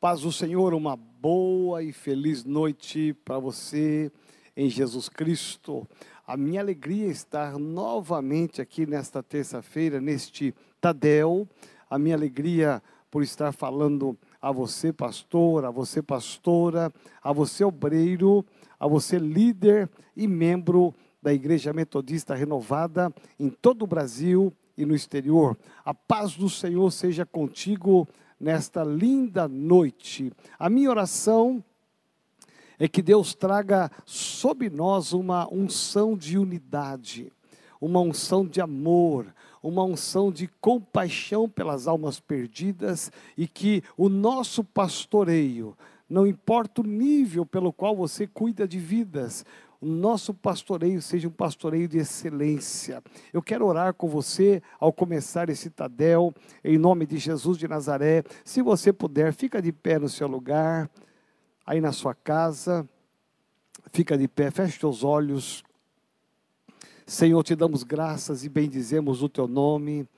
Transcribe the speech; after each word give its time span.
Paz 0.00 0.20
do 0.20 0.30
Senhor, 0.30 0.74
uma 0.74 0.94
boa 0.94 1.82
e 1.82 1.90
feliz 1.90 2.44
noite 2.44 3.16
para 3.24 3.36
você 3.40 4.12
em 4.56 4.70
Jesus 4.70 5.08
Cristo. 5.08 5.88
A 6.24 6.36
minha 6.36 6.60
alegria 6.60 7.08
é 7.08 7.10
estar 7.10 7.58
novamente 7.58 8.62
aqui 8.62 8.86
nesta 8.86 9.24
terça-feira, 9.24 10.00
neste 10.00 10.54
Tadel. 10.80 11.48
A 11.90 11.98
minha 11.98 12.14
alegria 12.14 12.80
por 13.10 13.24
estar 13.24 13.50
falando 13.50 14.16
a 14.40 14.52
você, 14.52 14.92
pastor, 14.92 15.64
a 15.64 15.70
você, 15.72 16.00
pastora, 16.00 16.92
a 17.20 17.32
você, 17.32 17.64
obreiro, 17.64 18.46
a 18.78 18.86
você, 18.86 19.18
líder 19.18 19.90
e 20.16 20.28
membro 20.28 20.94
da 21.20 21.34
Igreja 21.34 21.72
Metodista 21.72 22.36
Renovada 22.36 23.12
em 23.36 23.50
todo 23.50 23.82
o 23.82 23.88
Brasil 23.88 24.52
e 24.76 24.86
no 24.86 24.94
exterior. 24.94 25.58
A 25.84 25.92
paz 25.92 26.36
do 26.36 26.48
Senhor 26.48 26.88
seja 26.92 27.26
contigo 27.26 28.06
nesta 28.38 28.84
linda 28.84 29.48
noite. 29.48 30.32
A 30.58 30.70
minha 30.70 30.90
oração 30.90 31.62
é 32.78 32.86
que 32.86 33.02
Deus 33.02 33.34
traga 33.34 33.90
sobre 34.04 34.70
nós 34.70 35.12
uma 35.12 35.52
unção 35.52 36.16
de 36.16 36.38
unidade, 36.38 37.32
uma 37.80 38.00
unção 38.00 38.46
de 38.46 38.60
amor, 38.60 39.26
uma 39.62 39.84
unção 39.84 40.30
de 40.30 40.46
compaixão 40.60 41.48
pelas 41.48 41.88
almas 41.88 42.20
perdidas 42.20 43.10
e 43.36 43.46
que 43.48 43.82
o 43.96 44.08
nosso 44.08 44.62
pastoreio, 44.62 45.76
não 46.08 46.26
importa 46.26 46.80
o 46.80 46.86
nível 46.86 47.44
pelo 47.44 47.72
qual 47.72 47.96
você 47.96 48.26
cuida 48.26 48.66
de 48.66 48.78
vidas, 48.78 49.44
o 49.80 49.86
nosso 49.86 50.34
pastoreio 50.34 51.00
seja 51.00 51.28
um 51.28 51.32
pastoreio 51.32 51.86
de 51.86 51.98
excelência. 51.98 53.02
Eu 53.32 53.40
quero 53.40 53.64
orar 53.64 53.94
com 53.94 54.08
você 54.08 54.60
ao 54.80 54.92
começar 54.92 55.48
esse 55.48 55.70
Tadel, 55.70 56.34
em 56.64 56.76
nome 56.76 57.06
de 57.06 57.16
Jesus 57.16 57.56
de 57.56 57.68
Nazaré. 57.68 58.24
Se 58.44 58.60
você 58.60 58.92
puder, 58.92 59.32
fica 59.32 59.62
de 59.62 59.70
pé 59.70 59.98
no 59.98 60.08
seu 60.08 60.26
lugar, 60.26 60.90
aí 61.64 61.80
na 61.80 61.92
sua 61.92 62.12
casa, 62.12 62.88
fica 63.92 64.18
de 64.18 64.26
pé, 64.26 64.50
feche 64.50 64.84
os 64.84 65.04
olhos. 65.04 65.62
Senhor, 67.06 67.42
te 67.44 67.54
damos 67.54 67.84
graças 67.84 68.44
e 68.44 68.48
bendizemos 68.48 69.22
o 69.22 69.28
teu 69.28 69.46
nome. 69.46 70.08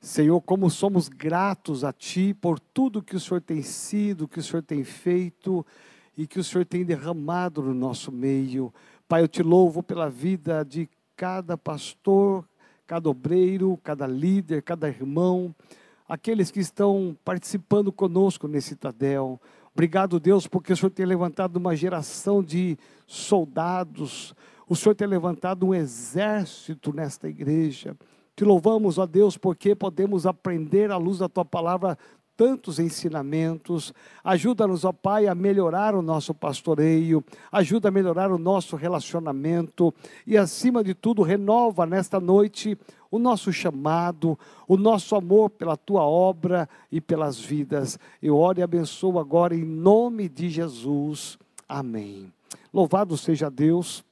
Senhor, 0.00 0.40
como 0.40 0.68
somos 0.68 1.08
gratos 1.08 1.84
a 1.84 1.92
Ti 1.92 2.34
por 2.34 2.60
tudo 2.60 3.02
que 3.02 3.16
o 3.16 3.20
Senhor 3.20 3.40
tem 3.40 3.62
sido, 3.62 4.28
que 4.28 4.40
o 4.40 4.42
Senhor 4.42 4.62
tem 4.62 4.84
feito 4.84 5.64
e 6.16 6.26
que 6.26 6.38
o 6.38 6.44
Senhor 6.44 6.64
tem 6.64 6.84
derramado 6.84 7.62
no 7.62 7.74
nosso 7.74 8.10
meio. 8.10 8.72
Pai, 9.08 9.22
eu 9.22 9.28
te 9.28 9.40
louvo 9.40 9.84
pela 9.84 10.10
vida 10.10 10.64
de 10.64 10.88
cada 11.14 11.56
pastor, 11.56 12.44
cada 12.88 13.08
obreiro, 13.08 13.78
cada 13.84 14.04
líder, 14.04 14.62
cada 14.62 14.88
irmão, 14.88 15.54
aqueles 16.08 16.50
que 16.50 16.58
estão 16.58 17.16
participando 17.24 17.92
conosco 17.92 18.48
nesse 18.48 18.74
Tadel. 18.74 19.40
Obrigado, 19.72 20.18
Deus, 20.18 20.48
porque 20.48 20.72
o 20.72 20.76
Senhor 20.76 20.90
tem 20.90 21.06
levantado 21.06 21.56
uma 21.56 21.76
geração 21.76 22.42
de 22.42 22.76
soldados, 23.06 24.34
o 24.68 24.74
Senhor 24.74 24.96
tem 24.96 25.06
levantado 25.06 25.66
um 25.66 25.74
exército 25.74 26.92
nesta 26.92 27.28
igreja. 27.28 27.96
Te 28.34 28.44
louvamos, 28.44 28.98
ó 28.98 29.06
Deus, 29.06 29.38
porque 29.38 29.76
podemos 29.76 30.26
aprender 30.26 30.90
à 30.90 30.96
luz 30.96 31.18
da 31.18 31.28
tua 31.28 31.44
palavra 31.44 31.96
tantos 32.36 32.78
ensinamentos. 32.78 33.94
Ajuda-nos, 34.22 34.84
ó 34.84 34.92
Pai, 34.92 35.26
a 35.26 35.34
melhorar 35.34 35.94
o 35.94 36.02
nosso 36.02 36.34
pastoreio, 36.34 37.24
ajuda 37.50 37.88
a 37.88 37.92
melhorar 37.92 38.30
o 38.30 38.38
nosso 38.38 38.76
relacionamento 38.76 39.92
e, 40.26 40.36
acima 40.36 40.84
de 40.84 40.94
tudo, 40.94 41.22
renova 41.22 41.86
nesta 41.86 42.20
noite 42.20 42.78
o 43.10 43.18
nosso 43.18 43.52
chamado, 43.52 44.38
o 44.68 44.76
nosso 44.76 45.16
amor 45.16 45.50
pela 45.50 45.76
tua 45.76 46.02
obra 46.02 46.68
e 46.92 47.00
pelas 47.00 47.40
vidas. 47.40 47.98
Eu 48.22 48.36
oro 48.36 48.60
e 48.60 48.62
abençoo 48.62 49.18
agora 49.18 49.54
em 49.54 49.64
nome 49.64 50.28
de 50.28 50.48
Jesus. 50.50 51.38
Amém. 51.68 52.32
Louvado 52.72 53.16
seja 53.16 53.50
Deus. 53.50 54.05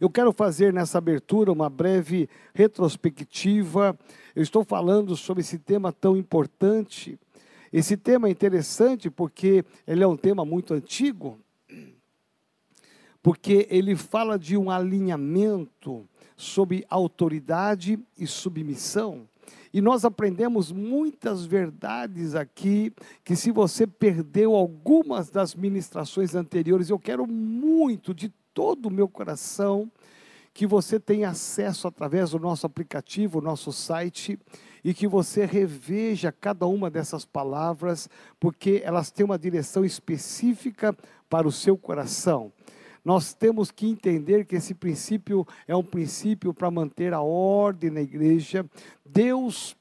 Eu 0.00 0.08
quero 0.08 0.32
fazer 0.32 0.72
nessa 0.72 0.98
abertura 0.98 1.50
uma 1.50 1.68
breve 1.68 2.28
retrospectiva 2.54 3.98
eu 4.38 4.42
estou 4.42 4.62
falando 4.62 5.16
sobre 5.16 5.40
esse 5.40 5.58
tema 5.58 5.92
tão 5.92 6.16
importante. 6.16 7.18
Esse 7.72 7.96
tema 7.96 8.28
é 8.28 8.30
interessante 8.30 9.10
porque 9.10 9.64
ele 9.84 10.04
é 10.04 10.06
um 10.06 10.16
tema 10.16 10.44
muito 10.44 10.72
antigo, 10.72 11.40
porque 13.20 13.66
ele 13.68 13.96
fala 13.96 14.38
de 14.38 14.56
um 14.56 14.70
alinhamento 14.70 16.08
sobre 16.36 16.86
autoridade 16.88 17.98
e 18.16 18.28
submissão. 18.28 19.28
E 19.74 19.80
nós 19.80 20.04
aprendemos 20.04 20.70
muitas 20.70 21.44
verdades 21.44 22.36
aqui, 22.36 22.92
que 23.24 23.34
se 23.34 23.50
você 23.50 23.88
perdeu 23.88 24.54
algumas 24.54 25.30
das 25.30 25.52
ministrações 25.52 26.36
anteriores, 26.36 26.90
eu 26.90 26.98
quero 26.98 27.26
muito, 27.26 28.14
de 28.14 28.32
todo 28.52 28.86
o 28.86 28.90
meu 28.90 29.08
coração, 29.08 29.90
que 30.52 30.66
você 30.66 30.98
tenha 30.98 31.30
acesso 31.30 31.86
através 31.86 32.30
do 32.30 32.38
nosso 32.38 32.66
aplicativo, 32.66 33.40
nosso 33.40 33.72
site, 33.72 34.38
e 34.82 34.92
que 34.92 35.06
você 35.06 35.44
reveja 35.44 36.32
cada 36.32 36.66
uma 36.66 36.90
dessas 36.90 37.24
palavras, 37.24 38.08
porque 38.40 38.82
elas 38.84 39.10
têm 39.10 39.24
uma 39.24 39.38
direção 39.38 39.84
específica 39.84 40.96
para 41.28 41.46
o 41.46 41.52
seu 41.52 41.76
coração. 41.76 42.52
Nós 43.04 43.32
temos 43.32 43.70
que 43.70 43.86
entender 43.86 44.44
que 44.44 44.56
esse 44.56 44.74
princípio 44.74 45.46
é 45.66 45.74
um 45.74 45.82
princípio 45.82 46.52
para 46.52 46.70
manter 46.70 47.14
a 47.14 47.20
ordem 47.20 47.90
na 47.90 48.02
igreja. 48.02 48.66
Deus 49.04 49.76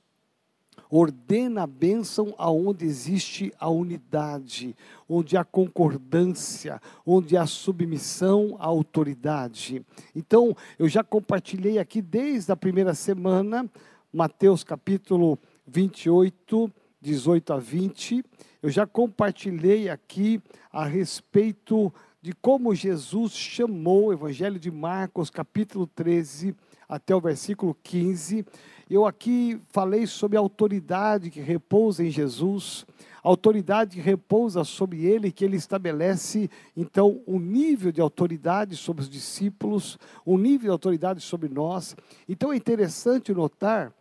ordena 0.90 1.64
a 1.64 1.68
bênção 1.68 2.34
aonde 2.38 2.86
existe 2.86 3.54
a 3.60 3.70
unidade, 3.70 4.76
onde 5.08 5.38
há 5.38 5.44
concordância, 5.44 6.82
onde 7.06 7.36
há 7.36 7.46
submissão 7.46 8.56
à 8.60 8.66
autoridade. 8.66 9.86
Então, 10.16 10.56
eu 10.78 10.88
já 10.88 11.04
compartilhei 11.04 11.80
aqui 11.80 12.02
desde 12.02 12.52
a 12.52 12.56
primeira 12.56 12.94
semana, 12.94 13.70
Mateus 14.12 14.64
capítulo 14.64 15.38
28, 15.68 16.72
18 17.02 17.54
a 17.54 17.58
20. 17.58 18.24
Eu 18.62 18.70
já 18.70 18.88
compartilhei 18.88 19.90
aqui 19.90 20.42
a 20.72 20.86
respeito 20.86 21.94
de 22.28 22.34
como 22.34 22.76
Jesus 22.76 23.32
chamou 23.32 24.08
o 24.08 24.12
Evangelho 24.12 24.60
de 24.60 24.70
Marcos, 24.70 25.30
capítulo 25.30 25.88
13, 25.88 26.54
até 26.90 27.16
o 27.16 27.22
versículo 27.22 27.74
15. 27.82 28.46
Eu 28.90 29.06
aqui 29.06 29.62
falei 29.70 30.06
sobre 30.06 30.38
a 30.38 30.42
autoridade 30.42 31.30
que 31.30 31.40
repousa 31.40 32.04
em 32.04 32.10
Jesus, 32.10 32.86
a 33.24 33.30
autoridade 33.30 33.96
que 33.96 34.02
repousa 34.02 34.66
sobre 34.66 35.06
ele, 35.06 35.32
que 35.32 35.46
ele 35.46 35.56
estabelece, 35.56 36.50
então, 36.76 37.22
um 37.26 37.40
nível 37.40 37.94
de 37.94 38.02
autoridade 38.02 38.76
sobre 38.76 39.04
os 39.04 39.10
discípulos, 39.10 39.98
um 40.26 40.38
nível 40.38 40.66
de 40.66 40.72
autoridade 40.72 41.22
sobre 41.22 41.48
nós. 41.48 41.96
Então 42.28 42.52
é 42.52 42.58
interessante 42.58 43.34
notar 43.34 43.94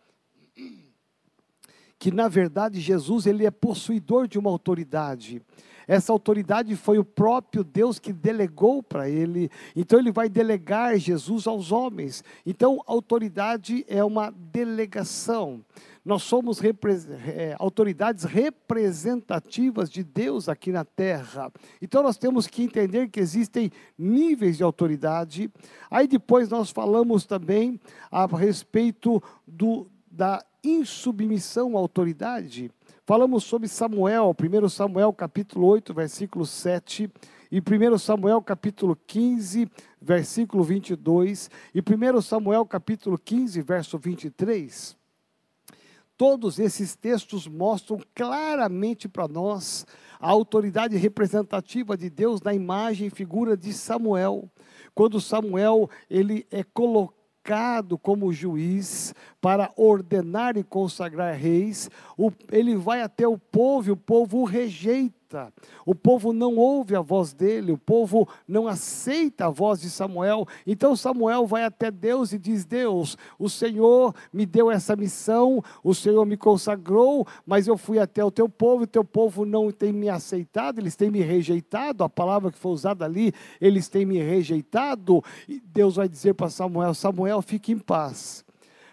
que, 1.96 2.10
na 2.10 2.26
verdade, 2.26 2.80
Jesus 2.80 3.24
ele 3.24 3.46
é 3.46 3.52
possuidor 3.52 4.26
de 4.26 4.36
uma 4.36 4.50
autoridade. 4.50 5.40
Essa 5.86 6.12
autoridade 6.12 6.74
foi 6.74 6.98
o 6.98 7.04
próprio 7.04 7.62
Deus 7.62 7.98
que 7.98 8.12
delegou 8.12 8.82
para 8.82 9.08
ele. 9.08 9.50
Então 9.74 9.98
ele 9.98 10.10
vai 10.10 10.28
delegar 10.28 10.98
Jesus 10.98 11.46
aos 11.46 11.70
homens. 11.70 12.24
Então 12.44 12.82
autoridade 12.86 13.84
é 13.88 14.02
uma 14.02 14.30
delegação. 14.30 15.64
Nós 16.04 16.22
somos 16.22 16.60
é, 16.62 17.56
autoridades 17.58 18.22
representativas 18.22 19.90
de 19.90 20.04
Deus 20.04 20.48
aqui 20.48 20.70
na 20.70 20.84
terra. 20.84 21.52
Então 21.82 22.00
nós 22.00 22.16
temos 22.16 22.46
que 22.46 22.62
entender 22.62 23.08
que 23.08 23.18
existem 23.18 23.72
níveis 23.98 24.56
de 24.56 24.62
autoridade. 24.62 25.50
Aí 25.90 26.06
depois 26.06 26.48
nós 26.48 26.70
falamos 26.70 27.26
também 27.26 27.80
a 28.10 28.24
respeito 28.26 29.20
do, 29.44 29.88
da 30.08 30.44
insubmissão 30.62 31.76
à 31.76 31.80
autoridade. 31.80 32.70
Falamos 33.06 33.44
sobre 33.44 33.68
Samuel, 33.68 34.34
1 34.34 34.68
Samuel 34.68 35.12
capítulo 35.12 35.68
8, 35.68 35.94
versículo 35.94 36.44
7, 36.44 37.08
e 37.52 37.60
1 37.60 37.98
Samuel 37.98 38.42
capítulo 38.42 38.98
15, 39.06 39.70
versículo 40.02 40.64
22, 40.64 41.48
e 41.72 41.78
1 41.78 42.20
Samuel 42.20 42.66
capítulo 42.66 43.16
15, 43.16 43.62
verso 43.62 43.96
23. 43.96 44.96
Todos 46.16 46.58
esses 46.58 46.96
textos 46.96 47.46
mostram 47.46 48.00
claramente 48.12 49.08
para 49.08 49.28
nós 49.28 49.86
a 50.18 50.28
autoridade 50.28 50.96
representativa 50.96 51.96
de 51.96 52.10
Deus 52.10 52.42
na 52.42 52.52
imagem 52.52 53.06
e 53.06 53.10
figura 53.10 53.56
de 53.56 53.72
Samuel. 53.72 54.50
Quando 54.92 55.20
Samuel 55.20 55.88
ele 56.10 56.44
é 56.50 56.64
colocado 56.64 57.15
colocado 57.46 57.96
como 57.96 58.32
juiz 58.32 59.14
para 59.40 59.70
ordenar 59.76 60.56
e 60.56 60.64
consagrar 60.64 61.36
reis, 61.36 61.88
ele 62.50 62.74
vai 62.74 63.02
até 63.02 63.26
o 63.26 63.38
povo 63.38 63.88
e 63.88 63.92
o 63.92 63.96
povo 63.96 64.38
o 64.38 64.44
rejeita. 64.44 65.15
Escuta, 65.26 65.52
o 65.84 65.94
povo 65.94 66.32
não 66.32 66.56
ouve 66.56 66.94
a 66.94 67.00
voz 67.00 67.32
dele, 67.32 67.72
o 67.72 67.78
povo 67.78 68.28
não 68.46 68.68
aceita 68.68 69.46
a 69.46 69.50
voz 69.50 69.80
de 69.80 69.90
Samuel. 69.90 70.46
Então 70.66 70.94
Samuel 70.94 71.46
vai 71.46 71.64
até 71.64 71.90
Deus 71.90 72.32
e 72.32 72.38
diz: 72.38 72.64
Deus, 72.64 73.18
o 73.38 73.48
Senhor 73.48 74.14
me 74.32 74.46
deu 74.46 74.70
essa 74.70 74.94
missão, 74.94 75.62
o 75.82 75.94
Senhor 75.94 76.24
me 76.24 76.36
consagrou, 76.36 77.26
mas 77.44 77.66
eu 77.66 77.76
fui 77.76 77.98
até 77.98 78.24
o 78.24 78.30
teu 78.30 78.48
povo, 78.48 78.84
o 78.84 78.86
teu 78.86 79.04
povo 79.04 79.44
não 79.44 79.70
tem 79.70 79.92
me 79.92 80.08
aceitado, 80.08 80.78
eles 80.78 80.96
têm 80.96 81.10
me 81.10 81.20
rejeitado. 81.20 82.04
A 82.04 82.08
palavra 82.08 82.52
que 82.52 82.58
foi 82.58 82.72
usada 82.72 83.04
ali, 83.04 83.32
eles 83.60 83.88
têm 83.88 84.06
me 84.06 84.18
rejeitado. 84.18 85.22
E 85.48 85.60
Deus 85.60 85.96
vai 85.96 86.08
dizer 86.08 86.34
para 86.34 86.48
Samuel: 86.48 86.94
Samuel, 86.94 87.42
fique 87.42 87.72
em 87.72 87.78
paz 87.78 88.44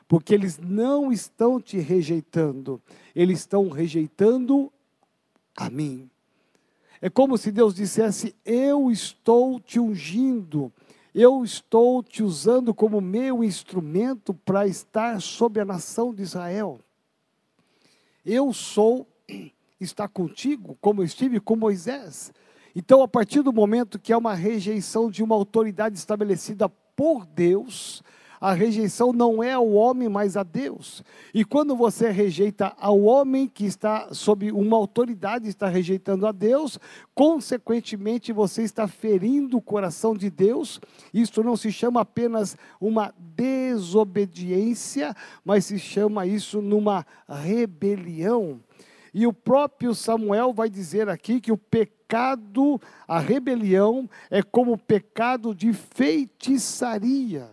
porque 0.05 0.35
eles 0.35 0.59
não 0.59 1.11
estão 1.11 1.59
te 1.59 1.79
rejeitando, 1.79 2.79
eles 3.15 3.39
estão 3.39 3.69
rejeitando 3.69 4.71
a 5.55 5.71
mim. 5.71 6.09
É 7.03 7.09
como 7.09 7.37
se 7.37 7.51
Deus 7.51 7.75
dissesse: 7.75 8.33
Eu 8.45 8.89
estou 8.89 9.59
te 9.59 9.77
ungindo, 9.77 10.71
eu 11.13 11.43
estou 11.43 12.01
te 12.01 12.23
usando 12.23 12.73
como 12.73 13.01
meu 13.01 13.43
instrumento 13.43 14.33
para 14.33 14.65
estar 14.65 15.21
sobre 15.21 15.61
a 15.61 15.65
nação 15.65 16.13
de 16.13 16.21
Israel. 16.21 16.79
Eu 18.25 18.53
sou, 18.53 19.05
está 19.81 20.07
contigo, 20.07 20.77
como 20.79 21.03
estive 21.03 21.41
com 21.41 21.57
Moisés. 21.57 22.31
Então, 22.73 23.03
a 23.03 23.07
partir 23.07 23.41
do 23.41 23.51
momento 23.51 23.99
que 23.99 24.13
há 24.13 24.17
uma 24.17 24.33
rejeição 24.33 25.11
de 25.11 25.21
uma 25.21 25.35
autoridade 25.35 25.97
estabelecida 25.97 26.69
por 26.95 27.25
Deus, 27.25 28.01
a 28.43 28.51
rejeição 28.51 29.13
não 29.13 29.41
é 29.41 29.53
ao 29.53 29.71
homem, 29.71 30.09
mas 30.09 30.35
a 30.35 30.43
Deus. 30.43 31.01
E 31.33 31.45
quando 31.45 31.77
você 31.77 32.11
rejeita 32.11 32.75
ao 32.77 32.99
homem 33.03 33.47
que 33.47 33.63
está 33.63 34.13
sob 34.13 34.51
uma 34.51 34.75
autoridade, 34.75 35.47
está 35.47 35.69
rejeitando 35.69 36.27
a 36.27 36.33
Deus, 36.33 36.77
consequentemente 37.15 38.33
você 38.33 38.63
está 38.63 38.85
ferindo 38.85 39.55
o 39.55 39.61
coração 39.61 40.13
de 40.13 40.29
Deus. 40.29 40.81
Isso 41.13 41.41
não 41.41 41.55
se 41.55 41.71
chama 41.71 42.01
apenas 42.01 42.57
uma 42.81 43.13
desobediência, 43.17 45.15
mas 45.45 45.63
se 45.63 45.79
chama 45.79 46.25
isso 46.25 46.61
numa 46.61 47.05
rebelião. 47.29 48.59
E 49.13 49.25
o 49.25 49.31
próprio 49.31 49.95
Samuel 49.95 50.51
vai 50.51 50.69
dizer 50.69 51.07
aqui 51.07 51.39
que 51.39 51.53
o 51.53 51.57
pecado, 51.57 52.77
a 53.07 53.19
rebelião, 53.19 54.09
é 54.29 54.43
como 54.43 54.73
o 54.73 54.77
pecado 54.77 55.55
de 55.55 55.71
feitiçaria. 55.71 57.49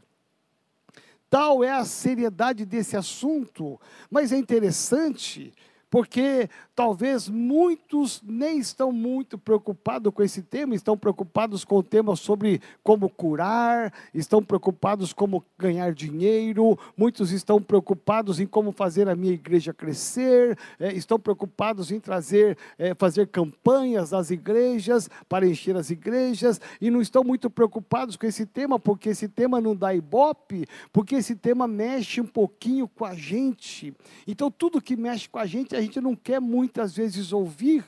Tal 1.30 1.62
é 1.62 1.70
a 1.70 1.84
seriedade 1.84 2.66
desse 2.66 2.96
assunto, 2.96 3.80
mas 4.10 4.32
é 4.32 4.36
interessante 4.36 5.54
porque 5.90 6.48
talvez 6.74 7.28
muitos 7.28 8.22
nem 8.24 8.58
estão 8.58 8.92
muito 8.92 9.36
preocupados 9.36 10.12
com 10.14 10.22
esse 10.22 10.40
tema, 10.40 10.74
estão 10.74 10.96
preocupados 10.96 11.64
com 11.64 11.76
o 11.76 11.82
tema 11.82 12.14
sobre 12.14 12.62
como 12.82 13.10
curar, 13.10 13.92
estão 14.14 14.42
preocupados 14.42 15.12
como 15.12 15.44
ganhar 15.58 15.92
dinheiro, 15.92 16.78
muitos 16.96 17.32
estão 17.32 17.60
preocupados 17.60 18.38
em 18.38 18.46
como 18.46 18.70
fazer 18.72 19.08
a 19.08 19.16
minha 19.16 19.34
igreja 19.34 19.74
crescer, 19.74 20.56
é, 20.78 20.92
estão 20.94 21.18
preocupados 21.18 21.90
em 21.90 21.98
trazer, 21.98 22.56
é, 22.78 22.94
fazer 22.94 23.26
campanhas 23.26 24.12
nas 24.12 24.30
igrejas 24.30 25.10
para 25.28 25.46
encher 25.46 25.76
as 25.76 25.90
igrejas, 25.90 26.60
e 26.80 26.90
não 26.90 27.00
estão 27.00 27.24
muito 27.24 27.50
preocupados 27.50 28.16
com 28.16 28.26
esse 28.26 28.46
tema, 28.46 28.78
porque 28.78 29.10
esse 29.10 29.28
tema 29.28 29.60
não 29.60 29.74
dá 29.74 29.92
ibope, 29.92 30.66
porque 30.92 31.16
esse 31.16 31.34
tema 31.34 31.66
mexe 31.66 32.20
um 32.20 32.26
pouquinho 32.26 32.86
com 32.86 33.04
a 33.04 33.14
gente. 33.14 33.92
Então, 34.26 34.50
tudo 34.50 34.80
que 34.80 34.96
mexe 34.96 35.28
com 35.28 35.38
a 35.38 35.46
gente, 35.46 35.74
a 35.80 35.82
gente 35.82 36.00
não 36.00 36.14
quer 36.14 36.40
muitas 36.40 36.94
vezes 36.94 37.32
ouvir. 37.32 37.84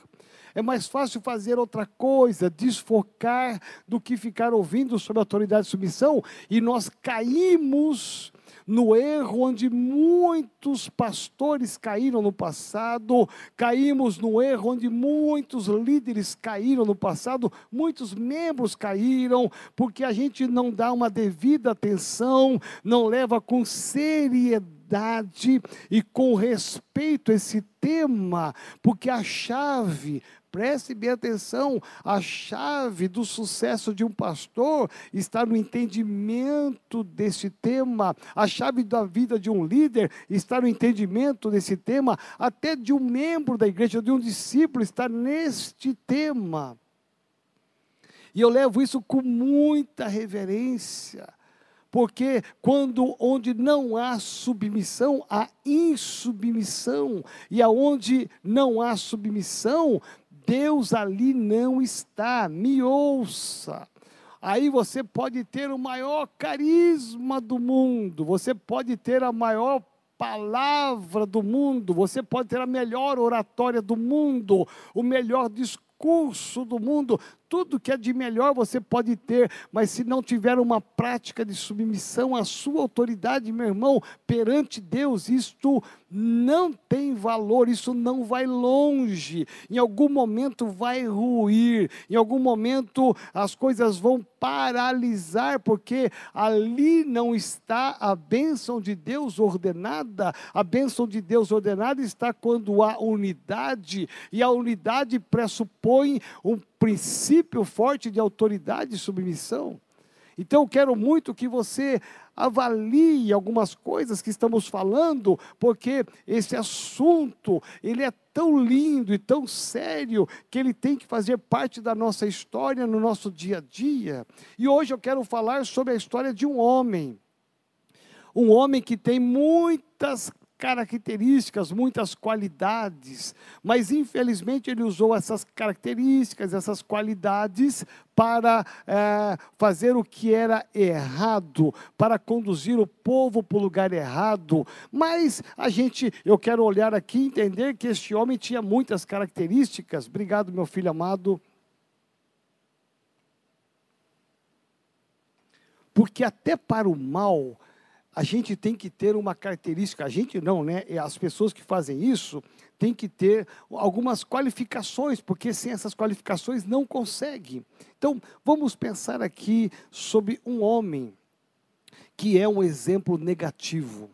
É 0.55 0.61
mais 0.61 0.87
fácil 0.87 1.21
fazer 1.21 1.57
outra 1.57 1.85
coisa, 1.85 2.49
desfocar, 2.49 3.59
do 3.87 3.99
que 3.99 4.17
ficar 4.17 4.53
ouvindo 4.53 4.99
sobre 4.99 5.19
autoridade 5.19 5.65
e 5.65 5.69
submissão, 5.69 6.23
e 6.49 6.61
nós 6.61 6.89
caímos 7.01 8.31
no 8.65 8.95
erro 8.95 9.41
onde 9.41 9.69
muitos 9.69 10.89
pastores 10.89 11.77
caíram 11.77 12.21
no 12.21 12.31
passado, 12.31 13.27
caímos 13.55 14.17
no 14.17 14.41
erro 14.41 14.71
onde 14.71 14.89
muitos 14.89 15.67
líderes 15.67 16.35
caíram 16.35 16.85
no 16.85 16.95
passado, 16.95 17.51
muitos 17.71 18.13
membros 18.13 18.75
caíram, 18.75 19.51
porque 19.75 20.03
a 20.03 20.11
gente 20.11 20.47
não 20.47 20.71
dá 20.71 20.91
uma 20.91 21.09
devida 21.09 21.71
atenção, 21.71 22.59
não 22.83 23.07
leva 23.07 23.39
com 23.41 23.65
seriedade 23.65 25.61
e 25.89 26.01
com 26.01 26.35
respeito 26.35 27.31
esse 27.31 27.61
tema, 27.81 28.53
porque 28.81 29.09
a 29.09 29.23
chave, 29.23 30.21
preste 30.53 30.93
bem 30.93 31.09
atenção, 31.09 31.81
a 32.03 32.21
chave 32.21 33.07
do 33.07 33.25
sucesso 33.25 33.91
de 33.91 34.03
um 34.03 34.11
pastor 34.11 34.87
está 35.11 35.43
no 35.47 35.55
entendimento 35.55 37.03
desse 37.03 37.49
tema, 37.49 38.15
a 38.35 38.45
chave 38.45 38.83
da 38.83 39.03
vida 39.03 39.39
de 39.39 39.49
um 39.49 39.65
líder 39.65 40.11
está 40.29 40.61
no 40.61 40.67
entendimento 40.67 41.49
desse 41.49 41.75
tema, 41.75 42.19
até 42.37 42.75
de 42.75 42.93
um 42.93 42.99
membro 42.99 43.57
da 43.57 43.67
igreja, 43.67 43.99
de 43.99 44.11
um 44.11 44.19
discípulo, 44.19 44.83
está 44.83 45.09
neste 45.09 45.95
tema. 46.05 46.77
E 48.35 48.39
eu 48.39 48.49
levo 48.49 48.79
isso 48.79 49.01
com 49.01 49.23
muita 49.23 50.07
reverência 50.07 51.27
porque 51.93 52.41
quando 52.59 53.15
onde 53.19 53.53
não 53.53 53.95
há 53.95 54.17
submissão, 54.17 55.23
há 55.29 55.47
insubmissão, 55.63 57.23
e 57.51 57.61
aonde 57.61 58.27
não 58.43 58.81
há 58.81 58.97
submissão, 58.97 60.01
Deus 60.45 60.93
ali 60.93 61.33
não 61.33 61.81
está. 61.81 62.47
Me 62.49 62.81
ouça. 62.81 63.87
Aí 64.41 64.69
você 64.69 65.01
pode 65.03 65.43
ter 65.45 65.71
o 65.71 65.77
maior 65.77 66.27
carisma 66.37 67.39
do 67.39 67.57
mundo, 67.57 68.25
você 68.25 68.53
pode 68.53 68.97
ter 68.97 69.23
a 69.23 69.31
maior 69.31 69.81
palavra 70.17 71.25
do 71.25 71.41
mundo, 71.41 71.93
você 71.93 72.21
pode 72.21 72.49
ter 72.49 72.59
a 72.59 72.65
melhor 72.65 73.17
oratória 73.17 73.81
do 73.81 73.95
mundo, 73.95 74.67
o 74.93 75.01
melhor 75.01 75.49
discurso 75.49 76.65
do 76.65 76.77
mundo, 76.77 77.17
tudo 77.53 77.79
que 77.79 77.91
é 77.91 77.97
de 77.97 78.11
melhor 78.15 78.51
você 78.51 78.81
pode 78.81 79.15
ter, 79.15 79.47
mas 79.71 79.91
se 79.91 80.03
não 80.03 80.23
tiver 80.23 80.57
uma 80.57 80.81
prática 80.81 81.45
de 81.45 81.53
submissão 81.53 82.35
à 82.35 82.43
sua 82.43 82.81
autoridade, 82.81 83.51
meu 83.51 83.67
irmão, 83.67 84.01
perante 84.25 84.81
Deus, 84.81 85.29
isto 85.29 85.83
não 86.09 86.73
tem 86.73 87.13
valor, 87.13 87.69
isso 87.69 87.93
não 87.93 88.23
vai 88.23 88.47
longe. 88.47 89.45
Em 89.69 89.77
algum 89.77 90.09
momento 90.09 90.65
vai 90.65 91.05
ruir, 91.05 91.91
em 92.09 92.15
algum 92.15 92.39
momento 92.39 93.15
as 93.31 93.53
coisas 93.53 93.99
vão 93.99 94.25
paralisar, 94.39 95.59
porque 95.59 96.11
ali 96.33 97.05
não 97.05 97.33
está 97.33 97.95
a 97.99 98.15
bênção 98.15 98.81
de 98.81 98.93
Deus 98.95 99.39
ordenada. 99.39 100.33
A 100.53 100.63
bênção 100.63 101.07
de 101.07 101.21
Deus 101.21 101.51
ordenada 101.51 102.01
está 102.01 102.33
quando 102.33 102.83
há 102.83 102.99
unidade, 102.99 104.09
e 104.31 104.43
a 104.43 104.49
unidade 104.49 105.19
pressupõe 105.19 106.19
um 106.43 106.57
princípio 106.83 107.63
forte 107.63 108.11
de 108.11 108.19
autoridade 108.19 108.95
e 108.95 108.99
submissão. 108.99 109.79
Então, 110.37 110.67
quero 110.67 110.97
muito 110.97 111.33
que 111.33 111.47
você 111.47 112.01
avalie 112.35 113.31
algumas 113.31 113.73
coisas 113.73 114.21
que 114.21 114.29
estamos 114.29 114.67
falando, 114.67 115.39
porque 115.57 116.03
esse 116.27 116.57
assunto, 116.57 117.63
ele 117.81 118.03
é 118.03 118.11
tão 118.33 118.59
lindo 118.59 119.13
e 119.13 119.17
tão 119.17 119.47
sério 119.47 120.27
que 120.51 120.59
ele 120.59 120.73
tem 120.73 120.97
que 120.97 121.05
fazer 121.05 121.37
parte 121.37 121.79
da 121.79 121.95
nossa 121.95 122.27
história 122.27 122.85
no 122.85 122.99
nosso 122.99 123.31
dia 123.31 123.59
a 123.59 123.61
dia. 123.61 124.27
E 124.59 124.67
hoje 124.67 124.93
eu 124.93 124.97
quero 124.97 125.23
falar 125.23 125.65
sobre 125.65 125.93
a 125.93 125.95
história 125.95 126.33
de 126.33 126.45
um 126.45 126.59
homem. 126.59 127.17
Um 128.35 128.51
homem 128.51 128.81
que 128.81 128.97
tem 128.97 129.21
muitas 129.21 130.29
características, 130.63 131.73
muitas 131.73 132.15
qualidades, 132.15 133.35
mas 133.61 133.91
infelizmente 133.91 134.71
ele 134.71 134.81
usou 134.81 135.13
essas 135.13 135.43
características, 135.43 136.53
essas 136.53 136.81
qualidades 136.81 137.85
para 138.15 138.65
é, 138.87 139.35
fazer 139.57 139.97
o 139.97 140.05
que 140.05 140.33
era 140.33 140.65
errado, 140.73 141.75
para 141.97 142.17
conduzir 142.17 142.79
o 142.79 142.87
povo 142.87 143.43
para 143.43 143.57
o 143.57 143.61
lugar 143.61 143.91
errado. 143.91 144.65
Mas 144.89 145.43
a 145.57 145.67
gente, 145.67 146.13
eu 146.23 146.39
quero 146.39 146.63
olhar 146.63 146.93
aqui 146.93 147.19
e 147.19 147.25
entender 147.25 147.75
que 147.75 147.87
este 147.87 148.15
homem 148.15 148.37
tinha 148.37 148.61
muitas 148.61 149.03
características. 149.03 150.07
Obrigado, 150.07 150.49
meu 150.49 150.65
filho 150.65 150.89
amado. 150.89 151.41
Porque 155.93 156.23
até 156.23 156.55
para 156.55 156.87
o 156.87 156.95
mal, 156.95 157.59
a 158.15 158.23
gente 158.23 158.55
tem 158.55 158.75
que 158.75 158.89
ter 158.89 159.15
uma 159.15 159.33
característica, 159.33 160.05
a 160.05 160.09
gente 160.09 160.39
não, 160.39 160.63
né? 160.63 160.83
As 161.01 161.17
pessoas 161.17 161.51
que 161.51 161.63
fazem 161.63 162.03
isso 162.03 162.43
têm 162.77 162.93
que 162.93 163.09
ter 163.09 163.47
algumas 163.71 164.23
qualificações, 164.23 165.19
porque 165.19 165.53
sem 165.53 165.71
essas 165.71 165.95
qualificações 165.95 166.63
não 166.63 166.85
consegue. 166.85 167.65
Então, 167.97 168.21
vamos 168.45 168.75
pensar 168.75 169.21
aqui 169.21 169.71
sobre 169.89 170.39
um 170.45 170.61
homem 170.61 171.13
que 172.15 172.37
é 172.37 172.47
um 172.47 172.61
exemplo 172.61 173.17
negativo. 173.17 174.09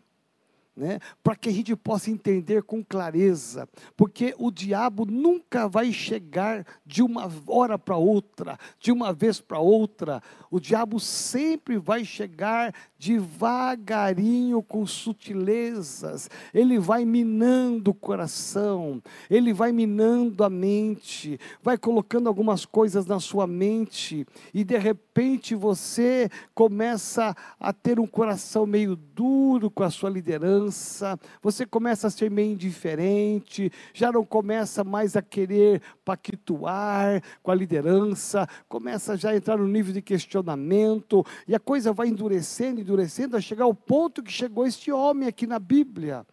Né, 0.79 0.99
para 1.21 1.35
que 1.35 1.49
a 1.49 1.51
gente 1.51 1.75
possa 1.75 2.09
entender 2.09 2.63
com 2.63 2.81
clareza, 2.81 3.67
porque 3.97 4.33
o 4.37 4.49
diabo 4.49 5.05
nunca 5.05 5.67
vai 5.67 5.91
chegar 5.91 6.65
de 6.85 7.03
uma 7.03 7.29
hora 7.45 7.77
para 7.77 7.97
outra, 7.97 8.57
de 8.79 8.89
uma 8.89 9.11
vez 9.11 9.41
para 9.41 9.59
outra. 9.59 10.23
O 10.49 10.59
diabo 10.59 10.99
sempre 10.99 11.77
vai 11.77 12.05
chegar 12.05 12.73
devagarinho, 12.97 14.63
com 14.63 14.85
sutilezas. 14.85 16.29
Ele 16.53 16.79
vai 16.79 17.03
minando 17.03 17.91
o 17.91 17.93
coração, 17.93 19.03
ele 19.29 19.53
vai 19.53 19.71
minando 19.73 20.43
a 20.43 20.49
mente, 20.49 21.39
vai 21.61 21.77
colocando 21.77 22.27
algumas 22.27 22.65
coisas 22.65 23.05
na 23.05 23.19
sua 23.19 23.45
mente 23.45 24.25
e 24.53 24.63
de 24.63 24.77
repente 24.77 25.55
você 25.55 26.29
começa 26.53 27.35
a 27.59 27.73
ter 27.73 27.99
um 27.99 28.07
coração 28.07 28.65
meio 28.65 28.95
duro 28.95 29.69
com 29.69 29.83
a 29.83 29.89
sua 29.89 30.09
liderança, 30.09 30.68
você 31.41 31.65
começa 31.65 32.07
a 32.07 32.09
ser 32.09 32.29
meio 32.29 32.53
indiferente, 32.53 33.71
já 33.93 34.11
não 34.11 34.25
começa 34.25 34.83
mais 34.83 35.15
a 35.15 35.21
querer 35.21 35.81
pactuar 36.03 37.21
com 37.41 37.51
a 37.51 37.55
liderança, 37.55 38.47
começa 38.67 39.17
já 39.17 39.31
a 39.31 39.35
entrar 39.35 39.57
no 39.57 39.67
nível 39.67 39.93
de 39.93 40.01
questionamento, 40.01 41.25
e 41.47 41.55
a 41.55 41.59
coisa 41.59 41.93
vai 41.93 42.07
endurecendo, 42.07 42.81
endurecendo, 42.81 43.35
a 43.35 43.41
chegar 43.41 43.65
ao 43.65 43.73
ponto 43.73 44.23
que 44.23 44.31
chegou 44.31 44.65
este 44.65 44.91
homem 44.91 45.27
aqui 45.27 45.45
na 45.45 45.59
Bíblia. 45.59 46.25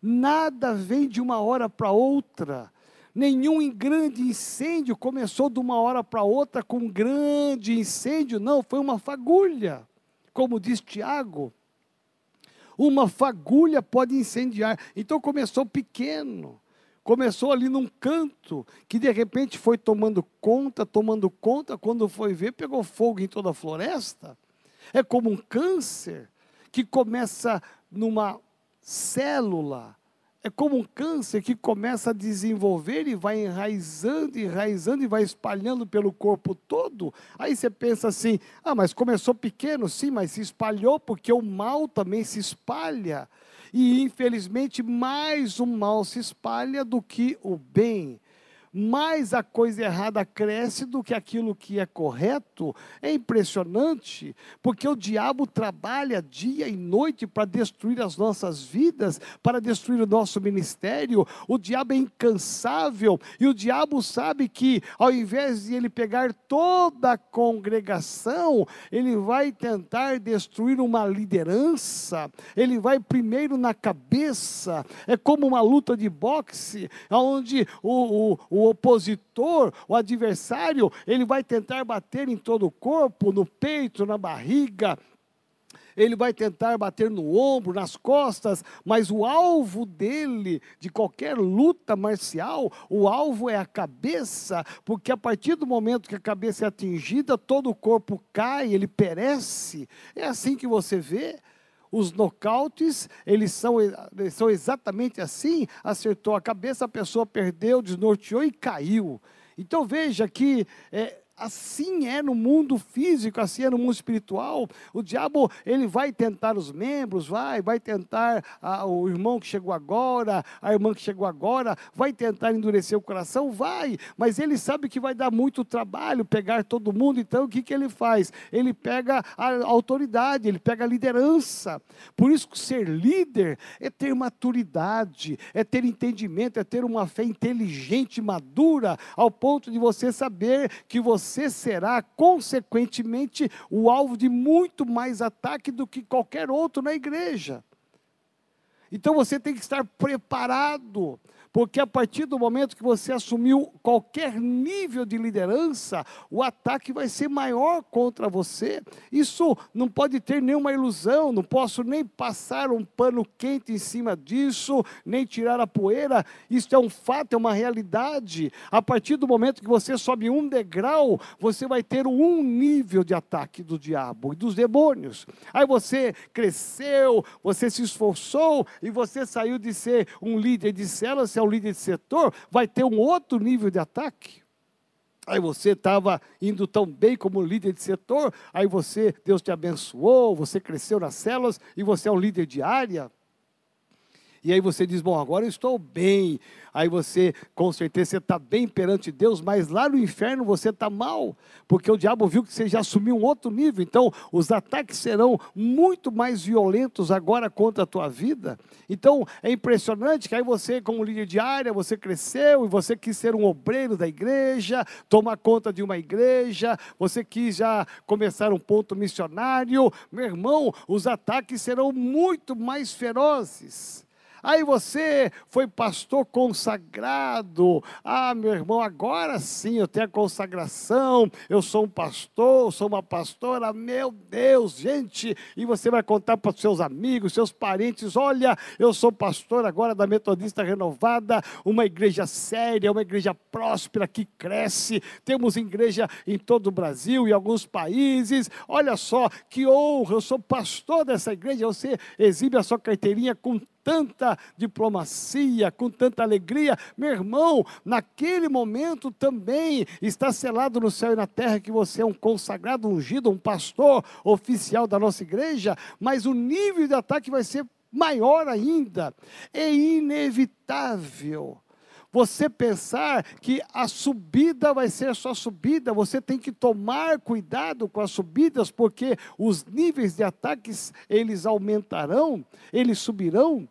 Nada 0.00 0.74
vem 0.74 1.08
de 1.08 1.20
uma 1.20 1.40
hora 1.40 1.68
para 1.68 1.90
outra. 1.90 2.70
Nenhum 3.14 3.70
grande 3.72 4.22
incêndio 4.22 4.94
começou 4.94 5.48
de 5.48 5.58
uma 5.58 5.80
hora 5.80 6.04
para 6.04 6.22
outra 6.22 6.62
com 6.62 6.76
um 6.76 6.88
grande 6.88 7.78
incêndio, 7.78 8.38
não, 8.38 8.62
foi 8.62 8.78
uma 8.78 8.98
fagulha. 8.98 9.88
Como 10.34 10.60
diz 10.60 10.82
Tiago, 10.82 11.50
uma 12.76 13.08
fagulha 13.08 13.82
pode 13.82 14.14
incendiar. 14.14 14.78
Então 14.94 15.20
começou 15.20 15.64
pequeno. 15.64 16.60
Começou 17.02 17.52
ali 17.52 17.68
num 17.68 17.86
canto, 17.86 18.66
que 18.88 18.98
de 18.98 19.10
repente 19.12 19.56
foi 19.58 19.78
tomando 19.78 20.24
conta, 20.40 20.84
tomando 20.84 21.30
conta, 21.30 21.78
quando 21.78 22.08
foi 22.08 22.34
ver, 22.34 22.50
pegou 22.50 22.82
fogo 22.82 23.20
em 23.20 23.28
toda 23.28 23.50
a 23.50 23.54
floresta. 23.54 24.36
É 24.92 25.04
como 25.04 25.30
um 25.30 25.36
câncer 25.36 26.28
que 26.72 26.84
começa 26.84 27.62
numa 27.88 28.40
célula, 28.80 29.96
é 30.46 30.50
como 30.50 30.76
um 30.76 30.84
câncer 30.84 31.42
que 31.42 31.56
começa 31.56 32.10
a 32.10 32.12
desenvolver 32.12 33.08
e 33.08 33.16
vai 33.16 33.44
enraizando, 33.44 34.38
enraizando 34.38 35.02
e 35.02 35.06
vai 35.08 35.24
espalhando 35.24 35.84
pelo 35.84 36.12
corpo 36.12 36.54
todo. 36.54 37.12
Aí 37.36 37.56
você 37.56 37.68
pensa 37.68 38.06
assim: 38.08 38.38
ah, 38.62 38.72
mas 38.72 38.94
começou 38.94 39.34
pequeno, 39.34 39.88
sim, 39.88 40.08
mas 40.08 40.30
se 40.30 40.40
espalhou 40.40 41.00
porque 41.00 41.32
o 41.32 41.42
mal 41.42 41.88
também 41.88 42.22
se 42.22 42.38
espalha. 42.38 43.28
E 43.72 44.00
infelizmente 44.00 44.84
mais 44.84 45.58
o 45.58 45.66
mal 45.66 46.04
se 46.04 46.20
espalha 46.20 46.84
do 46.84 47.02
que 47.02 47.36
o 47.42 47.56
bem 47.56 48.20
mais 48.76 49.32
a 49.32 49.42
coisa 49.42 49.84
errada 49.84 50.22
cresce 50.22 50.84
do 50.84 51.02
que 51.02 51.14
aquilo 51.14 51.54
que 51.54 51.80
é 51.80 51.86
correto. 51.86 52.76
É 53.00 53.10
impressionante, 53.10 54.36
porque 54.62 54.86
o 54.86 54.94
diabo 54.94 55.46
trabalha 55.46 56.20
dia 56.20 56.68
e 56.68 56.76
noite 56.76 57.26
para 57.26 57.46
destruir 57.46 58.02
as 58.02 58.18
nossas 58.18 58.62
vidas, 58.62 59.18
para 59.42 59.62
destruir 59.62 60.02
o 60.02 60.06
nosso 60.06 60.42
ministério. 60.42 61.26
O 61.48 61.56
diabo 61.56 61.94
é 61.94 61.96
incansável 61.96 63.18
e 63.40 63.46
o 63.46 63.54
diabo 63.54 64.02
sabe 64.02 64.46
que, 64.46 64.82
ao 64.98 65.10
invés 65.10 65.64
de 65.64 65.74
ele 65.74 65.88
pegar 65.88 66.34
toda 66.34 67.12
a 67.12 67.18
congregação, 67.18 68.66
ele 68.92 69.16
vai 69.16 69.52
tentar 69.52 70.18
destruir 70.18 70.80
uma 70.80 71.06
liderança, 71.06 72.30
ele 72.54 72.78
vai 72.78 73.00
primeiro 73.00 73.56
na 73.56 73.72
cabeça. 73.72 74.84
É 75.06 75.16
como 75.16 75.46
uma 75.46 75.62
luta 75.62 75.96
de 75.96 76.10
boxe, 76.10 76.90
onde 77.10 77.66
o, 77.82 78.34
o, 78.50 78.65
o 78.65 78.65
opositor, 78.66 79.72
o 79.88 79.94
adversário, 79.94 80.90
ele 81.06 81.24
vai 81.24 81.42
tentar 81.42 81.84
bater 81.84 82.28
em 82.28 82.36
todo 82.36 82.66
o 82.66 82.70
corpo, 82.70 83.32
no 83.32 83.44
peito, 83.46 84.06
na 84.06 84.18
barriga, 84.18 84.98
ele 85.96 86.14
vai 86.14 86.32
tentar 86.32 86.76
bater 86.76 87.10
no 87.10 87.36
ombro, 87.36 87.72
nas 87.72 87.96
costas, 87.96 88.62
mas 88.84 89.10
o 89.10 89.24
alvo 89.24 89.86
dele, 89.86 90.60
de 90.78 90.90
qualquer 90.90 91.36
luta 91.36 91.96
marcial, 91.96 92.70
o 92.90 93.08
alvo 93.08 93.48
é 93.48 93.56
a 93.56 93.64
cabeça, 93.64 94.62
porque 94.84 95.10
a 95.10 95.16
partir 95.16 95.54
do 95.54 95.66
momento 95.66 96.08
que 96.08 96.14
a 96.14 96.20
cabeça 96.20 96.66
é 96.66 96.68
atingida, 96.68 97.38
todo 97.38 97.70
o 97.70 97.74
corpo 97.74 98.22
cai, 98.32 98.74
ele 98.74 98.86
perece. 98.86 99.88
É 100.14 100.26
assim 100.26 100.56
que 100.56 100.66
você 100.66 100.98
vê. 100.98 101.38
Os 101.96 102.12
nocautes, 102.12 103.08
eles 103.26 103.52
são, 103.52 103.80
eles 103.80 104.34
são 104.34 104.50
exatamente 104.50 105.18
assim: 105.18 105.66
acertou 105.82 106.34
a 106.34 106.42
cabeça, 106.42 106.84
a 106.84 106.88
pessoa 106.88 107.24
perdeu, 107.24 107.80
desnorteou 107.80 108.44
e 108.44 108.52
caiu. 108.52 109.18
Então 109.56 109.86
veja 109.86 110.28
que 110.28 110.66
é, 110.92 111.16
Assim 111.38 112.06
é 112.06 112.22
no 112.22 112.34
mundo 112.34 112.78
físico, 112.78 113.42
assim 113.42 113.64
é 113.64 113.68
no 113.68 113.76
mundo 113.76 113.92
espiritual. 113.92 114.66
O 114.94 115.02
diabo, 115.02 115.50
ele 115.66 115.86
vai 115.86 116.10
tentar 116.10 116.56
os 116.56 116.72
membros, 116.72 117.28
vai, 117.28 117.60
vai 117.60 117.78
tentar 117.78 118.42
ah, 118.62 118.86
o 118.86 119.06
irmão 119.06 119.38
que 119.38 119.46
chegou 119.46 119.74
agora, 119.74 120.42
a 120.62 120.72
irmã 120.72 120.94
que 120.94 121.02
chegou 121.02 121.26
agora, 121.26 121.76
vai 121.94 122.10
tentar 122.10 122.54
endurecer 122.54 122.96
o 122.96 123.02
coração, 123.02 123.52
vai, 123.52 123.98
mas 124.16 124.38
ele 124.38 124.56
sabe 124.56 124.88
que 124.88 124.98
vai 124.98 125.14
dar 125.14 125.30
muito 125.30 125.62
trabalho 125.62 126.24
pegar 126.24 126.64
todo 126.64 126.90
mundo, 126.90 127.20
então 127.20 127.44
o 127.44 127.48
que, 127.48 127.62
que 127.62 127.74
ele 127.74 127.90
faz? 127.90 128.32
Ele 128.50 128.72
pega 128.72 129.22
a 129.36 129.62
autoridade, 129.66 130.48
ele 130.48 130.58
pega 130.58 130.84
a 130.84 130.88
liderança. 130.88 131.82
Por 132.16 132.32
isso 132.32 132.48
que 132.48 132.58
ser 132.58 132.88
líder 132.88 133.58
é 133.78 133.90
ter 133.90 134.14
maturidade, 134.14 135.38
é 135.52 135.62
ter 135.62 135.84
entendimento, 135.84 136.58
é 136.58 136.64
ter 136.64 136.82
uma 136.82 137.06
fé 137.06 137.24
inteligente, 137.24 138.22
madura, 138.22 138.98
ao 139.14 139.30
ponto 139.30 139.70
de 139.70 139.78
você 139.78 140.10
saber 140.10 140.70
que 140.88 140.98
você 140.98 141.25
você 141.26 141.50
será, 141.50 142.00
consequentemente, 142.00 143.50
o 143.70 143.90
alvo 143.90 144.16
de 144.16 144.28
muito 144.28 144.86
mais 144.86 145.20
ataque 145.20 145.70
do 145.70 145.86
que 145.86 146.02
qualquer 146.02 146.50
outro 146.50 146.82
na 146.82 146.94
igreja. 146.94 147.62
Então 148.90 149.14
você 149.14 149.38
tem 149.38 149.52
que 149.52 149.60
estar 149.60 149.84
preparado 149.84 151.18
porque 151.56 151.80
a 151.80 151.86
partir 151.86 152.26
do 152.26 152.38
momento 152.38 152.76
que 152.76 152.82
você 152.82 153.14
assumiu 153.14 153.72
qualquer 153.82 154.38
nível 154.38 155.06
de 155.06 155.16
liderança, 155.16 156.04
o 156.30 156.42
ataque 156.42 156.92
vai 156.92 157.08
ser 157.08 157.30
maior 157.30 157.82
contra 157.82 158.28
você. 158.28 158.82
Isso 159.10 159.56
não 159.72 159.88
pode 159.88 160.20
ter 160.20 160.42
nenhuma 160.42 160.70
ilusão, 160.70 161.32
não 161.32 161.42
posso 161.42 161.82
nem 161.82 162.04
passar 162.04 162.70
um 162.70 162.84
pano 162.84 163.24
quente 163.38 163.72
em 163.72 163.78
cima 163.78 164.14
disso, 164.14 164.84
nem 165.02 165.24
tirar 165.24 165.58
a 165.58 165.66
poeira. 165.66 166.26
Isso 166.50 166.74
é 166.74 166.78
um 166.78 166.90
fato, 166.90 167.32
é 167.32 167.38
uma 167.38 167.54
realidade. 167.54 168.52
A 168.70 168.82
partir 168.82 169.16
do 169.16 169.26
momento 169.26 169.62
que 169.62 169.66
você 169.66 169.96
sobe 169.96 170.28
um 170.28 170.46
degrau, 170.46 171.18
você 171.40 171.66
vai 171.66 171.82
ter 171.82 172.06
um 172.06 172.42
nível 172.42 173.02
de 173.02 173.14
ataque 173.14 173.62
do 173.62 173.78
diabo 173.78 174.34
e 174.34 174.36
dos 174.36 174.54
demônios. 174.54 175.26
Aí 175.54 175.66
você 175.66 176.12
cresceu, 176.34 177.24
você 177.42 177.70
se 177.70 177.80
esforçou 177.80 178.66
e 178.82 178.90
você 178.90 179.24
saiu 179.24 179.58
de 179.58 179.72
ser 179.72 180.06
um 180.20 180.38
líder 180.38 180.72
de 180.72 180.86
célula, 180.86 181.26
você 181.26 181.38
é 181.38 181.45
um 181.46 181.50
líder 181.50 181.72
de 181.72 181.78
setor, 181.78 182.34
vai 182.50 182.66
ter 182.66 182.84
um 182.84 182.98
outro 182.98 183.38
nível 183.38 183.70
de 183.70 183.78
ataque. 183.78 184.42
Aí 185.26 185.40
você 185.40 185.70
estava 185.70 186.20
indo 186.40 186.66
tão 186.66 186.86
bem 186.86 187.16
como 187.16 187.42
líder 187.42 187.72
de 187.72 187.82
setor, 187.82 188.32
aí 188.52 188.66
você, 188.66 189.12
Deus 189.24 189.42
te 189.42 189.50
abençoou, 189.50 190.36
você 190.36 190.60
cresceu 190.60 191.00
nas 191.00 191.16
células 191.16 191.58
e 191.76 191.82
você 191.82 192.08
é 192.08 192.12
um 192.12 192.18
líder 192.18 192.46
de 192.46 192.62
área. 192.62 193.10
E 194.46 194.52
aí 194.52 194.60
você 194.60 194.86
diz: 194.86 195.02
Bom, 195.02 195.18
agora 195.18 195.44
eu 195.44 195.48
estou 195.48 195.76
bem. 195.76 196.38
Aí 196.72 196.88
você, 196.88 197.34
com 197.52 197.72
certeza, 197.72 198.18
está 198.18 198.38
bem 198.38 198.68
perante 198.68 199.10
Deus, 199.10 199.40
mas 199.40 199.66
lá 199.66 199.88
no 199.88 199.98
inferno 199.98 200.44
você 200.44 200.68
está 200.68 200.88
mal, 200.88 201.36
porque 201.66 201.90
o 201.90 201.96
diabo 201.96 202.28
viu 202.28 202.44
que 202.44 202.52
você 202.52 202.68
já 202.68 202.78
assumiu 202.78 203.16
um 203.16 203.24
outro 203.24 203.50
nível. 203.50 203.82
Então, 203.82 204.12
os 204.30 204.52
ataques 204.52 204.98
serão 204.98 205.36
muito 205.52 206.12
mais 206.12 206.44
violentos 206.44 207.10
agora 207.10 207.50
contra 207.50 207.82
a 207.82 207.86
tua 207.86 208.08
vida. 208.08 208.56
Então, 208.88 209.26
é 209.42 209.50
impressionante 209.50 210.28
que 210.28 210.34
aí 210.36 210.44
você, 210.44 210.80
como 210.80 211.02
líder 211.02 211.26
de 211.26 211.40
área, 211.40 211.72
você 211.72 211.96
cresceu 211.96 212.64
e 212.64 212.68
você 212.68 212.96
quis 212.96 213.16
ser 213.16 213.34
um 213.34 213.46
obreiro 213.46 213.96
da 213.96 214.06
igreja, 214.06 214.84
tomar 215.08 215.38
conta 215.38 215.72
de 215.72 215.82
uma 215.82 215.98
igreja, 215.98 216.78
você 216.96 217.24
quis 217.24 217.56
já 217.56 217.84
começar 218.06 218.52
um 218.52 218.60
ponto 218.60 218.94
missionário. 218.94 219.90
Meu 220.12 220.26
irmão, 220.26 220.72
os 220.86 221.08
ataques 221.08 221.62
serão 221.62 221.90
muito 221.90 222.54
mais 222.54 222.92
ferozes. 222.92 224.05
Aí 224.46 224.62
você 224.62 225.32
foi 225.48 225.66
pastor 225.66 226.24
consagrado. 226.24 227.82
Ah, 228.04 228.32
meu 228.32 228.52
irmão, 228.52 228.80
agora 228.80 229.40
sim 229.40 229.78
eu 229.78 229.88
tenho 229.88 230.06
a 230.06 230.08
consagração. 230.08 231.28
Eu 231.48 231.60
sou 231.60 231.82
um 231.82 231.88
pastor, 231.88 232.72
sou 232.72 232.86
uma 232.86 233.02
pastora. 233.02 233.72
Meu 233.72 234.12
Deus, 234.12 234.78
gente. 234.78 235.36
E 235.56 235.66
você 235.66 235.90
vai 235.90 236.00
contar 236.00 236.36
para 236.36 236.52
os 236.52 236.60
seus 236.60 236.80
amigos, 236.80 237.32
seus 237.32 237.50
parentes: 237.50 238.14
olha, 238.14 238.56
eu 238.78 238.94
sou 238.94 239.10
pastor 239.10 239.66
agora 239.66 239.96
da 239.96 240.06
Metodista 240.06 240.62
Renovada, 240.62 241.42
uma 241.64 241.84
igreja 241.84 242.24
séria, 242.24 242.92
uma 242.92 243.02
igreja 243.02 243.34
próspera 243.34 244.06
que 244.06 244.26
cresce. 244.38 245.02
Temos 245.24 245.56
igreja 245.56 246.08
em 246.24 246.38
todo 246.38 246.68
o 246.68 246.70
Brasil 246.70 247.26
e 247.26 247.32
alguns 247.32 247.66
países. 247.66 248.48
Olha 248.68 248.96
só 248.96 249.28
que 249.50 249.66
honra, 249.66 250.14
eu 250.14 250.20
sou 250.20 250.38
pastor 250.38 251.04
dessa 251.04 251.32
igreja. 251.32 251.66
Você 251.66 251.98
exibe 252.16 252.56
a 252.56 252.62
sua 252.62 252.78
carteirinha 252.78 253.34
com 253.34 253.60
tanta 253.86 254.36
diplomacia, 254.56 255.70
com 255.70 255.88
tanta 255.88 256.24
alegria. 256.24 256.76
Meu 256.96 257.10
irmão, 257.10 257.64
naquele 257.84 258.48
momento 258.48 259.12
também 259.12 259.86
está 260.02 260.32
selado 260.32 260.80
no 260.80 260.90
céu 260.90 261.12
e 261.12 261.16
na 261.16 261.28
terra 261.28 261.60
que 261.60 261.70
você 261.70 262.02
é 262.02 262.04
um 262.04 262.12
consagrado, 262.12 262.88
ungido, 262.88 263.30
um 263.30 263.38
pastor 263.38 264.04
oficial 264.24 264.88
da 264.88 264.98
nossa 264.98 265.22
igreja, 265.22 265.76
mas 266.00 266.26
o 266.26 266.34
nível 266.34 266.88
de 266.88 266.94
ataque 266.94 267.30
vai 267.30 267.44
ser 267.44 267.64
maior 267.92 268.48
ainda. 268.48 269.14
É 269.54 269.72
inevitável 269.72 271.58
você 272.16 272.48
pensar 272.48 273.22
que 273.42 273.60
a 273.74 273.86
subida 273.86 274.72
vai 274.72 274.88
ser 274.88 275.14
só 275.14 275.34
subida, 275.34 275.92
você 275.92 276.18
tem 276.18 276.38
que 276.38 276.50
tomar 276.50 277.20
cuidado 277.20 277.86
com 277.88 278.00
as 278.00 278.10
subidas, 278.10 278.70
porque 278.70 279.18
os 279.36 279.66
níveis 279.66 280.16
de 280.16 280.24
ataques 280.24 280.94
eles 281.10 281.44
aumentarão, 281.44 282.42
eles 282.72 282.98
subirão. 282.98 283.68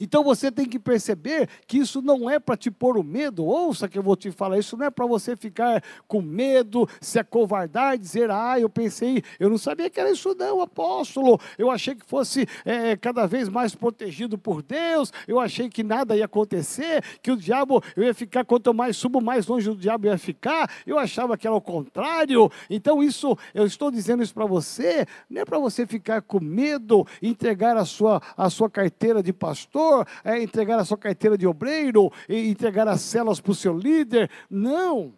Então 0.00 0.22
você 0.22 0.50
tem 0.50 0.66
que 0.66 0.78
perceber 0.78 1.48
que 1.66 1.78
isso 1.78 2.00
não 2.00 2.28
é 2.28 2.38
para 2.38 2.56
te 2.56 2.70
pôr 2.70 2.96
o 2.96 3.02
medo, 3.02 3.44
ouça 3.44 3.88
que 3.88 3.98
eu 3.98 4.02
vou 4.02 4.16
te 4.16 4.30
falar, 4.30 4.58
isso 4.58 4.76
não 4.76 4.86
é 4.86 4.90
para 4.90 5.06
você 5.06 5.36
ficar 5.36 5.82
com 6.06 6.22
medo, 6.22 6.88
se 7.00 7.18
acovardar, 7.18 7.98
dizer, 7.98 8.30
ah, 8.30 8.58
eu 8.58 8.68
pensei, 8.68 9.22
eu 9.40 9.50
não 9.50 9.58
sabia 9.58 9.90
que 9.90 9.98
era 9.98 10.10
isso 10.10 10.34
não, 10.38 10.60
apóstolo, 10.60 11.40
eu 11.56 11.70
achei 11.70 11.94
que 11.94 12.06
fosse 12.06 12.46
é, 12.64 12.96
cada 12.96 13.26
vez 13.26 13.48
mais 13.48 13.74
protegido 13.74 14.38
por 14.38 14.62
Deus, 14.62 15.12
eu 15.26 15.40
achei 15.40 15.68
que 15.68 15.82
nada 15.82 16.16
ia 16.16 16.26
acontecer, 16.26 17.02
que 17.20 17.30
o 17.30 17.36
diabo, 17.36 17.82
eu 17.96 18.04
ia 18.04 18.14
ficar, 18.14 18.44
quanto 18.44 18.72
mais 18.72 18.96
subo, 18.96 19.20
mais 19.20 19.46
longe 19.46 19.68
do 19.68 19.76
diabo 19.76 20.06
ia 20.06 20.18
ficar, 20.18 20.70
eu 20.86 20.98
achava 20.98 21.36
que 21.36 21.46
era 21.46 21.56
o 21.56 21.60
contrário, 21.60 22.50
então 22.70 23.02
isso, 23.02 23.36
eu 23.52 23.66
estou 23.66 23.90
dizendo 23.90 24.22
isso 24.22 24.34
para 24.34 24.46
você, 24.46 25.06
não 25.28 25.42
é 25.42 25.44
para 25.44 25.58
você 25.58 25.86
ficar 25.86 26.22
com 26.22 26.40
medo, 26.40 27.06
entregar 27.22 27.76
a 27.76 27.84
sua, 27.84 28.22
a 28.36 28.48
sua 28.48 28.70
carteira 28.70 29.22
de 29.22 29.32
pastor, 29.32 29.87
pastor, 29.88 30.06
é 30.24 30.42
entregar 30.42 30.78
a 30.78 30.84
sua 30.84 30.98
carteira 30.98 31.36
de 31.36 31.46
obreiro, 31.46 32.12
entregar 32.28 32.86
as 32.88 33.00
celas 33.00 33.40
para 33.40 33.52
o 33.52 33.54
seu 33.54 33.76
líder. 33.76 34.30
Não. 34.50 35.14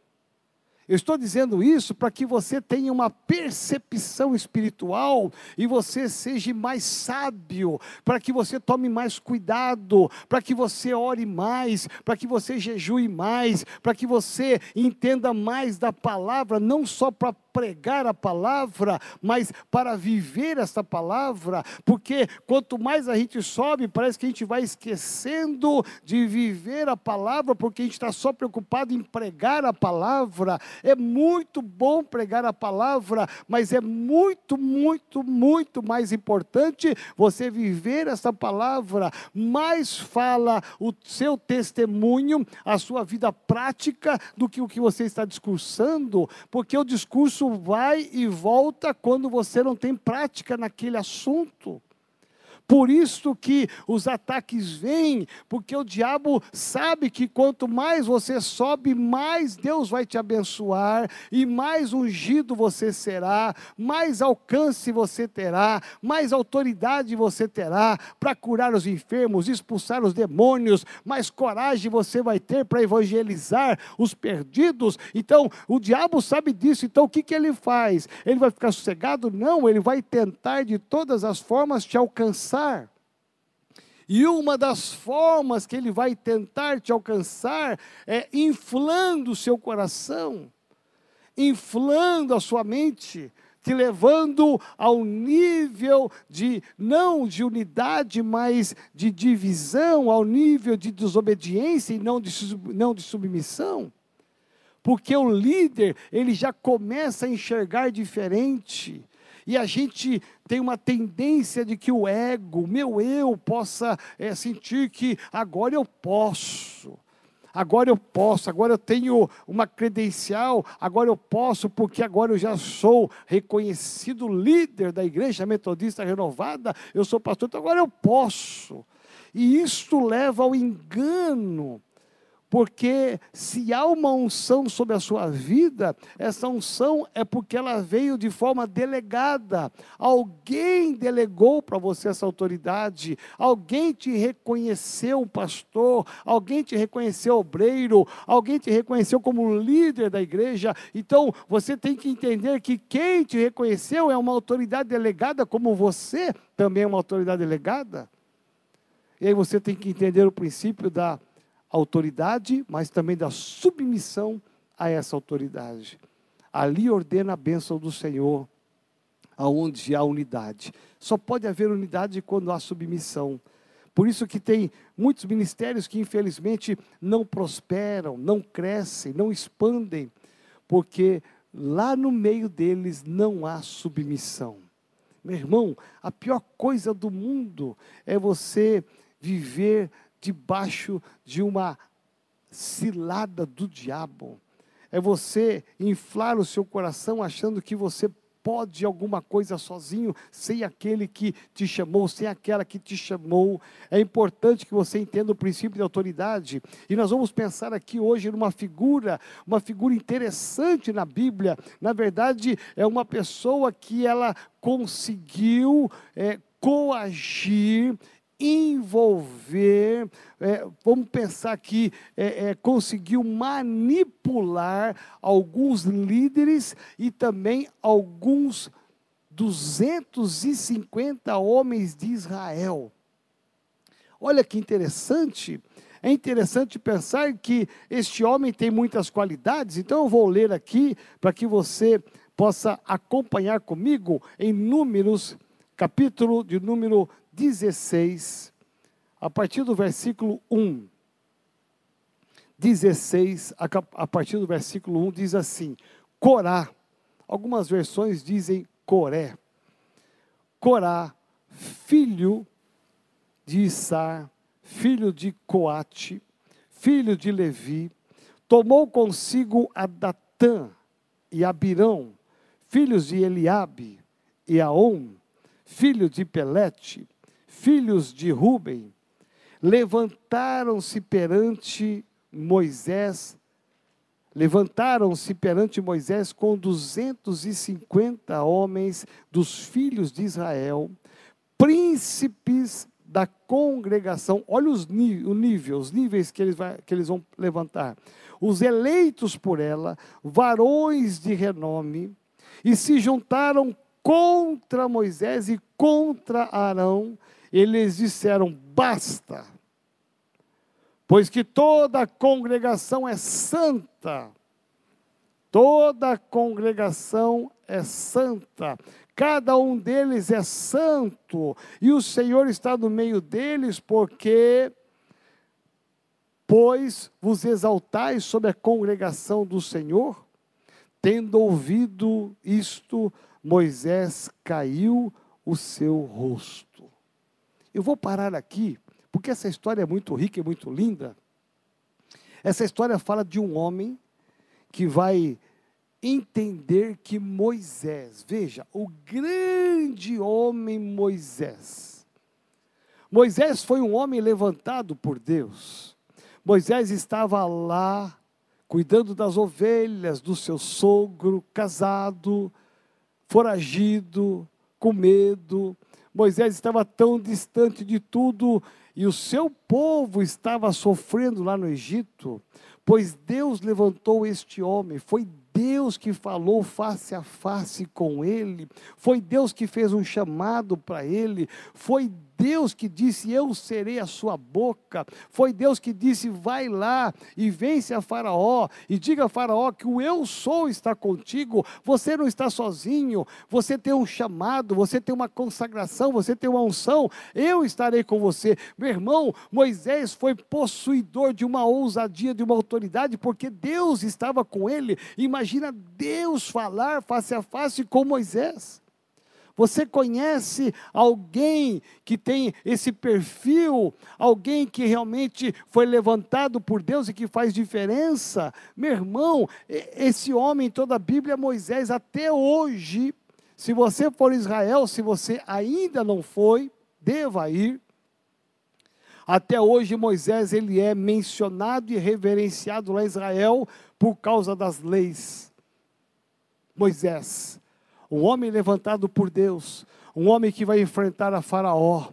Eu 0.88 0.96
estou 0.96 1.16
dizendo 1.16 1.62
isso 1.62 1.94
para 1.94 2.10
que 2.10 2.26
você 2.26 2.60
tenha 2.60 2.92
uma 2.92 3.08
percepção 3.08 4.34
espiritual 4.34 5.30
e 5.56 5.64
você 5.64 6.08
seja 6.08 6.52
mais 6.52 6.82
sábio, 6.82 7.78
para 8.04 8.18
que 8.18 8.32
você 8.32 8.58
tome 8.58 8.88
mais 8.88 9.16
cuidado, 9.16 10.10
para 10.28 10.42
que 10.42 10.52
você 10.52 10.92
ore 10.92 11.24
mais, 11.24 11.86
para 12.04 12.16
que 12.16 12.26
você 12.26 12.58
jejue 12.58 13.06
mais, 13.06 13.64
para 13.80 13.94
que 13.94 14.04
você 14.04 14.60
entenda 14.74 15.32
mais 15.32 15.78
da 15.78 15.92
palavra, 15.92 16.58
não 16.58 16.84
só 16.84 17.12
para 17.12 17.32
pregar 17.52 18.06
a 18.06 18.14
palavra, 18.14 18.98
mas 19.22 19.52
para 19.70 19.96
viver 19.96 20.58
essa 20.58 20.82
palavra, 20.82 21.62
porque 21.84 22.26
quanto 22.46 22.78
mais 22.78 23.08
a 23.08 23.16
gente 23.16 23.42
sobe, 23.42 23.88
parece 23.88 24.18
que 24.18 24.26
a 24.26 24.28
gente 24.28 24.44
vai 24.44 24.62
esquecendo 24.62 25.84
de 26.04 26.26
viver 26.26 26.88
a 26.88 26.96
palavra, 26.96 27.54
porque 27.54 27.82
a 27.82 27.84
gente 27.84 27.94
está 27.94 28.12
só 28.12 28.32
preocupado 28.32 28.92
em 28.92 29.02
pregar 29.02 29.64
a 29.64 29.72
palavra. 29.72 30.58
É 30.82 30.94
muito 30.94 31.62
bom 31.62 32.02
pregar 32.02 32.44
a 32.44 32.52
palavra, 32.52 33.28
mas 33.48 33.72
é 33.72 33.80
muito, 33.80 34.56
muito, 34.56 35.22
muito 35.22 35.82
mais 35.82 36.12
importante 36.12 36.94
você 37.16 37.50
viver 37.50 38.06
essa 38.06 38.32
palavra. 38.32 39.10
Mais 39.34 39.98
fala 39.98 40.62
o 40.78 40.92
seu 41.04 41.36
testemunho, 41.36 42.46
a 42.64 42.78
sua 42.78 43.04
vida 43.04 43.32
prática, 43.32 44.18
do 44.36 44.48
que 44.48 44.60
o 44.60 44.68
que 44.68 44.80
você 44.80 45.04
está 45.04 45.24
discursando, 45.24 46.28
porque 46.50 46.76
o 46.76 46.84
discurso 46.84 47.39
isso 47.40 47.50
vai 47.54 48.06
e 48.12 48.26
volta 48.26 48.92
quando 48.92 49.30
você 49.30 49.62
não 49.62 49.74
tem 49.74 49.96
prática 49.96 50.58
naquele 50.58 50.98
assunto. 50.98 51.80
Por 52.70 52.88
isso 52.88 53.34
que 53.34 53.66
os 53.84 54.06
ataques 54.06 54.70
vêm, 54.70 55.26
porque 55.48 55.76
o 55.76 55.82
diabo 55.82 56.40
sabe 56.52 57.10
que 57.10 57.26
quanto 57.26 57.66
mais 57.66 58.06
você 58.06 58.40
sobe, 58.40 58.94
mais 58.94 59.56
Deus 59.56 59.90
vai 59.90 60.06
te 60.06 60.16
abençoar 60.16 61.10
e 61.32 61.44
mais 61.44 61.92
ungido 61.92 62.54
você 62.54 62.92
será, 62.92 63.52
mais 63.76 64.22
alcance 64.22 64.92
você 64.92 65.26
terá, 65.26 65.82
mais 66.00 66.32
autoridade 66.32 67.16
você 67.16 67.48
terá 67.48 67.98
para 68.20 68.36
curar 68.36 68.72
os 68.72 68.86
enfermos, 68.86 69.48
expulsar 69.48 70.04
os 70.04 70.14
demônios, 70.14 70.86
mais 71.04 71.28
coragem 71.28 71.90
você 71.90 72.22
vai 72.22 72.38
ter 72.38 72.64
para 72.64 72.84
evangelizar 72.84 73.80
os 73.98 74.14
perdidos. 74.14 74.96
Então, 75.12 75.50
o 75.66 75.80
diabo 75.80 76.22
sabe 76.22 76.52
disso, 76.52 76.86
então 76.86 77.02
o 77.02 77.08
que, 77.08 77.24
que 77.24 77.34
ele 77.34 77.52
faz? 77.52 78.08
Ele 78.24 78.38
vai 78.38 78.52
ficar 78.52 78.70
sossegado? 78.70 79.28
Não, 79.28 79.68
ele 79.68 79.80
vai 79.80 80.00
tentar 80.00 80.62
de 80.62 80.78
todas 80.78 81.24
as 81.24 81.40
formas 81.40 81.84
te 81.84 81.96
alcançar 81.96 82.59
alcançar. 82.60 82.90
E 84.08 84.26
uma 84.26 84.58
das 84.58 84.92
formas 84.92 85.66
que 85.66 85.76
ele 85.76 85.90
vai 85.90 86.16
tentar 86.16 86.80
te 86.80 86.90
alcançar 86.90 87.78
é 88.06 88.28
inflando 88.32 89.30
o 89.30 89.36
seu 89.36 89.56
coração, 89.56 90.52
inflando 91.36 92.34
a 92.34 92.40
sua 92.40 92.64
mente, 92.64 93.32
te 93.62 93.72
levando 93.72 94.60
ao 94.76 95.04
nível 95.04 96.10
de, 96.28 96.60
não 96.76 97.28
de 97.28 97.44
unidade, 97.44 98.20
mas 98.20 98.74
de 98.92 99.12
divisão, 99.12 100.10
ao 100.10 100.24
nível 100.24 100.76
de 100.76 100.90
desobediência 100.90 101.94
e 101.94 101.98
não 101.98 102.20
de, 102.20 102.32
não 102.74 102.92
de 102.92 103.02
submissão. 103.02 103.92
Porque 104.82 105.14
o 105.14 105.30
líder, 105.30 105.94
ele 106.10 106.34
já 106.34 106.52
começa 106.52 107.26
a 107.26 107.28
enxergar 107.28 107.90
diferente. 107.90 109.04
E 109.46 109.56
a 109.56 109.64
gente 109.64 110.22
tem 110.46 110.60
uma 110.60 110.76
tendência 110.76 111.64
de 111.64 111.76
que 111.76 111.90
o 111.90 112.06
ego, 112.06 112.66
meu 112.66 113.00
eu, 113.00 113.36
possa 113.36 113.98
é, 114.18 114.34
sentir 114.34 114.90
que 114.90 115.16
agora 115.32 115.74
eu 115.74 115.84
posso. 115.84 116.98
Agora 117.52 117.90
eu 117.90 117.96
posso, 117.96 118.48
agora 118.48 118.74
eu 118.74 118.78
tenho 118.78 119.28
uma 119.46 119.66
credencial, 119.66 120.64
agora 120.80 121.08
eu 121.08 121.16
posso, 121.16 121.68
porque 121.68 122.02
agora 122.02 122.32
eu 122.32 122.38
já 122.38 122.56
sou 122.56 123.10
reconhecido 123.26 124.28
líder 124.28 124.92
da 124.92 125.04
igreja 125.04 125.44
metodista 125.44 126.04
renovada, 126.04 126.74
eu 126.94 127.04
sou 127.04 127.18
pastor, 127.18 127.48
então 127.48 127.60
agora 127.60 127.80
eu 127.80 127.88
posso. 127.88 128.84
E 129.34 129.60
isto 129.60 130.04
leva 130.04 130.44
ao 130.44 130.54
engano 130.54 131.82
porque 132.50 133.20
se 133.32 133.72
há 133.72 133.86
uma 133.86 134.12
unção 134.12 134.68
sobre 134.68 134.96
a 134.96 135.00
sua 135.00 135.30
vida, 135.30 135.96
essa 136.18 136.48
unção 136.48 137.06
é 137.14 137.24
porque 137.24 137.56
ela 137.56 137.80
veio 137.80 138.18
de 138.18 138.28
forma 138.28 138.66
delegada. 138.66 139.70
Alguém 139.96 140.92
delegou 140.92 141.62
para 141.62 141.78
você 141.78 142.08
essa 142.08 142.26
autoridade, 142.26 143.16
alguém 143.38 143.92
te 143.92 144.10
reconheceu 144.16 145.24
pastor, 145.24 146.04
alguém 146.24 146.64
te 146.64 146.76
reconheceu 146.76 147.38
obreiro, 147.38 148.04
alguém 148.26 148.58
te 148.58 148.70
reconheceu 148.70 149.20
como 149.20 149.56
líder 149.56 150.10
da 150.10 150.20
igreja. 150.20 150.74
Então, 150.92 151.32
você 151.48 151.76
tem 151.76 151.94
que 151.94 152.08
entender 152.08 152.60
que 152.60 152.76
quem 152.76 153.22
te 153.22 153.38
reconheceu 153.38 154.10
é 154.10 154.16
uma 154.16 154.32
autoridade 154.32 154.88
delegada, 154.88 155.46
como 155.46 155.72
você 155.76 156.34
também 156.56 156.82
é 156.82 156.86
uma 156.86 156.98
autoridade 156.98 157.38
delegada. 157.38 158.10
E 159.20 159.28
aí 159.28 159.34
você 159.34 159.60
tem 159.60 159.76
que 159.76 159.90
entender 159.90 160.26
o 160.26 160.32
princípio 160.32 160.90
da 160.90 161.20
autoridade, 161.70 162.64
mas 162.68 162.90
também 162.90 163.16
da 163.16 163.30
submissão 163.30 164.42
a 164.76 164.88
essa 164.88 165.14
autoridade. 165.14 165.98
Ali 166.52 166.90
ordena 166.90 167.34
a 167.34 167.36
bênção 167.36 167.78
do 167.78 167.92
Senhor, 167.92 168.48
aonde 169.36 169.94
há 169.94 170.02
unidade. 170.02 170.72
Só 170.98 171.16
pode 171.16 171.46
haver 171.46 171.70
unidade 171.70 172.20
quando 172.20 172.50
há 172.50 172.58
submissão. 172.58 173.40
Por 173.94 174.08
isso 174.08 174.26
que 174.26 174.40
tem 174.40 174.70
muitos 174.96 175.24
ministérios 175.24 175.86
que 175.86 176.00
infelizmente 176.00 176.76
não 177.00 177.24
prosperam, 177.24 178.18
não 178.18 178.40
crescem, 178.40 179.12
não 179.12 179.30
expandem, 179.30 180.10
porque 180.66 181.22
lá 181.52 181.96
no 181.96 182.10
meio 182.10 182.48
deles 182.48 183.02
não 183.04 183.46
há 183.46 183.62
submissão. 183.62 184.58
Meu 185.22 185.36
irmão, 185.36 185.76
a 186.02 186.10
pior 186.10 186.40
coisa 186.56 186.94
do 186.94 187.10
mundo 187.10 187.76
é 188.06 188.18
você 188.18 188.82
viver 189.20 189.90
debaixo 190.20 191.02
de 191.24 191.42
uma 191.42 191.78
cilada 192.50 193.46
do 193.46 193.66
diabo. 193.66 194.40
É 194.92 195.00
você 195.00 195.64
inflar 195.78 196.38
o 196.38 196.44
seu 196.44 196.64
coração 196.64 197.22
achando 197.22 197.62
que 197.62 197.76
você 197.76 198.10
pode 198.42 198.84
alguma 198.84 199.20
coisa 199.20 199.58
sozinho, 199.58 200.14
sem 200.30 200.64
aquele 200.64 201.06
que 201.06 201.34
te 201.54 201.66
chamou, 201.66 202.08
sem 202.08 202.26
aquela 202.26 202.64
que 202.64 202.78
te 202.78 202.96
chamou. 202.96 203.60
É 203.90 204.00
importante 204.00 204.66
que 204.66 204.74
você 204.74 204.98
entenda 204.98 205.32
o 205.32 205.36
princípio 205.36 205.76
de 205.76 205.82
autoridade. 205.82 206.62
E 206.88 206.96
nós 206.96 207.10
vamos 207.10 207.30
pensar 207.30 207.72
aqui 207.72 208.00
hoje 208.00 208.30
numa 208.30 208.50
figura, 208.50 209.20
uma 209.46 209.60
figura 209.60 209.94
interessante 209.94 210.92
na 210.92 211.04
Bíblia. 211.04 211.56
Na 211.80 211.92
verdade, 211.92 212.56
é 212.74 212.86
uma 212.86 213.04
pessoa 213.04 213.72
que 213.72 214.06
ela 214.06 214.34
conseguiu 214.60 215.90
é, 216.16 216.40
coagir 216.60 217.96
envolver, 218.40 220.08
é, 220.40 220.66
vamos 220.82 221.08
pensar 221.10 221.56
que 221.58 221.92
é, 222.16 222.50
é, 222.50 222.54
conseguiu 222.54 223.22
manipular 223.22 224.96
alguns 225.20 225.84
líderes 225.84 226.74
e 226.98 227.10
também 227.10 227.68
alguns 227.82 228.70
250 229.30 231.36
homens 231.36 231.94
de 231.94 232.06
Israel. 232.06 232.90
Olha 234.20 234.42
que 234.42 234.58
interessante. 234.58 235.60
É 236.02 236.10
interessante 236.10 236.78
pensar 236.78 237.34
que 237.34 237.68
este 237.90 238.24
homem 238.24 238.52
tem 238.52 238.70
muitas 238.70 239.10
qualidades, 239.10 239.76
então 239.76 240.04
eu 240.04 240.08
vou 240.08 240.26
ler 240.26 240.50
aqui 240.50 240.96
para 241.20 241.32
que 241.32 241.46
você 241.46 242.02
possa 242.34 242.80
acompanhar 242.86 243.60
comigo 243.60 244.22
em 244.38 244.50
Números, 244.50 245.36
capítulo 245.76 246.42
de 246.42 246.58
número 246.58 247.06
16, 247.40 248.52
a 249.18 249.30
partir 249.30 249.64
do 249.64 249.74
versículo 249.74 250.42
1. 250.50 250.86
16, 252.58 253.54
a 253.56 254.06
partir 254.06 254.36
do 254.36 254.46
versículo 254.46 255.06
1, 255.06 255.12
diz 255.12 255.34
assim: 255.34 255.74
Corá. 256.18 256.68
Algumas 257.26 257.70
versões 257.70 258.22
dizem 258.22 258.66
Coré. 258.84 259.38
Corá, 260.58 261.14
filho 261.48 262.46
de 263.46 263.60
Issar, 263.60 264.28
filho 264.62 265.10
de 265.10 265.32
Coate, 265.46 266.22
filho 266.68 267.16
de 267.16 267.32
Levi, 267.32 267.90
tomou 268.46 268.86
consigo 268.86 269.70
a 269.74 269.86
Datã 269.86 270.70
e 271.32 271.42
Abirão, 271.42 272.12
filhos 272.68 273.06
de 273.06 273.22
Eliabe, 273.22 273.98
e 274.46 274.60
Aon, 274.60 275.14
filho 275.64 276.10
de 276.10 276.24
Pelete, 276.24 277.08
filhos 277.60 278.12
de 278.12 278.30
Ruben, 278.30 278.92
levantaram-se 279.62 281.00
perante 281.00 282.02
Moisés, 282.32 283.36
levantaram-se 284.34 285.34
perante 285.34 285.80
Moisés 285.80 286.32
com 286.32 286.56
duzentos 286.56 287.44
e 287.44 287.54
cinquenta 287.54 288.42
homens 288.42 289.06
dos 289.30 289.64
filhos 289.64 290.10
de 290.10 290.22
Israel, 290.22 290.90
príncipes 291.58 292.88
da 293.04 293.26
congregação. 293.26 294.42
Olha 294.48 294.70
os, 294.70 294.84
o 294.84 295.34
nível, 295.34 295.78
os 295.78 295.92
níveis 295.92 296.30
que 296.30 296.40
eles, 296.40 296.54
vai, 296.54 296.78
que 296.86 296.94
eles 296.94 297.08
vão 297.08 297.22
levantar. 297.36 297.96
Os 298.40 298.62
eleitos 298.62 299.36
por 299.36 299.60
ela, 299.60 299.98
varões 300.24 301.20
de 301.20 301.34
renome, 301.34 302.16
e 302.64 302.74
se 302.74 302.98
juntaram 302.98 303.76
contra 304.02 304.88
Moisés 304.88 305.50
e 305.50 305.60
contra 305.76 306.48
Arão. 306.50 307.18
Eles 307.52 307.96
disseram: 307.96 308.52
basta, 308.52 309.44
pois 311.06 311.28
que 311.28 311.42
toda 311.42 312.02
a 312.02 312.06
congregação 312.06 313.08
é 313.08 313.16
santa. 313.16 314.30
Toda 315.50 316.12
a 316.12 316.18
congregação 316.18 317.50
é 317.66 317.82
santa. 317.82 318.78
Cada 319.16 319.56
um 319.58 319.76
deles 319.76 320.30
é 320.30 320.42
santo, 320.42 321.56
e 321.80 321.92
o 321.92 322.00
Senhor 322.00 322.46
está 322.48 322.76
no 322.76 322.88
meio 322.88 323.20
deles, 323.20 323.80
porque 323.80 324.72
pois 326.46 327.12
vos 327.20 327.44
exaltais 327.44 328.24
sobre 328.24 328.50
a 328.50 328.54
congregação 328.54 329.46
do 329.46 329.60
Senhor? 329.60 330.24
Tendo 331.02 331.38
ouvido 331.38 332.36
isto, 332.44 333.12
Moisés 333.42 334.28
caiu 334.42 335.12
o 335.44 335.56
seu 335.56 336.00
rosto. 336.00 336.69
Eu 337.72 337.82
vou 337.82 337.96
parar 337.96 338.34
aqui, 338.34 338.78
porque 339.12 339.30
essa 339.30 339.48
história 339.48 339.82
é 339.82 339.86
muito 339.86 340.14
rica 340.14 340.40
e 340.40 340.42
muito 340.42 340.70
linda. 340.70 341.16
Essa 342.42 342.64
história 342.64 342.98
fala 342.98 343.24
de 343.24 343.38
um 343.38 343.56
homem 343.56 343.98
que 344.72 344.86
vai 344.86 345.38
entender 346.02 346.96
que 347.02 347.18
Moisés, 347.18 348.24
veja, 348.26 348.66
o 348.72 348.88
grande 349.04 350.18
homem 350.18 350.78
Moisés. 350.78 352.06
Moisés 353.10 353.62
foi 353.64 353.80
um 353.80 353.94
homem 353.94 354.20
levantado 354.20 354.94
por 354.96 355.18
Deus. 355.18 355.96
Moisés 356.44 356.90
estava 356.90 357.44
lá 357.44 358.16
cuidando 358.66 359.14
das 359.16 359.36
ovelhas 359.36 360.20
do 360.20 360.36
seu 360.36 360.56
sogro, 360.56 361.44
casado, 361.52 362.52
foragido, 363.26 364.48
com 364.78 364.92
medo. 364.92 365.76
Moisés 366.20 366.52
estava 366.52 366.84
tão 366.84 367.18
distante 367.18 367.82
de 367.82 367.98
tudo 367.98 368.62
e 368.94 369.06
o 369.06 369.12
seu 369.12 369.48
povo 369.48 370.20
estava 370.20 370.70
sofrendo 370.70 371.42
lá 371.42 371.56
no 371.56 371.66
Egito, 371.66 372.42
pois 372.84 373.14
Deus 373.14 373.62
levantou 373.62 374.26
este 374.26 374.60
homem, 374.60 374.98
foi 374.98 375.26
Deus 375.60 375.98
que 375.98 376.14
falou 376.14 376.62
face 376.62 377.14
a 377.14 377.22
face 377.22 377.84
com 377.84 378.24
ele, 378.24 378.66
foi 378.96 379.20
Deus 379.20 379.52
que 379.52 379.66
fez 379.66 379.92
um 379.92 380.02
chamado 380.02 380.74
para 380.74 381.04
ele, 381.04 381.46
foi 381.74 382.10
Deus 382.40 382.72
que 382.72 382.88
disse: 382.88 383.30
Eu 383.30 383.54
serei 383.54 384.00
a 384.00 384.06
sua 384.06 384.34
boca. 384.34 385.04
Foi 385.28 385.52
Deus 385.52 385.78
que 385.78 385.92
disse: 385.92 386.30
Vai 386.30 386.68
lá 386.68 387.12
e 387.36 387.50
vence 387.50 387.92
a 387.92 388.00
Faraó 388.00 388.66
e 388.88 388.98
diga 388.98 389.26
a 389.26 389.28
Faraó 389.28 389.70
que 389.70 389.86
o 389.86 390.00
Eu 390.00 390.24
sou 390.24 390.66
está 390.66 390.94
contigo. 390.94 391.64
Você 391.84 392.16
não 392.16 392.26
está 392.26 392.48
sozinho. 392.48 393.26
Você 393.50 393.76
tem 393.76 393.92
um 393.92 394.06
chamado, 394.06 394.74
você 394.74 394.98
tem 395.00 395.14
uma 395.14 395.28
consagração, 395.28 396.12
você 396.12 396.34
tem 396.34 396.48
uma 396.48 396.62
unção. 396.62 397.10
Eu 397.34 397.62
estarei 397.62 398.02
com 398.02 398.18
você. 398.18 398.56
Meu 398.78 398.88
irmão, 398.88 399.34
Moisés 399.52 400.14
foi 400.14 400.34
possuidor 400.34 401.34
de 401.34 401.44
uma 401.44 401.66
ousadia, 401.66 402.34
de 402.34 402.42
uma 402.42 402.54
autoridade, 402.54 403.18
porque 403.18 403.50
Deus 403.50 404.02
estava 404.02 404.42
com 404.44 404.70
ele. 404.70 404.96
Imagina 405.18 405.49
Deus 405.72 406.48
falar 406.48 407.02
face 407.02 407.34
a 407.34 407.42
face 407.42 407.82
com 407.82 408.04
Moisés. 408.04 408.80
Você 409.56 409.84
conhece 409.84 410.72
alguém 410.90 411.82
que 412.02 412.16
tem 412.16 412.54
esse 412.64 412.90
perfil, 412.90 413.92
alguém 414.18 414.66
que 414.66 414.86
realmente 414.86 415.54
foi 415.68 415.84
levantado 415.84 416.60
por 416.60 416.82
Deus 416.82 417.08
e 417.08 417.12
que 417.12 417.26
faz 417.26 417.52
diferença? 417.52 418.54
Meu 418.74 418.92
irmão, 418.92 419.46
esse 419.68 420.32
homem 420.32 420.68
em 420.68 420.70
toda 420.70 420.94
a 420.94 420.98
Bíblia 420.98 421.36
Moisés 421.36 421.90
até 421.90 422.32
hoje. 422.32 423.14
Se 423.54 423.74
você 423.74 424.10
for 424.10 424.32
Israel, 424.32 424.86
se 424.86 425.02
você 425.02 425.42
ainda 425.46 426.02
não 426.02 426.22
foi, 426.22 426.72
deva 426.98 427.50
ir. 427.50 427.78
Até 429.26 429.60
hoje 429.60 429.94
Moisés 429.94 430.54
ele 430.54 430.80
é 430.80 430.94
mencionado 430.94 431.92
e 431.92 431.96
reverenciado 431.96 432.92
lá 432.92 433.02
em 433.02 433.06
Israel 433.06 433.68
por 434.00 434.16
causa 434.16 434.56
das 434.56 434.82
leis. 434.82 435.52
Moisés 436.74 437.60
um 438.10 438.24
homem 438.24 438.50
levantado 438.50 439.08
por 439.08 439.30
Deus, 439.30 439.86
um 440.16 440.28
homem 440.28 440.50
que 440.50 440.64
vai 440.64 440.80
enfrentar 440.80 441.32
a 441.32 441.40
Faraó. 441.40 442.08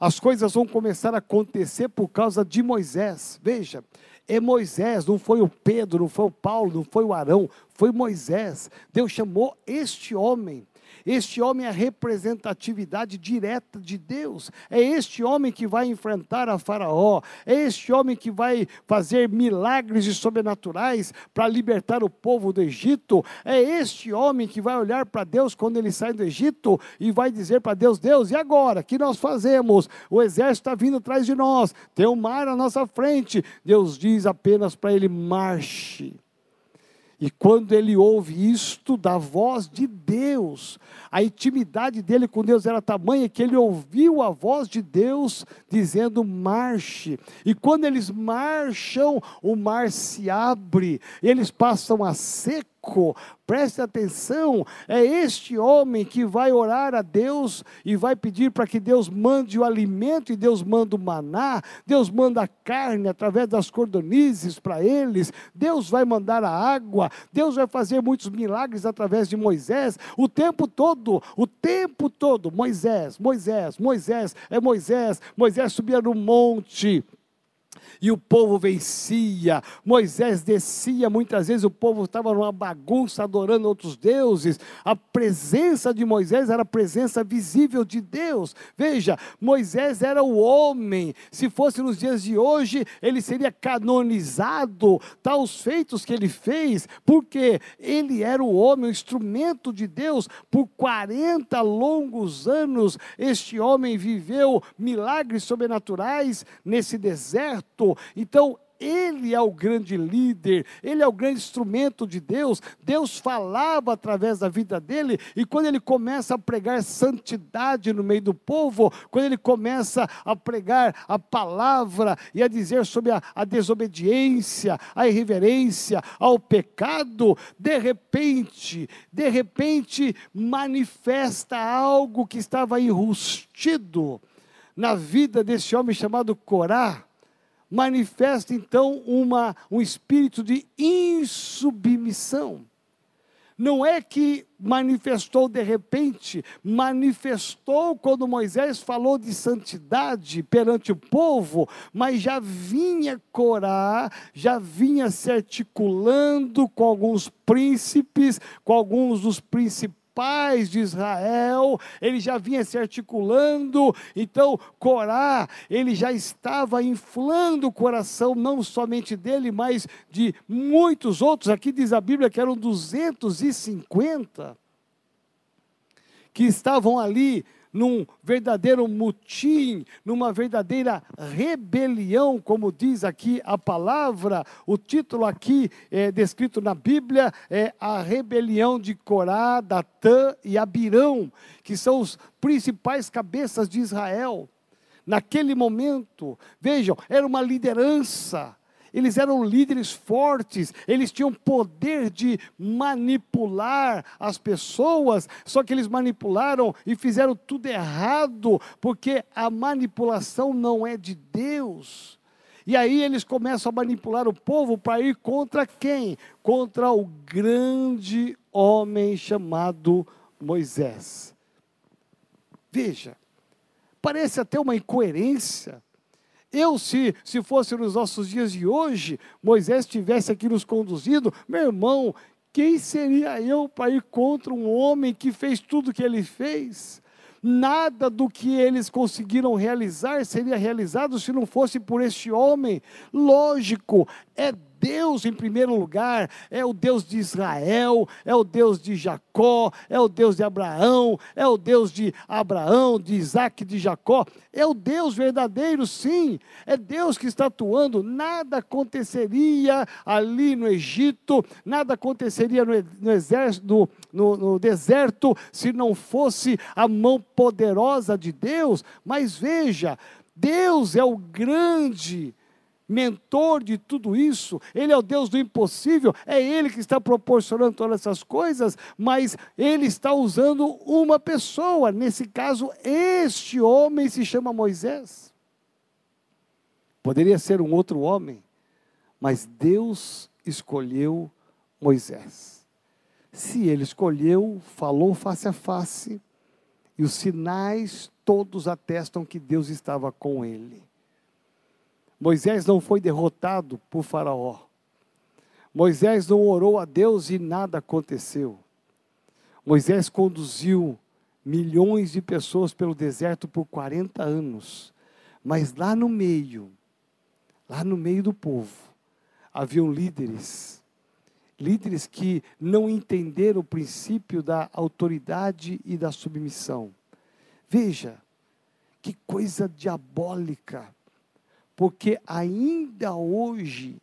As 0.00 0.18
coisas 0.18 0.54
vão 0.54 0.66
começar 0.66 1.14
a 1.14 1.18
acontecer 1.18 1.88
por 1.88 2.08
causa 2.08 2.44
de 2.44 2.62
Moisés. 2.62 3.38
Veja, 3.42 3.84
é 4.26 4.40
Moisés, 4.40 5.04
não 5.04 5.18
foi 5.18 5.42
o 5.42 5.48
Pedro, 5.48 6.00
não 6.00 6.08
foi 6.08 6.26
o 6.26 6.30
Paulo, 6.30 6.72
não 6.72 6.84
foi 6.84 7.04
o 7.04 7.12
Arão, 7.12 7.48
foi 7.74 7.92
Moisés. 7.92 8.70
Deus 8.92 9.12
chamou 9.12 9.54
este 9.66 10.14
homem 10.14 10.66
este 11.06 11.42
homem 11.42 11.66
é 11.66 11.68
a 11.68 11.72
representatividade 11.72 13.18
direta 13.18 13.78
de 13.78 13.98
Deus. 13.98 14.50
É 14.70 14.80
este 14.80 15.22
homem 15.22 15.52
que 15.52 15.66
vai 15.66 15.86
enfrentar 15.86 16.48
a 16.48 16.58
Faraó. 16.58 17.20
É 17.44 17.54
este 17.54 17.92
homem 17.92 18.16
que 18.16 18.30
vai 18.30 18.66
fazer 18.86 19.28
milagres 19.28 20.06
e 20.06 20.14
sobrenaturais 20.14 21.12
para 21.34 21.46
libertar 21.46 22.02
o 22.02 22.08
povo 22.08 22.52
do 22.52 22.62
Egito. 22.62 23.24
É 23.44 23.60
este 23.60 24.12
homem 24.12 24.48
que 24.48 24.62
vai 24.62 24.76
olhar 24.78 25.04
para 25.04 25.24
Deus 25.24 25.54
quando 25.54 25.76
ele 25.76 25.92
sai 25.92 26.12
do 26.12 26.22
Egito 26.22 26.80
e 26.98 27.12
vai 27.12 27.30
dizer 27.30 27.60
para 27.60 27.74
Deus: 27.74 27.98
Deus, 27.98 28.30
e 28.30 28.36
agora? 28.36 28.80
O 28.80 28.84
que 28.84 28.96
nós 28.96 29.18
fazemos? 29.18 29.88
O 30.08 30.22
exército 30.22 30.70
está 30.70 30.74
vindo 30.74 30.96
atrás 30.96 31.26
de 31.26 31.34
nós, 31.34 31.74
tem 31.94 32.06
um 32.06 32.16
mar 32.16 32.48
à 32.48 32.56
nossa 32.56 32.86
frente. 32.86 33.44
Deus 33.64 33.98
diz 33.98 34.24
apenas 34.24 34.74
para 34.74 34.92
ele: 34.92 35.08
marche. 35.08 36.23
E 37.20 37.30
quando 37.30 37.72
ele 37.72 37.96
ouve 37.96 38.50
isto 38.50 38.96
da 38.96 39.16
voz 39.16 39.68
de 39.68 39.86
Deus, 39.86 40.78
a 41.10 41.22
intimidade 41.22 42.02
dele 42.02 42.26
com 42.26 42.44
Deus 42.44 42.66
era 42.66 42.82
tamanha 42.82 43.28
que 43.28 43.42
ele 43.42 43.56
ouviu 43.56 44.20
a 44.20 44.30
voz 44.30 44.68
de 44.68 44.82
Deus 44.82 45.46
dizendo: 45.68 46.24
marche. 46.24 47.18
E 47.44 47.54
quando 47.54 47.84
eles 47.84 48.10
marcham, 48.10 49.20
o 49.42 49.54
mar 49.56 49.90
se 49.90 50.28
abre, 50.28 51.00
eles 51.22 51.50
passam 51.50 52.02
a 52.04 52.14
preste 53.46 53.80
atenção, 53.80 54.66
é 54.88 55.04
este 55.04 55.58
homem 55.58 56.04
que 56.04 56.24
vai 56.24 56.52
orar 56.52 56.94
a 56.94 57.02
Deus 57.02 57.62
e 57.84 57.94
vai 57.96 58.16
pedir 58.16 58.50
para 58.50 58.66
que 58.66 58.80
Deus 58.80 59.08
mande 59.08 59.58
o 59.58 59.64
alimento 59.64 60.32
e 60.32 60.36
Deus 60.36 60.62
manda 60.62 60.96
o 60.96 60.98
maná, 60.98 61.62
Deus 61.86 62.08
manda 62.08 62.42
a 62.42 62.48
carne 62.48 63.08
através 63.08 63.48
das 63.48 63.70
cordonizes 63.70 64.58
para 64.58 64.82
eles, 64.82 65.32
Deus 65.54 65.90
vai 65.90 66.04
mandar 66.04 66.42
a 66.42 66.50
água, 66.50 67.10
Deus 67.32 67.56
vai 67.56 67.66
fazer 67.66 68.00
muitos 68.00 68.28
milagres 68.28 68.86
através 68.86 69.28
de 69.28 69.36
Moisés, 69.36 69.98
o 70.16 70.28
tempo 70.28 70.66
todo, 70.66 71.22
o 71.36 71.46
tempo 71.46 72.08
todo, 72.08 72.50
Moisés, 72.50 73.18
Moisés, 73.18 73.78
Moisés, 73.78 74.34
é 74.48 74.60
Moisés, 74.60 75.20
Moisés 75.36 75.72
subia 75.72 76.00
no 76.00 76.14
monte, 76.14 77.04
e 78.00 78.10
o 78.10 78.16
povo 78.16 78.58
vencia. 78.58 79.62
Moisés 79.84 80.42
descia, 80.42 81.10
muitas 81.10 81.48
vezes 81.48 81.64
o 81.64 81.70
povo 81.70 82.04
estava 82.04 82.32
numa 82.32 82.52
bagunça 82.52 83.24
adorando 83.24 83.68
outros 83.68 83.96
deuses. 83.96 84.58
A 84.84 84.94
presença 84.94 85.92
de 85.92 86.04
Moisés 86.04 86.50
era 86.50 86.62
a 86.62 86.66
presença 86.66 87.24
visível 87.24 87.84
de 87.84 88.00
Deus. 88.00 88.54
Veja, 88.76 89.18
Moisés 89.40 90.02
era 90.02 90.22
o 90.22 90.36
homem. 90.36 91.14
Se 91.30 91.50
fosse 91.50 91.82
nos 91.82 91.98
dias 91.98 92.22
de 92.22 92.38
hoje, 92.38 92.84
ele 93.02 93.20
seria 93.20 93.50
canonizado, 93.50 95.00
tal 95.22 95.42
os 95.42 95.60
feitos 95.60 96.04
que 96.04 96.12
ele 96.12 96.28
fez, 96.28 96.88
porque 97.04 97.60
ele 97.78 98.22
era 98.22 98.42
o 98.42 98.54
homem, 98.54 98.86
o 98.86 98.90
instrumento 98.90 99.72
de 99.72 99.86
Deus. 99.86 100.28
Por 100.50 100.68
40 100.76 101.60
longos 101.60 102.46
anos, 102.46 102.98
este 103.18 103.58
homem 103.58 103.96
viveu 103.96 104.62
milagres 104.78 105.44
sobrenaturais 105.44 106.44
nesse 106.64 106.96
deserto 106.98 107.73
então, 108.14 108.58
ele 108.78 109.34
é 109.34 109.40
o 109.40 109.50
grande 109.50 109.96
líder, 109.96 110.66
ele 110.82 111.02
é 111.02 111.06
o 111.06 111.12
grande 111.12 111.38
instrumento 111.38 112.06
de 112.06 112.20
Deus. 112.20 112.60
Deus 112.82 113.18
falava 113.18 113.92
através 113.92 114.40
da 114.40 114.48
vida 114.48 114.80
dele, 114.80 115.18
e 115.34 115.44
quando 115.44 115.66
ele 115.66 115.80
começa 115.80 116.34
a 116.34 116.38
pregar 116.38 116.82
santidade 116.82 117.92
no 117.92 118.02
meio 118.02 118.20
do 118.20 118.34
povo, 118.34 118.92
quando 119.10 119.26
ele 119.26 119.36
começa 119.36 120.08
a 120.24 120.34
pregar 120.34 121.04
a 121.08 121.18
palavra 121.18 122.16
e 122.34 122.42
a 122.42 122.48
dizer 122.48 122.84
sobre 122.84 123.12
a, 123.12 123.22
a 123.34 123.44
desobediência, 123.44 124.78
a 124.94 125.06
irreverência, 125.08 126.02
ao 126.18 126.38
pecado, 126.38 127.36
de 127.58 127.78
repente, 127.78 128.88
de 129.12 129.28
repente 129.28 130.14
manifesta 130.32 131.56
algo 131.56 132.26
que 132.26 132.38
estava 132.38 132.80
enrustido 132.80 134.20
na 134.76 134.94
vida 134.94 135.44
desse 135.44 135.76
homem 135.76 135.94
chamado 135.94 136.34
Corá 136.34 137.04
manifesta 137.74 138.54
então 138.54 138.98
uma, 139.04 139.56
um 139.68 139.80
espírito 139.80 140.44
de 140.44 140.64
insubmissão. 140.78 142.64
Não 143.58 143.84
é 143.84 144.00
que 144.00 144.46
manifestou 144.58 145.48
de 145.48 145.62
repente, 145.62 146.44
manifestou 146.62 147.96
quando 147.96 148.26
Moisés 148.28 148.80
falou 148.80 149.18
de 149.18 149.32
santidade 149.34 150.42
perante 150.42 150.92
o 150.92 150.96
povo, 150.96 151.68
mas 151.92 152.20
já 152.20 152.40
vinha 152.40 153.20
Corá, 153.30 154.10
já 154.32 154.58
vinha 154.58 155.10
se 155.10 155.30
articulando 155.30 156.68
com 156.68 156.84
alguns 156.84 157.28
príncipes, 157.44 158.40
com 158.64 158.72
alguns 158.72 159.20
dos 159.20 159.40
principais 159.40 160.03
pais 160.14 160.70
de 160.70 160.78
Israel, 160.78 161.78
ele 162.00 162.20
já 162.20 162.38
vinha 162.38 162.64
se 162.64 162.78
articulando, 162.78 163.94
então 164.14 164.58
Corá, 164.78 165.48
ele 165.68 165.94
já 165.94 166.12
estava 166.12 166.82
inflando 166.82 167.66
o 167.66 167.72
coração, 167.72 168.34
não 168.34 168.62
somente 168.62 169.16
dele, 169.16 169.50
mas 169.50 169.86
de 170.10 170.34
muitos 170.48 171.20
outros, 171.20 171.50
aqui 171.50 171.72
diz 171.72 171.92
a 171.92 172.00
Bíblia 172.00 172.30
que 172.30 172.40
eram 172.40 172.56
250, 172.56 174.56
que 176.32 176.44
estavam 176.44 176.98
ali 176.98 177.44
num 177.74 178.06
verdadeiro 178.22 178.86
mutim, 178.86 179.84
numa 180.04 180.32
verdadeira 180.32 181.02
rebelião, 181.18 182.40
como 182.40 182.70
diz 182.70 183.02
aqui 183.02 183.42
a 183.44 183.58
palavra. 183.58 184.44
O 184.64 184.78
título 184.78 185.24
aqui 185.24 185.68
é 185.90 186.12
descrito 186.12 186.60
na 186.60 186.74
Bíblia 186.74 187.32
é 187.50 187.74
a 187.80 188.00
rebelião 188.00 188.78
de 188.78 188.94
Corá, 188.94 189.60
Datã 189.60 190.36
e 190.44 190.56
Abirão, 190.56 191.32
que 191.64 191.76
são 191.76 192.00
os 192.00 192.16
principais 192.40 193.10
cabeças 193.10 193.68
de 193.68 193.80
Israel. 193.80 194.48
Naquele 195.04 195.54
momento, 195.54 196.38
vejam, 196.60 196.96
era 197.08 197.26
uma 197.26 197.42
liderança 197.42 198.56
eles 198.94 199.18
eram 199.18 199.42
líderes 199.42 199.90
fortes, 199.90 200.72
eles 200.86 201.10
tinham 201.10 201.32
poder 201.32 202.08
de 202.08 202.38
manipular 202.56 204.04
as 204.18 204.38
pessoas, 204.38 205.28
só 205.44 205.64
que 205.64 205.72
eles 205.72 205.88
manipularam 205.88 206.72
e 206.86 206.94
fizeram 206.94 207.34
tudo 207.34 207.66
errado, 207.66 208.60
porque 208.80 209.24
a 209.34 209.50
manipulação 209.50 210.54
não 210.54 210.86
é 210.86 210.96
de 210.96 211.16
Deus. 211.16 212.20
E 212.66 212.76
aí 212.76 213.02
eles 213.02 213.24
começam 213.24 213.70
a 213.70 213.74
manipular 213.74 214.26
o 214.28 214.32
povo 214.32 214.78
para 214.78 215.00
ir 215.00 215.16
contra 215.16 215.66
quem? 215.66 216.16
Contra 216.42 216.90
o 216.90 217.04
grande 217.04 218.38
homem 218.50 219.16
chamado 219.16 220.06
Moisés. 220.40 221.34
Veja, 222.70 223.16
parece 224.00 224.40
até 224.40 224.58
uma 224.58 224.74
incoerência. 224.74 225.82
Eu, 226.54 226.78
se, 226.78 227.12
se 227.24 227.42
fosse 227.42 227.76
nos 227.76 227.96
nossos 227.96 228.28
dias 228.28 228.52
de 228.52 228.64
hoje, 228.64 229.18
Moisés 229.42 229.80
estivesse 229.80 230.30
aqui 230.30 230.48
nos 230.48 230.64
conduzindo, 230.64 231.34
meu 231.48 231.62
irmão, 231.62 232.14
quem 232.52 232.78
seria 232.78 233.40
eu 233.40 233.68
para 233.68 233.90
ir 233.90 234.00
contra 234.02 234.54
um 234.54 234.72
homem 234.72 235.12
que 235.12 235.32
fez 235.32 235.58
tudo 235.58 235.90
o 235.90 235.92
que 235.92 236.04
ele 236.04 236.22
fez? 236.22 237.02
Nada 237.42 238.08
do 238.08 238.28
que 238.28 238.54
eles 238.54 238.88
conseguiram 238.88 239.54
realizar 239.54 240.24
seria 240.24 240.56
realizado 240.56 241.18
se 241.18 241.32
não 241.32 241.44
fosse 241.44 241.80
por 241.80 242.00
este 242.00 242.30
homem. 242.30 242.80
Lógico, 243.12 244.08
é 244.36 244.52
Deus 244.84 245.24
em 245.24 245.32
primeiro 245.32 245.74
lugar, 245.74 246.28
é 246.50 246.62
o 246.62 246.74
Deus 246.74 247.06
de 247.06 247.16
Israel, 247.16 248.06
é 248.22 248.34
o 248.34 248.44
Deus 248.44 248.78
de 248.78 248.94
Jacó, 248.94 249.72
é 249.88 249.98
o 249.98 250.08
Deus 250.08 250.36
de 250.36 250.42
Abraão, 250.42 251.18
é 251.34 251.46
o 251.46 251.56
Deus 251.56 251.90
de 251.90 252.12
Abraão, 252.28 253.00
de 253.00 253.14
Isaac, 253.14 253.64
de 253.64 253.78
Jacó, 253.78 254.26
é 254.52 254.66
o 254.66 254.74
Deus 254.74 255.14
verdadeiro, 255.14 255.86
sim, 255.86 256.38
é 256.66 256.76
Deus 256.76 257.16
que 257.16 257.26
está 257.26 257.46
atuando. 257.46 258.02
Nada 258.02 258.58
aconteceria 258.58 259.86
ali 260.04 260.54
no 260.54 260.68
Egito, 260.68 261.42
nada 261.64 261.94
aconteceria 261.94 262.62
no, 262.62 262.72
no 263.00 263.10
exército, 263.10 263.88
no, 264.12 264.36
no 264.36 264.58
deserto, 264.58 265.34
se 265.50 265.72
não 265.72 265.94
fosse 265.94 266.58
a 266.76 266.86
mão 266.86 267.18
poderosa 267.34 268.18
de 268.18 268.32
Deus. 268.32 268.84
Mas 269.02 269.34
veja, 269.34 269.98
Deus 270.36 270.94
é 270.94 271.02
o 271.02 271.16
grande 271.16 272.34
mentor 272.88 273.62
de 273.62 273.78
tudo 273.78 274.14
isso, 274.14 274.60
Ele 274.74 274.92
é 274.92 274.96
o 274.96 275.02
Deus 275.02 275.28
do 275.28 275.38
impossível, 275.38 276.14
é 276.26 276.40
Ele 276.40 276.70
que 276.70 276.80
está 276.80 277.00
proporcionando 277.00 277.74
todas 277.74 278.00
essas 278.00 278.22
coisas, 278.22 278.76
mas 278.96 279.36
Ele 279.56 279.86
está 279.86 280.12
usando 280.12 280.66
uma 280.84 281.18
pessoa, 281.18 281.90
nesse 281.90 282.26
caso, 282.26 282.70
este 282.82 283.60
homem 283.60 284.08
se 284.08 284.24
chama 284.24 284.52
Moisés. 284.52 285.32
Poderia 287.02 287.38
ser 287.38 287.60
um 287.60 287.72
outro 287.72 288.00
homem, 288.00 288.42
mas 289.20 289.46
Deus 289.46 290.30
escolheu 290.46 291.30
Moisés. 291.80 292.64
Se 293.30 293.66
ele 293.68 293.82
escolheu, 293.82 294.62
falou 294.76 295.12
face 295.12 295.48
a 295.48 295.52
face, 295.52 296.22
e 296.96 297.02
os 297.02 297.12
sinais 297.12 298.10
todos 298.24 298.68
atestam 298.68 299.24
que 299.24 299.38
Deus 299.38 299.68
estava 299.68 300.12
com 300.12 300.44
ele. 300.44 300.82
Moisés 302.20 302.64
não 302.64 302.80
foi 302.80 303.00
derrotado 303.00 303.78
por 303.90 304.02
Faraó. 304.02 304.60
Moisés 305.74 306.28
não 306.28 306.46
orou 306.46 306.78
a 306.78 306.84
Deus 306.84 307.30
e 307.30 307.38
nada 307.38 307.78
aconteceu. 307.78 308.58
Moisés 309.66 310.08
conduziu 310.08 310.98
milhões 311.44 312.12
de 312.12 312.22
pessoas 312.22 312.72
pelo 312.72 312.94
deserto 312.94 313.48
por 313.48 313.66
40 313.66 314.22
anos. 314.22 314.94
Mas 315.42 315.74
lá 315.74 315.94
no 315.94 316.08
meio, 316.08 316.70
lá 317.68 317.84
no 317.84 317.96
meio 317.96 318.22
do 318.22 318.32
povo, 318.32 318.72
haviam 319.52 319.92
líderes. 319.92 320.82
Líderes 321.58 322.06
que 322.06 322.42
não 322.58 322.88
entenderam 322.88 323.60
o 323.60 323.64
princípio 323.64 324.42
da 324.42 324.70
autoridade 324.72 325.80
e 325.84 325.96
da 325.96 326.10
submissão. 326.10 326.94
Veja, 327.68 328.18
que 329.02 329.14
coisa 329.26 329.68
diabólica 329.68 330.94
porque 331.76 332.20
ainda 332.26 333.14
hoje 333.14 334.00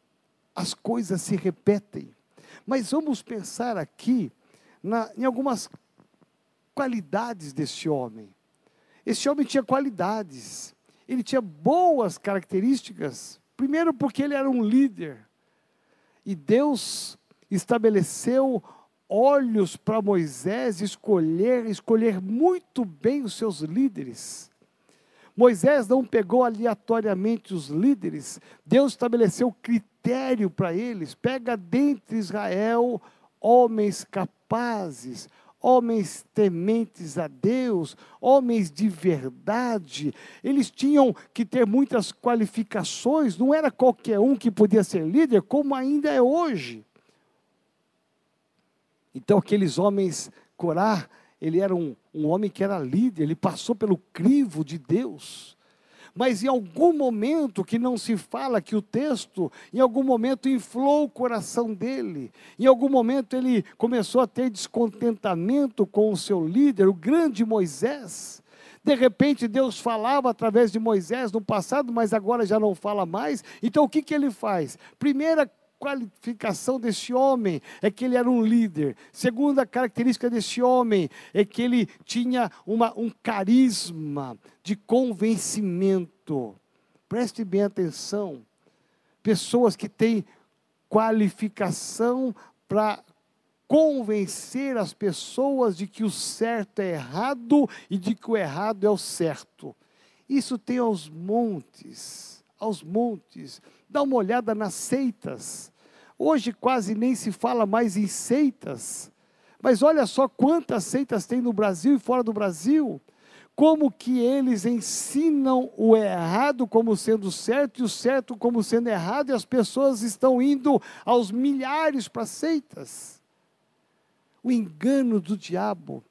as 0.56 0.74
coisas 0.74 1.22
se 1.22 1.36
repetem. 1.36 2.14
Mas 2.66 2.92
vamos 2.92 3.22
pensar 3.22 3.78
aqui 3.78 4.32
na, 4.84 5.10
em 5.18 5.26
algumas 5.26 5.70
qualidades 6.76 7.54
desse 7.54 7.88
homem. 7.88 8.30
Esse 9.06 9.28
homem 9.30 9.46
tinha 9.46 9.64
qualidades, 9.64 10.76
ele 11.08 11.24
tinha 11.24 11.42
boas 11.42 12.18
características. 12.18 13.40
Primeiro, 13.56 13.94
porque 13.94 14.24
ele 14.24 14.34
era 14.34 14.50
um 14.50 14.64
líder, 14.64 15.28
e 16.26 16.36
Deus 16.36 17.18
estabeleceu 17.50 18.64
olhos 19.10 19.76
para 19.76 20.02
Moisés 20.02 20.82
escolher, 20.82 21.66
escolher 21.66 22.22
muito 22.22 22.86
bem 22.86 23.24
os 23.24 23.34
seus 23.34 23.60
líderes. 23.62 24.51
Moisés 25.42 25.88
não 25.88 26.06
pegou 26.06 26.44
aleatoriamente 26.44 27.52
os 27.52 27.68
líderes, 27.68 28.40
Deus 28.64 28.92
estabeleceu 28.92 29.52
critério 29.52 30.52
para 30.52 30.72
eles. 30.72 31.16
Pega 31.16 31.58
dentre 31.58 32.16
Israel 32.16 33.02
homens 33.40 34.04
capazes, 34.04 35.28
homens 35.60 36.24
tementes 36.32 37.18
a 37.18 37.28
Deus, 37.28 37.98
homens 38.22 38.70
de 38.70 38.88
verdade. 38.88 40.14
Eles 40.44 40.70
tinham 40.70 41.12
que 41.34 41.44
ter 41.44 41.66
muitas 41.66 42.12
qualificações, 42.12 43.36
não 43.36 43.52
era 43.52 43.72
qualquer 43.72 44.20
um 44.20 44.36
que 44.36 44.52
podia 44.52 44.84
ser 44.84 45.08
líder, 45.08 45.42
como 45.42 45.74
ainda 45.74 46.12
é 46.12 46.22
hoje. 46.22 46.86
Então, 49.16 49.40
aqueles 49.40 49.80
homens, 49.80 50.30
Corá, 50.56 51.10
ele 51.42 51.60
era 51.60 51.76
um, 51.76 51.96
um 52.14 52.28
homem 52.28 52.50
que 52.50 52.64
era 52.64 52.78
líder, 52.78 53.24
ele 53.24 53.36
passou 53.36 53.74
pelo 53.74 53.98
crivo 54.14 54.64
de 54.64 54.78
Deus. 54.78 55.58
Mas 56.14 56.44
em 56.44 56.48
algum 56.48 56.94
momento 56.94 57.64
que 57.64 57.80
não 57.80 57.98
se 57.98 58.18
fala 58.18 58.62
que 58.62 58.76
o 58.76 58.82
texto, 58.82 59.52
em 59.74 59.80
algum 59.80 60.04
momento 60.04 60.50
inflou 60.50 61.06
o 61.06 61.10
coração 61.10 61.74
dele. 61.74 62.32
Em 62.60 62.66
algum 62.66 62.90
momento 62.90 63.36
ele 63.36 63.64
começou 63.78 64.22
a 64.22 64.28
ter 64.28 64.50
descontentamento 64.50 65.88
com 65.88 66.12
o 66.12 66.18
seu 66.18 66.46
líder, 66.46 66.88
o 66.88 66.94
grande 66.94 67.46
Moisés. 67.46 68.44
De 68.84 68.94
repente 68.94 69.48
Deus 69.48 69.80
falava 69.80 70.30
através 70.30 70.72
de 70.72 70.80
Moisés 70.80 71.32
no 71.32 71.40
passado, 71.40 71.94
mas 71.94 72.14
agora 72.14 72.46
já 72.46 72.60
não 72.60 72.76
fala 72.76 73.06
mais. 73.06 73.44
Então 73.64 73.86
o 73.86 73.90
que, 73.90 74.02
que 74.02 74.14
ele 74.14 74.32
faz? 74.32 74.78
Primeira 75.00 75.50
qualificação 75.82 76.80
desse 76.80 77.12
homem 77.12 77.60
é 77.82 77.90
que 77.90 78.06
ele 78.06 78.16
era 78.16 78.30
um 78.30 78.44
líder. 78.44 78.96
Segunda 79.12 79.66
característica 79.66 80.30
desse 80.30 80.62
homem 80.62 81.10
é 81.34 81.44
que 81.44 81.64
ele 81.64 81.88
tinha 82.06 82.52
uma, 82.68 82.94
um 82.96 83.10
carisma 83.10 84.38
de 84.62 84.76
convencimento. 84.76 86.56
Preste 87.10 87.44
bem 87.44 87.64
atenção. 87.64 88.46
Pessoas 89.24 89.76
que 89.76 89.90
têm 89.90 90.24
qualificação 90.88 92.36
para 92.68 93.04
convencer 93.68 94.78
as 94.78 94.94
pessoas 94.94 95.76
de 95.76 95.88
que 95.88 96.04
o 96.04 96.12
certo 96.12 96.80
é 96.80 96.92
errado 96.92 97.68
e 97.90 97.98
de 97.98 98.14
que 98.14 98.30
o 98.30 98.38
errado 98.38 98.86
é 98.86 98.90
o 98.90 98.98
certo. 98.98 99.76
Isso 100.30 100.60
tem 100.60 100.78
aos 100.78 101.10
montes, 101.10 102.44
aos 102.60 102.84
montes. 102.84 103.62
Dá 103.90 104.04
uma 104.04 104.18
olhada 104.18 104.54
nas 104.54 104.76
seitas. 104.76 105.71
Hoje 106.24 106.54
quase 106.54 106.94
nem 106.94 107.16
se 107.16 107.32
fala 107.32 107.66
mais 107.66 107.98
em 107.98 108.06
seitas, 108.06 109.12
mas 109.60 109.82
olha 109.82 110.06
só 110.06 110.28
quantas 110.28 110.84
seitas 110.84 111.26
tem 111.26 111.42
no 111.42 111.52
Brasil 111.52 111.96
e 111.96 112.00
fora 112.00 112.22
do 112.22 112.32
Brasil. 112.32 113.02
Como 113.56 113.90
que 113.90 114.20
eles 114.20 114.64
ensinam 114.64 115.72
o 115.76 115.98
errado 115.98 116.68
como 116.68 116.96
sendo 116.96 117.32
certo 117.32 117.80
e 117.80 117.84
o 117.84 117.90
certo 117.90 118.38
como 118.38 118.62
sendo 118.62 118.88
errado, 118.88 119.32
e 119.32 119.34
as 119.34 119.46
pessoas 119.46 120.04
estão 120.04 120.40
indo 120.40 120.80
aos 121.04 121.32
milhares 121.32 122.08
para 122.08 122.28
seitas. 122.28 123.20
O 124.44 124.52
engano 124.52 125.20
do 125.20 125.36
diabo 125.36 126.04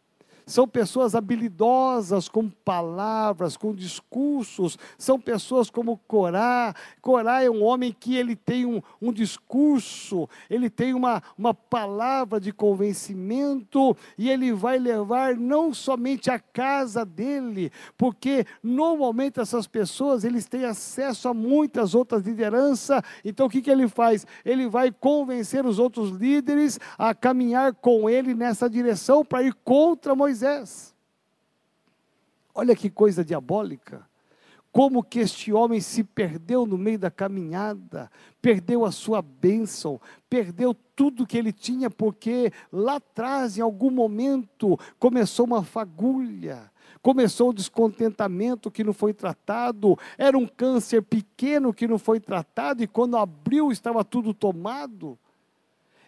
são 0.51 0.67
pessoas 0.67 1.15
habilidosas 1.15 2.29
com 2.29 2.51
palavras, 2.51 3.57
com 3.57 3.73
discursos, 3.73 4.77
são 4.99 5.19
pessoas 5.19 5.71
como 5.71 5.97
Corá. 6.09 6.75
Corá 7.01 7.43
é 7.43 7.49
um 7.49 7.63
homem 7.63 7.95
que 7.99 8.17
ele 8.17 8.35
tem 8.35 8.67
um, 8.67 8.83
um 9.01 9.13
discurso, 9.13 10.29
ele 10.49 10.69
tem 10.69 10.93
uma, 10.93 11.23
uma 11.39 11.55
palavra 11.55 12.41
de 12.41 12.53
convencimento 12.53 13.97
e 14.19 14.29
ele 14.29 14.53
vai 14.53 14.77
levar 14.79 15.37
não 15.37 15.73
somente 15.73 16.31
a 16.31 16.39
casa 16.41 17.05
dele, 17.05 17.71
porque 17.97 18.45
normalmente 18.61 19.39
essas 19.39 19.69
pessoas 19.69 20.25
eles 20.25 20.47
têm 20.47 20.65
acesso 20.65 21.29
a 21.29 21.35
muitas 21.35 21.95
outras 21.95 22.25
lideranças, 22.25 23.01
então 23.25 23.47
o 23.47 23.51
que, 23.51 23.63
que 23.63 23.71
ele 23.71 23.87
faz? 23.87 24.27
Ele 24.45 24.69
vai 24.69 24.91
convencer 24.91 25.65
os 25.65 25.79
outros 25.79 26.11
líderes 26.11 26.81
a 26.99 27.15
caminhar 27.15 27.73
com 27.75 28.11
ele 28.11 28.35
nessa 28.35 28.69
direção 28.69 29.25
para 29.25 29.45
ir 29.45 29.55
contra 29.63 30.13
Moisés. 30.17 30.40
Moisés. 30.41 30.95
Olha 32.55 32.75
que 32.75 32.89
coisa 32.89 33.25
diabólica. 33.25 34.09
Como 34.73 35.03
que 35.03 35.19
este 35.19 35.53
homem 35.53 35.81
se 35.81 36.05
perdeu 36.05 36.65
no 36.65 36.79
meio 36.79 36.99
da 36.99 37.11
caminhada, 37.11 38.11
perdeu 38.41 38.85
a 38.85 38.93
sua 38.93 39.21
bênção, 39.21 40.01
perdeu 40.29 40.75
tudo 40.95 41.27
que 41.27 41.37
ele 41.37 41.53
tinha, 41.53 41.91
porque 41.91 42.53
lá 42.73 42.97
atrás, 42.97 43.59
em 43.59 43.61
algum 43.61 43.91
momento, 43.91 44.79
começou 44.99 45.45
uma 45.45 45.65
fagulha, 45.65 46.71
começou 47.03 47.51
um 47.51 47.55
descontentamento 47.55 48.71
que 48.71 48.85
não 48.85 48.93
foi 48.93 49.13
tratado, 49.13 49.99
era 50.17 50.39
um 50.39 50.47
câncer 50.47 51.03
pequeno 51.03 51.75
que 51.75 51.89
não 51.89 51.99
foi 51.99 52.21
tratado, 52.21 52.83
e 52.83 52.87
quando 52.87 53.17
abriu 53.17 53.73
estava 53.73 54.05
tudo 54.05 54.33
tomado. 54.33 55.19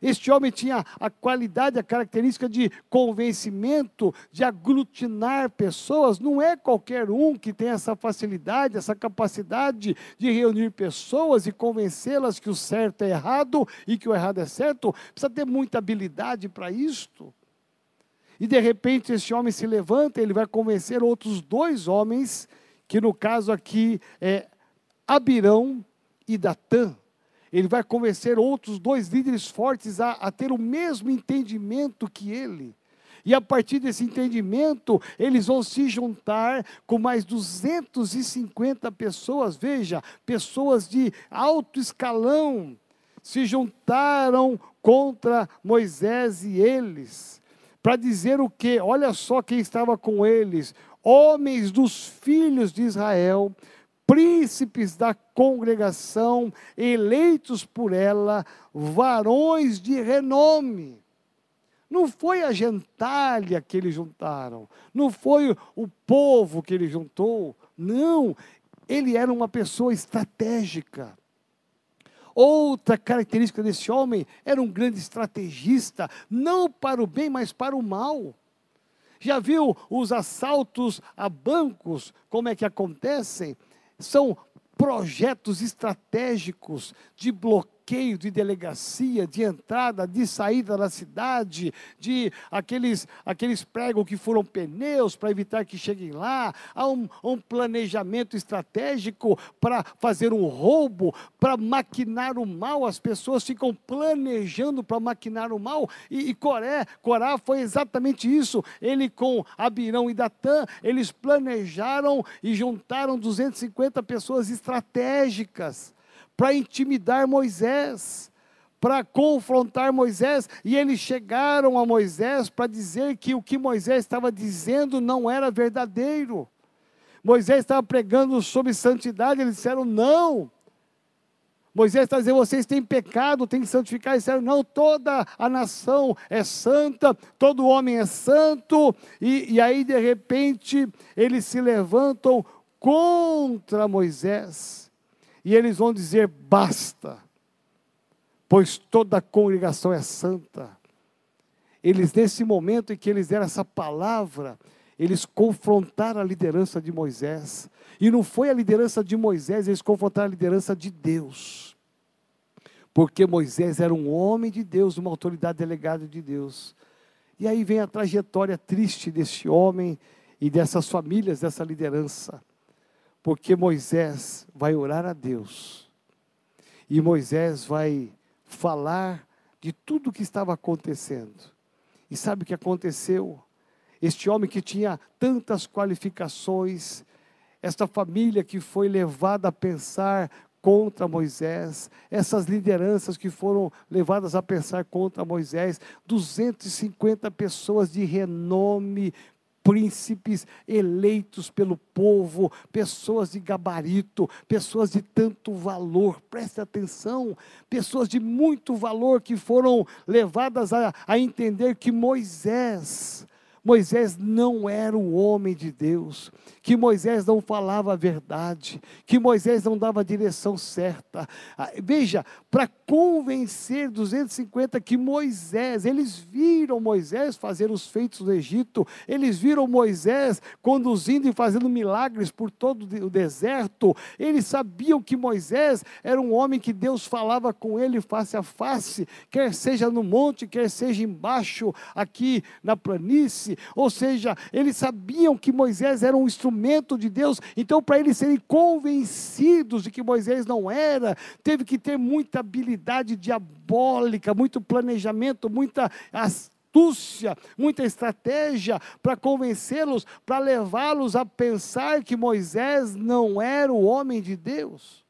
Este 0.02 0.32
homem 0.32 0.50
tinha 0.50 0.84
a 0.98 1.08
qualidade, 1.08 1.78
a 1.78 1.82
característica 1.82 2.48
de 2.48 2.72
convencimento, 2.90 4.12
de 4.32 4.42
aglutinar 4.42 5.48
pessoas. 5.50 6.18
Não 6.18 6.42
é 6.42 6.56
qualquer 6.56 7.08
um 7.08 7.36
que 7.36 7.52
tem 7.52 7.68
essa 7.68 7.94
facilidade, 7.94 8.76
essa 8.76 8.96
capacidade 8.96 9.96
de 10.18 10.30
reunir 10.32 10.72
pessoas 10.72 11.46
e 11.46 11.52
convencê-las 11.52 12.40
que 12.40 12.50
o 12.50 12.54
certo 12.54 13.02
é 13.02 13.10
errado 13.10 13.66
e 13.86 13.96
que 13.96 14.08
o 14.08 14.14
errado 14.14 14.38
é 14.38 14.46
certo. 14.46 14.92
Precisa 14.92 15.30
ter 15.30 15.46
muita 15.46 15.78
habilidade 15.78 16.48
para 16.48 16.68
isto. 16.68 17.32
E 18.40 18.46
de 18.48 18.58
repente 18.58 19.12
esse 19.12 19.32
homem 19.32 19.52
se 19.52 19.68
levanta, 19.68 20.20
ele 20.20 20.32
vai 20.32 20.48
convencer 20.48 21.00
outros 21.00 21.40
dois 21.40 21.86
homens, 21.86 22.48
que 22.88 23.00
no 23.00 23.14
caso 23.14 23.52
aqui 23.52 24.00
é 24.20 24.48
Abirão 25.06 25.84
e 26.26 26.36
Datã 26.36 26.96
ele 27.52 27.68
vai 27.68 27.84
convencer 27.84 28.38
outros 28.38 28.78
dois 28.78 29.08
líderes 29.08 29.46
fortes 29.46 30.00
a, 30.00 30.12
a 30.12 30.30
ter 30.30 30.50
o 30.50 30.58
mesmo 30.58 31.10
entendimento 31.10 32.10
que 32.10 32.30
ele. 32.32 32.74
E 33.24 33.34
a 33.34 33.40
partir 33.40 33.78
desse 33.78 34.02
entendimento, 34.02 35.00
eles 35.18 35.46
vão 35.46 35.62
se 35.62 35.88
juntar 35.88 36.66
com 36.86 36.98
mais 36.98 37.24
250 37.24 38.90
pessoas, 38.90 39.56
veja, 39.56 40.02
pessoas 40.26 40.88
de 40.88 41.12
alto 41.30 41.78
escalão, 41.78 42.76
se 43.22 43.46
juntaram 43.46 44.58
contra 44.80 45.48
Moisés 45.62 46.42
e 46.42 46.60
eles, 46.60 47.40
para 47.80 47.94
dizer 47.94 48.40
o 48.40 48.50
que? 48.50 48.80
Olha 48.80 49.12
só 49.12 49.40
quem 49.40 49.60
estava 49.60 49.96
com 49.96 50.26
eles: 50.26 50.74
homens 51.02 51.70
dos 51.70 52.06
filhos 52.06 52.72
de 52.72 52.82
Israel, 52.82 53.54
príncipes 54.12 54.94
da 54.94 55.14
congregação, 55.14 56.53
eleitos 56.77 57.64
por 57.64 57.94
ela, 57.94 58.44
varões 58.75 59.81
de 59.81 60.03
renome. 60.03 61.03
Não 61.88 62.07
foi 62.07 62.42
a 62.42 62.53
gentalha 62.53 63.62
que 63.62 63.75
eles 63.75 63.94
juntaram, 63.94 64.68
não 64.92 65.11
foi 65.11 65.57
o 65.75 65.88
povo 66.07 66.62
que 66.62 66.75
ele 66.75 66.88
juntou, 66.88 67.57
não, 67.75 68.37
ele 68.87 69.16
era 69.16 69.33
uma 69.33 69.48
pessoa 69.48 69.94
estratégica. 69.94 71.16
Outra 72.35 72.98
característica 72.98 73.62
desse 73.62 73.90
homem 73.90 74.27
era 74.44 74.61
um 74.61 74.68
grande 74.68 74.98
estrategista, 74.98 76.11
não 76.29 76.70
para 76.70 77.03
o 77.03 77.07
bem, 77.07 77.31
mas 77.31 77.51
para 77.51 77.75
o 77.75 77.83
mal. 77.83 78.35
Já 79.18 79.38
viu 79.38 79.75
os 79.88 80.12
assaltos 80.12 81.01
a 81.16 81.31
bancos, 81.31 82.12
como 82.29 82.51
é 82.51 82.55
que 82.55 82.66
acontecem? 82.66 83.57
São 84.02 84.36
projetos 84.76 85.62
estratégicos 85.62 86.94
de 87.16 87.30
bloqueio 87.32 87.81
bloqueio 87.82 88.16
de 88.16 88.30
delegacia, 88.30 89.26
de 89.26 89.42
entrada, 89.42 90.06
de 90.06 90.24
saída 90.26 90.76
da 90.76 90.88
cidade, 90.88 91.74
de 91.98 92.32
aqueles, 92.50 93.08
aqueles 93.26 93.64
pregos 93.64 94.06
que 94.06 94.16
foram 94.16 94.44
pneus 94.44 95.16
para 95.16 95.30
evitar 95.30 95.64
que 95.64 95.76
cheguem 95.76 96.12
lá. 96.12 96.54
Há 96.74 96.86
um, 96.86 97.08
um 97.24 97.36
planejamento 97.36 98.36
estratégico 98.36 99.38
para 99.60 99.84
fazer 99.98 100.32
um 100.32 100.46
roubo, 100.46 101.12
para 101.40 101.56
maquinar 101.56 102.38
o 102.38 102.46
mal. 102.46 102.86
As 102.86 103.00
pessoas 103.00 103.44
ficam 103.44 103.74
planejando 103.74 104.84
para 104.84 105.00
maquinar 105.00 105.52
o 105.52 105.58
mal. 105.58 105.90
E, 106.08 106.30
e 106.30 106.34
Coré, 106.34 106.86
Corá 107.02 107.36
foi 107.36 107.60
exatamente 107.60 108.32
isso. 108.32 108.64
Ele 108.80 109.10
com 109.10 109.44
Abirão 109.58 110.08
e 110.08 110.14
Datã, 110.14 110.64
eles 110.84 111.10
planejaram 111.10 112.24
e 112.42 112.54
juntaram 112.54 113.18
250 113.18 114.02
pessoas 114.04 114.50
estratégicas 114.50 115.92
para 116.37 116.54
intimidar 116.54 117.26
Moisés, 117.26 118.30
para 118.80 119.04
confrontar 119.04 119.92
Moisés, 119.92 120.48
e 120.64 120.76
eles 120.76 120.98
chegaram 120.98 121.78
a 121.78 121.87
Moisés 121.87 122.50
para 122.50 122.66
dizer 122.66 123.16
que 123.16 123.35
o 123.35 123.42
que 123.42 123.56
Moisés 123.56 124.00
estava 124.00 124.32
dizendo 124.32 125.00
não 125.00 125.30
era 125.30 125.50
verdadeiro. 125.50 126.48
Moisés 127.22 127.61
estava 127.61 127.82
pregando 127.82 128.42
sobre 128.42 128.74
santidade, 128.74 129.40
eles 129.40 129.56
disseram 129.56 129.85
não. 129.85 130.50
Moisés 131.74 132.04
está 132.04 132.18
dizendo, 132.18 132.37
vocês 132.37 132.66
têm 132.66 132.82
pecado, 132.82 133.46
têm 133.46 133.62
que 133.62 133.66
santificar. 133.66 134.12
Eles 134.12 134.24
disseram, 134.24 134.42
não, 134.42 134.62
toda 134.62 135.26
a 135.38 135.48
nação 135.48 136.14
é 136.28 136.44
santa, 136.44 137.14
todo 137.38 137.66
homem 137.66 137.98
é 137.98 138.04
santo. 138.04 138.94
E, 139.20 139.54
e 139.54 139.61
aí, 139.61 139.82
de 139.82 139.98
repente, 139.98 140.87
eles 141.16 141.46
se 141.46 141.61
levantam 141.61 142.44
contra 142.78 143.88
Moisés. 143.88 144.91
E 145.44 145.54
eles 145.54 145.78
vão 145.78 145.92
dizer: 145.92 146.26
basta, 146.26 147.18
pois 148.48 148.78
toda 148.78 149.18
a 149.18 149.22
congregação 149.22 149.92
é 149.92 150.00
santa. 150.00 150.76
eles 151.82 152.12
nesse 152.12 152.44
momento 152.44 152.92
em 152.92 152.96
que 152.96 153.10
eles 153.10 153.28
deram 153.28 153.44
essa 153.44 153.64
palavra, 153.64 154.58
eles 154.98 155.24
confrontaram 155.24 156.20
a 156.20 156.24
liderança 156.24 156.80
de 156.80 156.92
Moisés. 156.92 157.68
E 158.00 158.10
não 158.10 158.22
foi 158.22 158.50
a 158.50 158.54
liderança 158.54 159.02
de 159.02 159.16
Moisés, 159.16 159.66
eles 159.66 159.82
confrontaram 159.82 160.28
a 160.28 160.30
liderança 160.30 160.76
de 160.76 160.90
Deus. 160.90 161.76
Porque 162.94 163.26
Moisés 163.26 163.80
era 163.80 163.92
um 163.92 164.12
homem 164.12 164.50
de 164.50 164.62
Deus, 164.62 164.98
uma 164.98 165.10
autoridade 165.10 165.58
delegada 165.58 166.06
de 166.06 166.20
Deus. 166.20 166.74
E 167.38 167.48
aí 167.48 167.64
vem 167.64 167.80
a 167.80 167.86
trajetória 167.86 168.56
triste 168.58 169.10
deste 169.10 169.48
homem 169.48 169.98
e 170.40 170.50
dessas 170.50 170.88
famílias, 170.88 171.40
dessa 171.40 171.64
liderança. 171.64 172.40
Porque 173.23 173.54
Moisés 173.54 174.46
vai 174.54 174.75
orar 174.75 175.06
a 175.06 175.12
Deus. 175.12 175.90
E 176.90 177.00
Moisés 177.00 177.64
vai 177.64 178.12
falar 178.44 179.27
de 179.60 179.73
tudo 179.73 180.10
o 180.10 180.12
que 180.12 180.23
estava 180.23 180.52
acontecendo. 180.52 181.52
E 182.10 182.16
sabe 182.16 182.42
o 182.42 182.46
que 182.46 182.52
aconteceu? 182.52 183.40
Este 184.00 184.29
homem 184.29 184.50
que 184.50 184.60
tinha 184.60 184.98
tantas 185.18 185.66
qualificações, 185.66 187.04
esta 187.62 187.87
família 187.87 188.42
que 188.42 188.58
foi 188.58 188.88
levada 188.88 189.48
a 189.48 189.52
pensar 189.52 190.29
contra 190.60 191.08
Moisés, 191.08 191.90
essas 192.08 192.46
lideranças 192.46 193.16
que 193.16 193.29
foram 193.29 193.70
levadas 193.90 194.37
a 194.37 194.42
pensar 194.42 194.85
contra 194.85 195.25
Moisés, 195.25 195.81
250 196.06 197.31
pessoas 197.33 197.92
de 197.92 198.04
renome, 198.04 199.12
príncipes 199.63 200.46
eleitos 200.67 201.50
pelo 201.50 201.77
povo, 201.77 202.52
pessoas 202.73 203.33
de 203.33 203.40
gabarito, 203.40 204.29
pessoas 204.48 204.90
de 204.90 205.02
tanto 205.02 205.54
valor, 205.54 206.21
preste 206.31 206.60
atenção, 206.60 207.37
pessoas 207.71 208.08
de 208.08 208.19
muito 208.19 208.75
valor 208.75 209.21
que 209.21 209.37
foram 209.37 209.87
levadas 210.06 210.73
a, 210.73 210.92
a 211.06 211.19
entender 211.19 211.77
que 211.77 211.92
Moisés, 211.92 213.27
Moisés 213.65 214.17
não 214.19 214.69
era 214.69 214.96
o 214.96 215.15
homem 215.15 215.54
de 215.54 215.71
Deus, 215.71 216.33
que 216.60 216.77
Moisés 216.77 217.25
não 217.25 217.40
falava 217.40 217.92
a 217.92 217.96
verdade, 217.96 218.83
que 219.06 219.21
Moisés 219.21 219.63
não 219.63 219.79
dava 219.79 220.00
a 220.00 220.04
direção 220.04 220.58
certa. 220.58 221.29
Ah, 221.56 221.71
veja, 221.81 222.25
para 222.50 222.67
convencer 222.67 223.88
250 223.88 224.81
que 224.81 224.96
Moisés, 224.96 225.87
eles 225.87 226.19
viram 226.19 226.81
Moisés 226.81 227.37
fazer 227.37 227.71
os 227.71 227.87
feitos 227.87 228.21
do 228.21 228.33
Egito, 228.33 228.85
eles 229.06 229.38
viram 229.38 229.69
Moisés 229.69 230.42
conduzindo 230.60 231.29
e 231.29 231.33
fazendo 231.33 231.69
milagres 231.69 232.33
por 232.33 232.50
todo 232.50 232.83
o 232.83 233.10
deserto, 233.10 233.94
eles 234.19 234.44
sabiam 234.44 235.00
que 235.00 235.17
Moisés 235.17 235.85
era 236.02 236.21
um 236.21 236.35
homem 236.35 236.58
que 236.58 236.73
Deus 236.73 237.06
falava 237.06 237.52
com 237.52 237.79
ele 237.79 238.00
face 238.00 238.37
a 238.37 238.42
face, 238.42 239.06
quer 239.31 239.54
seja 239.54 239.88
no 239.88 240.02
monte, 240.02 240.48
quer 240.48 240.69
seja 240.69 241.04
embaixo, 241.04 241.73
aqui 241.94 242.42
na 242.63 242.77
planície, 242.77 243.52
ou 243.75 243.90
seja, 243.90 244.37
eles 244.53 244.77
sabiam 244.77 245.37
que 245.37 245.53
Moisés 245.53 246.03
era 246.03 246.17
um 246.17 246.27
instrumento 246.27 246.53
instrumento 246.53 246.98
de 246.98 247.09
Deus. 247.09 247.40
Então, 247.57 247.83
para 247.83 247.98
eles 247.98 248.17
serem 248.17 248.38
convencidos 248.46 249.83
de 249.83 249.90
que 249.90 250.03
Moisés 250.03 250.44
não 250.46 250.71
era, 250.71 251.17
teve 251.42 251.65
que 251.65 251.79
ter 251.79 251.96
muita 251.96 252.40
habilidade 252.40 253.17
diabólica, 253.17 254.35
muito 254.35 254.61
planejamento, 254.61 255.48
muita 255.48 255.90
astúcia, 256.13 257.37
muita 257.57 257.85
estratégia 257.85 258.81
para 259.03 259.17
convencê-los, 259.17 260.07
para 260.27 260.38
levá-los 260.38 261.17
a 261.17 261.25
pensar 261.25 262.03
que 262.03 262.17
Moisés 262.17 262.94
não 262.94 263.40
era 263.40 263.73
o 263.73 263.85
homem 263.85 264.21
de 264.21 264.37
Deus. 264.37 265.05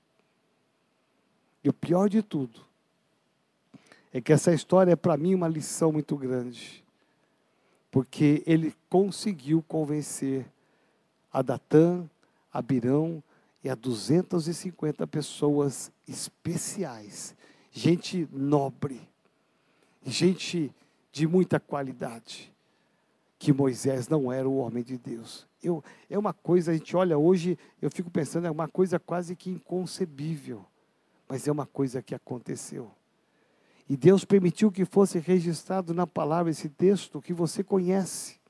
E 1.64 1.68
o 1.68 1.72
pior 1.72 2.08
de 2.08 2.22
tudo 2.22 2.60
é 4.12 4.20
que 4.20 4.32
essa 4.32 4.52
história 4.52 4.92
é 4.92 4.96
para 4.96 5.16
mim 5.16 5.34
uma 5.34 5.48
lição 5.48 5.92
muito 5.92 6.16
grande, 6.16 6.81
porque 7.92 8.42
ele 8.46 8.74
conseguiu 8.88 9.62
convencer 9.68 10.50
a 11.30 11.42
Datã, 11.42 12.08
a 12.50 12.62
Birão 12.62 13.22
e 13.62 13.68
a 13.68 13.74
250 13.74 15.06
pessoas 15.06 15.92
especiais, 16.08 17.36
gente 17.70 18.26
nobre, 18.32 18.98
gente 20.02 20.74
de 21.12 21.26
muita 21.26 21.60
qualidade, 21.60 22.50
que 23.38 23.52
Moisés 23.52 24.08
não 24.08 24.32
era 24.32 24.48
o 24.48 24.56
homem 24.56 24.82
de 24.82 24.96
Deus. 24.96 25.46
Eu, 25.62 25.84
é 26.08 26.18
uma 26.18 26.32
coisa, 26.32 26.70
a 26.70 26.74
gente 26.74 26.96
olha 26.96 27.18
hoje, 27.18 27.58
eu 27.80 27.90
fico 27.90 28.10
pensando, 28.10 28.46
é 28.46 28.50
uma 28.50 28.68
coisa 28.68 28.98
quase 28.98 29.36
que 29.36 29.50
inconcebível, 29.50 30.64
mas 31.28 31.46
é 31.46 31.52
uma 31.52 31.66
coisa 31.66 32.00
que 32.00 32.14
aconteceu. 32.14 32.90
E 33.88 33.96
Deus 33.96 34.24
permitiu 34.24 34.70
que 34.70 34.84
fosse 34.84 35.18
registrado 35.18 35.92
na 35.92 36.06
palavra 36.06 36.50
esse 36.50 36.68
texto 36.68 37.20
que 37.20 37.32
você 37.32 37.62
conhece 37.62 38.40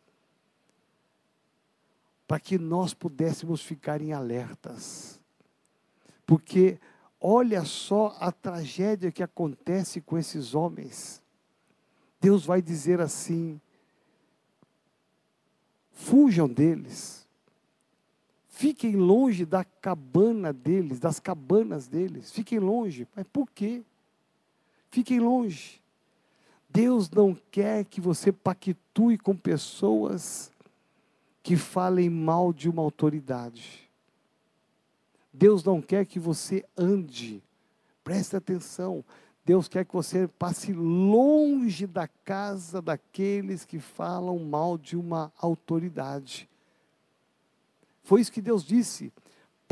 para 2.32 2.40
que 2.40 2.58
nós 2.58 2.94
pudéssemos 2.94 3.60
ficar 3.62 4.00
em 4.00 4.12
alertas. 4.12 5.20
Porque 6.24 6.78
olha 7.20 7.64
só 7.64 8.16
a 8.18 8.32
tragédia 8.32 9.12
que 9.12 9.22
acontece 9.22 10.00
com 10.00 10.16
esses 10.16 10.54
homens. 10.54 11.22
Deus 12.20 12.46
vai 12.46 12.62
dizer 12.62 13.00
assim: 13.00 13.60
fujam 15.90 16.48
deles, 16.48 17.28
fiquem 18.48 18.96
longe 18.96 19.44
da 19.44 19.64
cabana 19.64 20.52
deles, 20.52 20.98
das 20.98 21.20
cabanas 21.20 21.86
deles, 21.86 22.30
fiquem 22.30 22.58
longe. 22.58 23.06
Mas 23.14 23.26
por 23.30 23.50
quê? 23.50 23.82
Fiquem 24.92 25.18
longe. 25.18 25.80
Deus 26.68 27.10
não 27.10 27.34
quer 27.50 27.86
que 27.86 27.98
você 27.98 28.30
pactue 28.30 29.16
com 29.16 29.34
pessoas 29.34 30.52
que 31.42 31.56
falem 31.56 32.10
mal 32.10 32.52
de 32.52 32.68
uma 32.68 32.82
autoridade. 32.82 33.90
Deus 35.32 35.64
não 35.64 35.80
quer 35.80 36.04
que 36.04 36.18
você 36.18 36.62
ande, 36.76 37.42
preste 38.04 38.36
atenção. 38.36 39.02
Deus 39.46 39.66
quer 39.66 39.86
que 39.86 39.94
você 39.94 40.28
passe 40.28 40.74
longe 40.74 41.86
da 41.86 42.06
casa 42.06 42.82
daqueles 42.82 43.64
que 43.64 43.78
falam 43.78 44.38
mal 44.40 44.76
de 44.76 44.94
uma 44.94 45.32
autoridade. 45.38 46.46
Foi 48.02 48.20
isso 48.20 48.30
que 48.30 48.42
Deus 48.42 48.62
disse. 48.62 49.10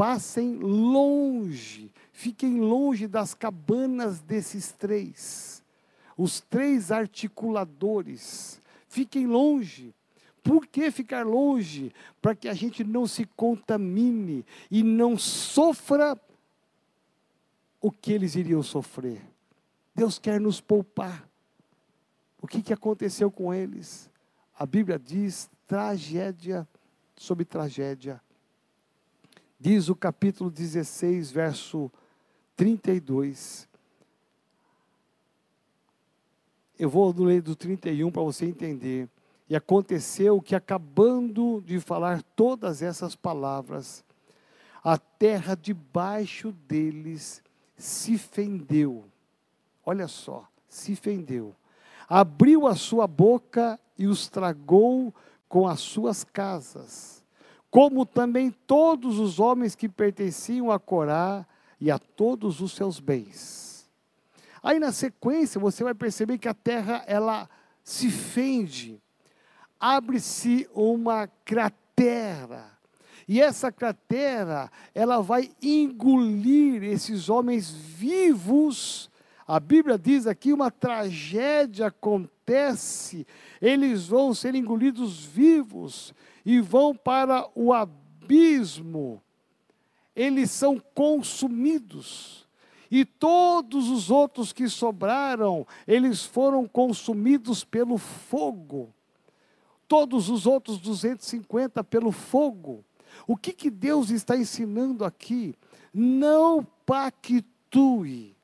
Passem 0.00 0.54
longe, 0.54 1.92
fiquem 2.10 2.58
longe 2.58 3.06
das 3.06 3.34
cabanas 3.34 4.18
desses 4.18 4.72
três, 4.72 5.62
os 6.16 6.40
três 6.40 6.90
articuladores, 6.90 8.62
fiquem 8.88 9.26
longe. 9.26 9.94
Por 10.42 10.66
que 10.66 10.90
ficar 10.90 11.26
longe? 11.26 11.92
Para 12.22 12.34
que 12.34 12.48
a 12.48 12.54
gente 12.54 12.82
não 12.82 13.06
se 13.06 13.26
contamine 13.36 14.42
e 14.70 14.82
não 14.82 15.18
sofra 15.18 16.18
o 17.78 17.92
que 17.92 18.10
eles 18.10 18.36
iriam 18.36 18.62
sofrer. 18.62 19.20
Deus 19.94 20.18
quer 20.18 20.40
nos 20.40 20.62
poupar. 20.62 21.28
O 22.40 22.46
que, 22.46 22.62
que 22.62 22.72
aconteceu 22.72 23.30
com 23.30 23.52
eles? 23.52 24.08
A 24.58 24.64
Bíblia 24.64 24.98
diz 24.98 25.50
tragédia 25.66 26.66
sobre 27.14 27.44
tragédia. 27.44 28.18
Diz 29.62 29.90
o 29.90 29.94
capítulo 29.94 30.50
16, 30.50 31.30
verso 31.30 31.92
32. 32.56 33.68
Eu 36.78 36.88
vou 36.88 37.14
ler 37.22 37.42
do 37.42 37.54
31 37.54 38.10
para 38.10 38.22
você 38.22 38.46
entender. 38.46 39.06
E 39.50 39.54
aconteceu 39.54 40.40
que, 40.40 40.54
acabando 40.54 41.62
de 41.66 41.78
falar 41.78 42.22
todas 42.34 42.80
essas 42.80 43.14
palavras, 43.14 44.02
a 44.82 44.96
terra 44.96 45.54
debaixo 45.54 46.52
deles 46.66 47.42
se 47.76 48.16
fendeu. 48.16 49.04
Olha 49.84 50.08
só, 50.08 50.48
se 50.68 50.96
fendeu. 50.96 51.54
Abriu 52.08 52.66
a 52.66 52.74
sua 52.74 53.06
boca 53.06 53.78
e 53.98 54.06
os 54.06 54.26
tragou 54.26 55.14
com 55.48 55.68
as 55.68 55.80
suas 55.80 56.24
casas, 56.24 57.19
como 57.70 58.04
também 58.04 58.50
todos 58.66 59.18
os 59.18 59.38
homens 59.38 59.74
que 59.74 59.88
pertenciam 59.88 60.70
a 60.70 60.78
Corá 60.78 61.46
e 61.80 61.90
a 61.90 61.98
todos 61.98 62.60
os 62.60 62.72
seus 62.72 62.98
bens. 62.98 63.88
Aí 64.62 64.78
na 64.78 64.92
sequência 64.92 65.60
você 65.60 65.84
vai 65.84 65.94
perceber 65.94 66.38
que 66.38 66.48
a 66.48 66.54
terra 66.54 67.04
ela 67.06 67.48
se 67.82 68.10
fende 68.10 69.00
abre-se 69.80 70.68
uma 70.74 71.26
cratera. 71.44 72.78
E 73.26 73.40
essa 73.40 73.72
cratera, 73.72 74.70
ela 74.94 75.22
vai 75.22 75.50
engolir 75.62 76.82
esses 76.82 77.30
homens 77.30 77.70
vivos. 77.70 79.08
A 79.46 79.58
Bíblia 79.58 79.96
diz 79.96 80.26
aqui 80.26 80.52
uma 80.52 80.70
tragédia 80.70 81.86
acontece. 81.86 83.26
Eles 83.62 84.08
vão 84.08 84.34
ser 84.34 84.54
engolidos 84.54 85.24
vivos 85.24 86.12
e 86.44 86.60
vão 86.60 86.94
para 86.94 87.48
o 87.54 87.72
abismo. 87.72 89.22
Eles 90.14 90.50
são 90.50 90.80
consumidos. 90.94 92.46
E 92.90 93.04
todos 93.04 93.88
os 93.88 94.10
outros 94.10 94.52
que 94.52 94.68
sobraram, 94.68 95.66
eles 95.86 96.24
foram 96.24 96.66
consumidos 96.66 97.62
pelo 97.62 97.96
fogo. 97.96 98.92
Todos 99.86 100.28
os 100.28 100.46
outros 100.46 100.78
250 100.78 101.84
pelo 101.84 102.10
fogo. 102.10 102.84
O 103.26 103.36
que, 103.36 103.52
que 103.52 103.70
Deus 103.70 104.10
está 104.10 104.36
ensinando 104.36 105.04
aqui? 105.04 105.54
Não 105.94 106.66
pactue. 106.84 108.36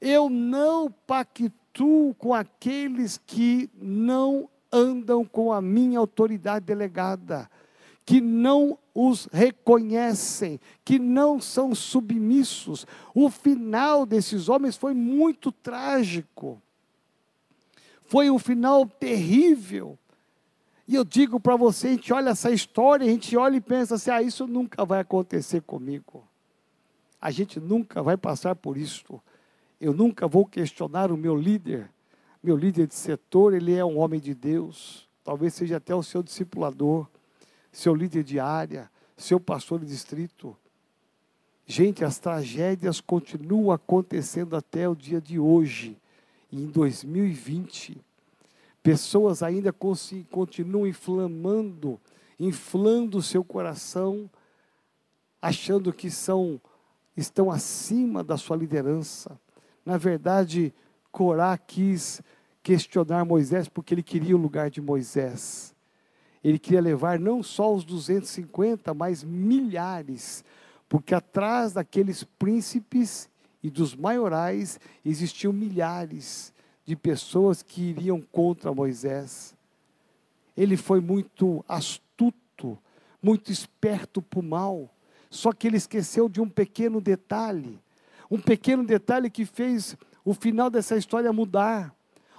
Eu 0.00 0.30
não 0.30 0.90
pactuo 0.90 2.14
com 2.14 2.32
aqueles 2.32 3.18
que 3.18 3.68
não 3.74 4.48
andam 4.72 5.24
com 5.24 5.52
a 5.52 5.60
minha 5.60 5.98
autoridade 5.98 6.64
delegada, 6.64 7.50
que 8.04 8.20
não 8.20 8.78
os 8.94 9.28
reconhecem, 9.32 10.58
que 10.84 10.98
não 10.98 11.40
são 11.40 11.74
submissos. 11.74 12.86
O 13.14 13.28
final 13.30 14.06
desses 14.06 14.48
homens 14.48 14.76
foi 14.76 14.94
muito 14.94 15.52
trágico. 15.52 16.60
Foi 18.06 18.30
um 18.30 18.38
final 18.38 18.86
terrível. 18.86 19.98
E 20.86 20.94
eu 20.94 21.04
digo 21.04 21.38
para 21.38 21.54
você, 21.54 21.88
a 21.88 21.90
gente 21.90 22.12
olha 22.12 22.30
essa 22.30 22.50
história, 22.50 23.06
a 23.06 23.10
gente 23.10 23.36
olha 23.36 23.56
e 23.56 23.60
pensa 23.60 23.96
assim: 23.96 24.10
ah, 24.10 24.22
isso 24.22 24.46
nunca 24.46 24.86
vai 24.86 25.00
acontecer 25.00 25.60
comigo. 25.60 26.26
A 27.20 27.30
gente 27.30 27.60
nunca 27.60 28.02
vai 28.02 28.16
passar 28.16 28.56
por 28.56 28.78
isso. 28.78 29.20
Eu 29.78 29.92
nunca 29.92 30.26
vou 30.26 30.46
questionar 30.46 31.12
o 31.12 31.16
meu 31.16 31.36
líder. 31.36 31.90
Meu 32.42 32.56
líder 32.56 32.86
de 32.86 32.94
setor, 32.94 33.54
ele 33.54 33.74
é 33.74 33.84
um 33.84 33.98
homem 33.98 34.20
de 34.20 34.34
Deus. 34.34 35.08
Talvez 35.24 35.54
seja 35.54 35.76
até 35.76 35.94
o 35.94 36.02
seu 36.02 36.22
discipulador, 36.22 37.06
seu 37.72 37.94
líder 37.94 38.22
de 38.22 38.38
área, 38.38 38.90
seu 39.16 39.40
pastor 39.40 39.80
de 39.80 39.86
distrito. 39.86 40.56
Gente, 41.66 42.04
as 42.04 42.18
tragédias 42.18 43.00
continuam 43.00 43.70
acontecendo 43.70 44.56
até 44.56 44.88
o 44.88 44.94
dia 44.94 45.20
de 45.20 45.38
hoje, 45.38 45.98
em 46.50 46.66
2020. 46.66 48.00
Pessoas 48.82 49.42
ainda 49.42 49.70
continuam 49.72 50.86
inflamando, 50.86 52.00
inflando 52.40 53.20
seu 53.20 53.44
coração, 53.44 54.30
achando 55.42 55.92
que 55.92 56.10
são 56.10 56.60
estão 57.18 57.50
acima 57.50 58.22
da 58.22 58.36
sua 58.36 58.56
liderança. 58.56 59.38
Na 59.84 59.98
verdade, 59.98 60.72
Corá 61.18 61.58
quis 61.58 62.22
questionar 62.62 63.24
Moisés 63.24 63.68
porque 63.68 63.92
ele 63.92 64.04
queria 64.04 64.36
o 64.36 64.40
lugar 64.40 64.70
de 64.70 64.80
Moisés. 64.80 65.74
Ele 66.44 66.60
queria 66.60 66.80
levar 66.80 67.18
não 67.18 67.42
só 67.42 67.74
os 67.74 67.84
250, 67.84 68.94
mas 68.94 69.24
milhares, 69.24 70.44
porque 70.88 71.12
atrás 71.16 71.72
daqueles 71.72 72.22
príncipes 72.22 73.28
e 73.60 73.68
dos 73.68 73.96
maiorais 73.96 74.78
existiam 75.04 75.52
milhares 75.52 76.54
de 76.86 76.94
pessoas 76.94 77.64
que 77.64 77.82
iriam 77.82 78.20
contra 78.20 78.72
Moisés. 78.72 79.56
Ele 80.56 80.76
foi 80.76 81.00
muito 81.00 81.64
astuto, 81.66 82.78
muito 83.20 83.50
esperto 83.50 84.22
para 84.22 84.38
o 84.38 84.42
mal, 84.44 84.88
só 85.28 85.52
que 85.52 85.66
ele 85.66 85.78
esqueceu 85.78 86.28
de 86.28 86.40
um 86.40 86.48
pequeno 86.48 87.00
detalhe, 87.00 87.76
um 88.30 88.38
pequeno 88.38 88.84
detalhe 88.84 89.28
que 89.28 89.44
fez 89.44 89.96
o 90.28 90.34
final 90.34 90.68
dessa 90.68 90.94
história 90.94 91.32
mudar. 91.32 91.94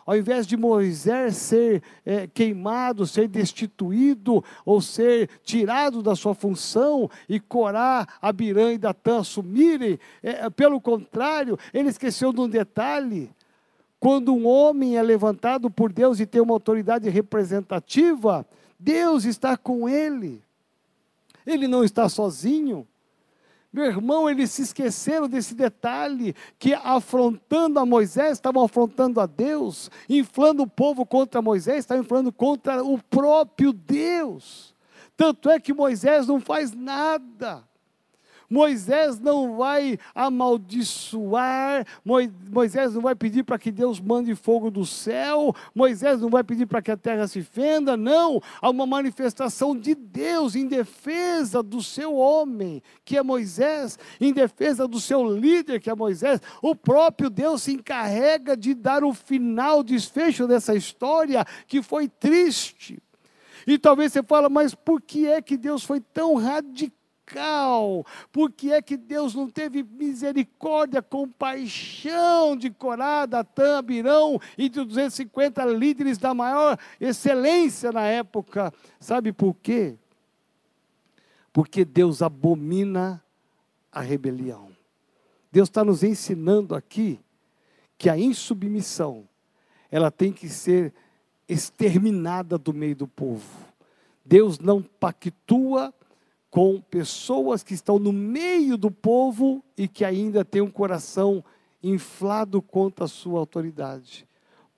Ao 0.05 0.15
invés 0.15 0.45
de 0.45 0.55
Moisés 0.55 1.37
ser 1.37 1.81
é, 2.05 2.27
queimado, 2.27 3.07
ser 3.07 3.27
destituído 3.27 4.43
ou 4.63 4.79
ser 4.79 5.27
tirado 5.43 6.03
da 6.03 6.15
sua 6.15 6.35
função 6.35 7.09
e 7.27 7.39
Corá, 7.39 8.07
Abirã 8.21 8.71
e 8.71 8.77
Datã 8.77 9.21
assumirem, 9.21 9.99
é, 10.21 10.49
pelo 10.51 10.79
contrário, 10.79 11.57
ele 11.73 11.89
esqueceu 11.89 12.31
de 12.31 12.41
um 12.41 12.47
detalhe. 12.47 13.31
Quando 13.99 14.33
um 14.33 14.47
homem 14.47 14.95
é 14.95 15.01
levantado 15.01 15.69
por 15.69 15.91
Deus 15.91 16.19
e 16.19 16.27
tem 16.27 16.41
uma 16.41 16.53
autoridade 16.53 17.09
representativa, 17.09 18.45
Deus 18.79 19.25
está 19.25 19.57
com 19.57 19.89
ele. 19.89 20.43
Ele 21.43 21.67
não 21.67 21.83
está 21.83 22.07
sozinho. 22.07 22.87
Meu 23.71 23.85
irmão, 23.85 24.27
eles 24.27 24.49
se 24.49 24.63
esqueceram 24.63 25.27
desse 25.27 25.53
detalhe, 25.53 26.35
que 26.57 26.73
afrontando 26.73 27.79
a 27.79 27.85
Moisés, 27.85 28.33
estavam 28.33 28.63
afrontando 28.63 29.21
a 29.21 29.27
Deus, 29.27 29.91
inflando 30.09 30.63
o 30.63 30.67
povo 30.67 31.05
contra 31.05 31.41
Moisés, 31.41 31.79
estavam 31.79 32.03
inflando 32.03 32.31
contra 32.31 32.83
o 32.83 32.97
próprio 32.97 33.71
Deus. 33.71 34.73
Tanto 35.15 35.49
é 35.51 35.59
que 35.59 35.73
Moisés 35.73 36.27
não 36.27 36.39
faz 36.39 36.73
nada. 36.73 37.68
Moisés 38.49 39.19
não 39.19 39.55
vai 39.55 39.99
amaldiçoar, 40.15 41.85
Moisés 42.03 42.95
não 42.95 43.01
vai 43.01 43.13
pedir 43.13 43.43
para 43.43 43.59
que 43.59 43.71
Deus 43.71 43.99
mande 43.99 44.33
fogo 44.33 44.71
do 44.71 44.85
céu, 44.85 45.53
Moisés 45.75 46.19
não 46.19 46.29
vai 46.29 46.43
pedir 46.43 46.65
para 46.65 46.81
que 46.81 46.89
a 46.89 46.97
terra 46.97 47.27
se 47.27 47.43
fenda, 47.43 47.95
não. 47.95 48.41
Há 48.61 48.69
uma 48.69 48.87
manifestação 48.87 49.77
de 49.77 49.93
Deus 49.93 50.55
em 50.55 50.65
defesa 50.65 51.61
do 51.61 51.83
seu 51.83 52.15
homem, 52.15 52.81
que 53.05 53.17
é 53.17 53.23
Moisés, 53.23 53.99
em 54.19 54.33
defesa 54.33 54.87
do 54.87 54.99
seu 54.99 55.31
líder, 55.31 55.79
que 55.79 55.89
é 55.89 55.95
Moisés. 55.95 56.41
O 56.61 56.75
próprio 56.75 57.29
Deus 57.29 57.63
se 57.63 57.73
encarrega 57.73 58.57
de 58.57 58.73
dar 58.73 59.03
o 59.03 59.13
final, 59.13 59.79
o 59.79 59.83
desfecho 59.83 60.47
dessa 60.47 60.75
história 60.75 61.45
que 61.67 61.83
foi 61.83 62.07
triste. 62.07 62.97
E 63.67 63.77
talvez 63.77 64.11
você 64.11 64.23
fale, 64.23 64.49
mas 64.49 64.73
por 64.73 65.01
que 65.01 65.27
é 65.27 65.41
que 65.41 65.55
Deus 65.55 65.83
foi 65.83 65.99
tão 65.99 66.35
radical? 66.35 66.98
Por 68.31 68.51
que 68.51 68.71
é 68.71 68.81
que 68.81 68.97
Deus 68.97 69.35
não 69.35 69.49
teve 69.49 69.83
misericórdia, 69.83 71.01
compaixão 71.01 72.55
de 72.55 72.69
Corá, 72.69 73.25
Datã, 73.25 73.77
Abirão 73.77 74.39
e 74.57 74.69
de 74.69 74.83
250 74.83 75.65
líderes 75.65 76.17
da 76.17 76.33
maior 76.33 76.77
excelência 76.99 77.91
na 77.91 78.03
época? 78.03 78.73
Sabe 78.99 79.31
por 79.31 79.55
quê? 79.55 79.95
Porque 81.53 81.83
Deus 81.85 82.21
abomina 82.21 83.23
a 83.91 84.01
rebelião. 84.01 84.69
Deus 85.51 85.67
está 85.67 85.83
nos 85.83 86.03
ensinando 86.03 86.75
aqui 86.75 87.19
que 87.97 88.09
a 88.09 88.17
insubmissão 88.17 89.27
ela 89.91 90.11
tem 90.11 90.31
que 90.31 90.47
ser 90.47 90.93
exterminada 91.47 92.57
do 92.57 92.73
meio 92.73 92.95
do 92.95 93.07
povo. 93.07 93.47
Deus 94.23 94.59
não 94.59 94.81
pactua 94.81 95.93
com 96.49 96.81
pessoas 96.81 97.63
que 97.63 97.73
estão 97.73 97.99
no 97.99 98.11
meio 98.11 98.77
do 98.77 98.89
povo 98.89 99.63
e 99.77 99.87
que 99.87 100.03
ainda 100.03 100.43
têm 100.43 100.61
um 100.61 100.71
coração 100.71 101.43
inflado 101.81 102.61
contra 102.61 103.05
a 103.05 103.07
sua 103.07 103.39
autoridade. 103.39 104.27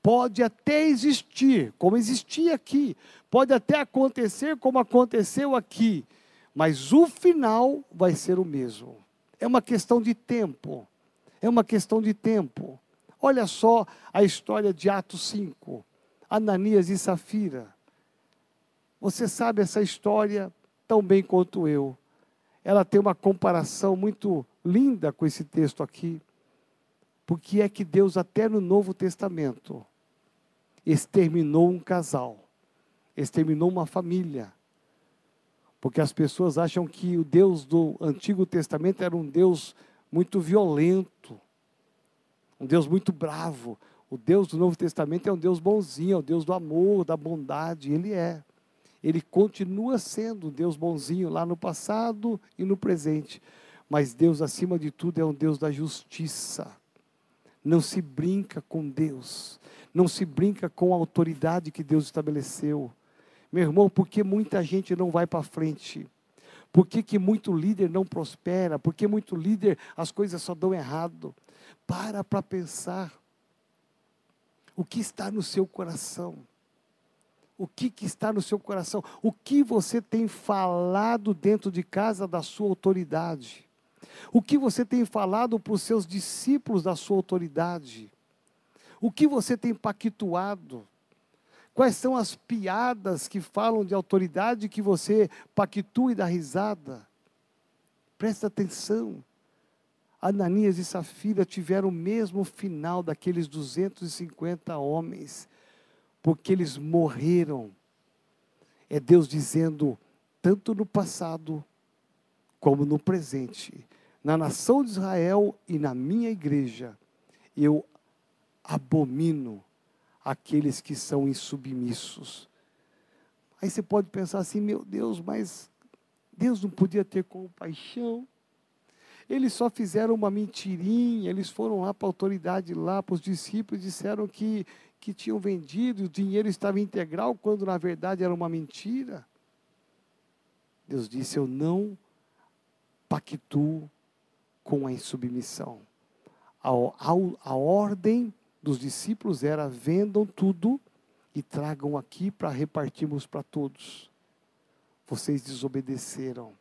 Pode 0.03 0.41
até 0.43 0.87
existir, 0.87 1.73
como 1.77 1.95
existia 1.95 2.55
aqui, 2.55 2.97
pode 3.29 3.53
até 3.53 3.79
acontecer 3.79 4.57
como 4.57 4.79
aconteceu 4.79 5.55
aqui, 5.55 6.03
mas 6.53 6.91
o 6.91 7.07
final 7.07 7.83
vai 7.91 8.15
ser 8.15 8.39
o 8.39 8.45
mesmo. 8.45 8.97
É 9.39 9.47
uma 9.47 9.61
questão 9.61 10.01
de 10.01 10.13
tempo. 10.13 10.87
É 11.41 11.47
uma 11.49 11.63
questão 11.63 12.01
de 12.01 12.13
tempo. 12.13 12.79
Olha 13.19 13.47
só 13.47 13.85
a 14.11 14.23
história 14.23 14.73
de 14.73 14.89
Atos 14.89 15.27
5, 15.29 15.85
Ananias 16.29 16.89
e 16.89 16.97
Safira. 16.97 17.73
Você 18.99 19.27
sabe 19.27 19.61
essa 19.61 19.81
história 19.81 20.51
tão 20.91 21.01
bem 21.01 21.23
quanto 21.23 21.69
eu. 21.69 21.97
Ela 22.65 22.83
tem 22.83 22.99
uma 22.99 23.15
comparação 23.15 23.95
muito 23.95 24.45
linda 24.63 25.13
com 25.13 25.25
esse 25.25 25.45
texto 25.45 25.81
aqui. 25.81 26.21
Porque 27.25 27.61
é 27.61 27.69
que 27.69 27.85
Deus, 27.85 28.17
até 28.17 28.49
no 28.49 28.59
Novo 28.59 28.93
Testamento, 28.93 29.85
exterminou 30.85 31.69
um 31.69 31.79
casal, 31.79 32.39
exterminou 33.15 33.69
uma 33.69 33.85
família. 33.85 34.51
Porque 35.79 36.01
as 36.01 36.11
pessoas 36.11 36.57
acham 36.57 36.85
que 36.85 37.17
o 37.17 37.23
Deus 37.23 37.63
do 37.63 37.95
Antigo 38.01 38.45
Testamento 38.45 39.01
era 39.01 39.15
um 39.15 39.25
Deus 39.25 39.73
muito 40.11 40.41
violento, 40.41 41.39
um 42.59 42.65
Deus 42.65 42.85
muito 42.85 43.13
bravo. 43.13 43.79
O 44.09 44.17
Deus 44.17 44.45
do 44.45 44.57
Novo 44.57 44.75
Testamento 44.75 45.29
é 45.29 45.31
um 45.31 45.37
Deus 45.37 45.57
bonzinho, 45.57 46.15
é 46.15 46.19
o 46.19 46.21
Deus 46.21 46.43
do 46.43 46.51
amor, 46.51 47.05
da 47.05 47.15
bondade, 47.15 47.93
ele 47.93 48.11
é 48.11 48.43
ele 49.03 49.21
continua 49.21 49.97
sendo 49.97 50.47
um 50.47 50.51
Deus 50.51 50.77
bonzinho 50.77 51.29
lá 51.29 51.45
no 51.45 51.57
passado 51.57 52.39
e 52.57 52.63
no 52.63 52.77
presente. 52.77 53.41
Mas 53.89 54.13
Deus, 54.13 54.41
acima 54.41 54.77
de 54.77 54.91
tudo, 54.91 55.19
é 55.19 55.25
um 55.25 55.33
Deus 55.33 55.57
da 55.57 55.71
justiça. 55.71 56.71
Não 57.63 57.81
se 57.81 58.01
brinca 58.01 58.61
com 58.61 58.87
Deus. 58.87 59.59
Não 59.93 60.07
se 60.07 60.25
brinca 60.25 60.69
com 60.69 60.93
a 60.93 60.97
autoridade 60.97 61.71
que 61.71 61.83
Deus 61.83 62.05
estabeleceu. 62.05 62.91
Meu 63.51 63.63
irmão, 63.63 63.89
por 63.89 64.07
que 64.07 64.23
muita 64.23 64.63
gente 64.63 64.95
não 64.95 65.11
vai 65.11 65.27
para 65.27 65.43
frente? 65.43 66.07
Por 66.71 66.87
que, 66.87 67.03
que 67.03 67.19
muito 67.19 67.51
líder 67.51 67.89
não 67.89 68.05
prospera? 68.05 68.79
Por 68.79 68.93
que 68.93 69.05
muito 69.07 69.35
líder 69.35 69.77
as 69.97 70.11
coisas 70.11 70.41
só 70.41 70.55
dão 70.55 70.73
errado? 70.73 71.35
Para 71.85 72.23
para 72.23 72.41
pensar. 72.41 73.11
O 74.75 74.85
que 74.85 75.01
está 75.01 75.29
no 75.29 75.43
seu 75.43 75.67
coração? 75.67 76.37
O 77.57 77.67
que, 77.67 77.89
que 77.89 78.05
está 78.05 78.33
no 78.33 78.41
seu 78.41 78.59
coração, 78.59 79.03
o 79.21 79.31
que 79.31 79.63
você 79.63 80.01
tem 80.01 80.27
falado 80.27 81.33
dentro 81.33 81.71
de 81.71 81.83
casa 81.83 82.27
da 82.27 82.41
sua 82.41 82.67
autoridade. 82.67 83.69
O 84.31 84.41
que 84.41 84.57
você 84.57 84.85
tem 84.85 85.05
falado 85.05 85.59
para 85.59 85.73
os 85.73 85.81
seus 85.81 86.05
discípulos 86.05 86.83
da 86.83 86.95
sua 86.95 87.17
autoridade? 87.17 88.11
O 88.99 89.11
que 89.11 89.27
você 89.27 89.57
tem 89.57 89.73
pactuado? 89.73 90.87
Quais 91.73 91.95
são 91.95 92.15
as 92.15 92.35
piadas 92.35 93.27
que 93.27 93.39
falam 93.39 93.85
de 93.85 93.93
autoridade 93.93 94.67
que 94.67 94.81
você 94.81 95.29
pactua 95.55 96.11
e 96.11 96.15
dá 96.15 96.25
risada? 96.25 97.07
Presta 98.17 98.47
atenção. 98.47 99.23
Ananias 100.21 100.77
e 100.77 100.85
Safira 100.85 101.43
tiveram 101.43 101.89
o 101.89 101.91
mesmo 101.91 102.43
final 102.43 103.01
daqueles 103.01 103.47
250 103.47 104.77
homens, 104.77 105.49
porque 106.21 106.51
eles 106.51 106.77
morreram. 106.77 107.71
É 108.89 108.99
Deus 108.99 109.27
dizendo, 109.27 109.97
tanto 110.41 110.75
no 110.75 110.85
passado 110.85 111.63
como 112.59 112.85
no 112.85 112.99
presente, 112.99 113.85
na 114.23 114.37
nação 114.37 114.83
de 114.83 114.91
Israel 114.91 115.55
e 115.67 115.79
na 115.79 115.95
minha 115.95 116.29
igreja, 116.29 116.97
eu 117.57 117.85
abomino 118.63 119.63
aqueles 120.23 120.79
que 120.79 120.95
são 120.95 121.27
insubmissos. 121.27 122.47
Aí 123.61 123.69
você 123.69 123.81
pode 123.81 124.09
pensar 124.09 124.39
assim, 124.39 124.59
meu 124.61 124.83
Deus, 124.85 125.19
mas 125.19 125.69
Deus 126.35 126.63
não 126.63 126.69
podia 126.69 127.05
ter 127.05 127.23
compaixão. 127.23 128.27
Eles 129.29 129.53
só 129.53 129.69
fizeram 129.69 130.13
uma 130.13 130.29
mentirinha, 130.29 131.29
eles 131.29 131.49
foram 131.49 131.81
lá 131.81 131.93
para 131.93 132.07
a 132.07 132.09
autoridade, 132.09 132.73
lá 132.73 133.01
para 133.01 133.13
os 133.13 133.21
discípulos, 133.21 133.81
disseram 133.83 134.27
que, 134.27 134.65
que 135.01 135.15
tinham 135.15 135.39
vendido, 135.39 136.03
o 136.03 136.09
dinheiro 136.09 136.47
estava 136.47 136.79
integral, 136.79 137.35
quando 137.35 137.65
na 137.65 137.77
verdade 137.77 138.23
era 138.23 138.33
uma 138.33 138.47
mentira. 138.47 139.25
Deus 140.87 141.09
disse: 141.09 141.37
Eu 141.37 141.47
não 141.47 141.97
pactuo 143.09 143.89
com 144.63 144.85
a 144.85 144.93
insubmissão. 144.93 145.81
A, 146.63 146.69
a, 146.69 147.11
a 147.43 147.55
ordem 147.55 148.31
dos 148.61 148.77
discípulos 148.77 149.43
era: 149.43 149.67
vendam 149.67 150.23
tudo 150.23 150.79
e 151.33 151.41
tragam 151.41 151.97
aqui 151.97 152.29
para 152.29 152.49
repartirmos 152.49 153.25
para 153.25 153.41
todos. 153.41 154.09
Vocês 155.07 155.41
desobedeceram. 155.41 156.53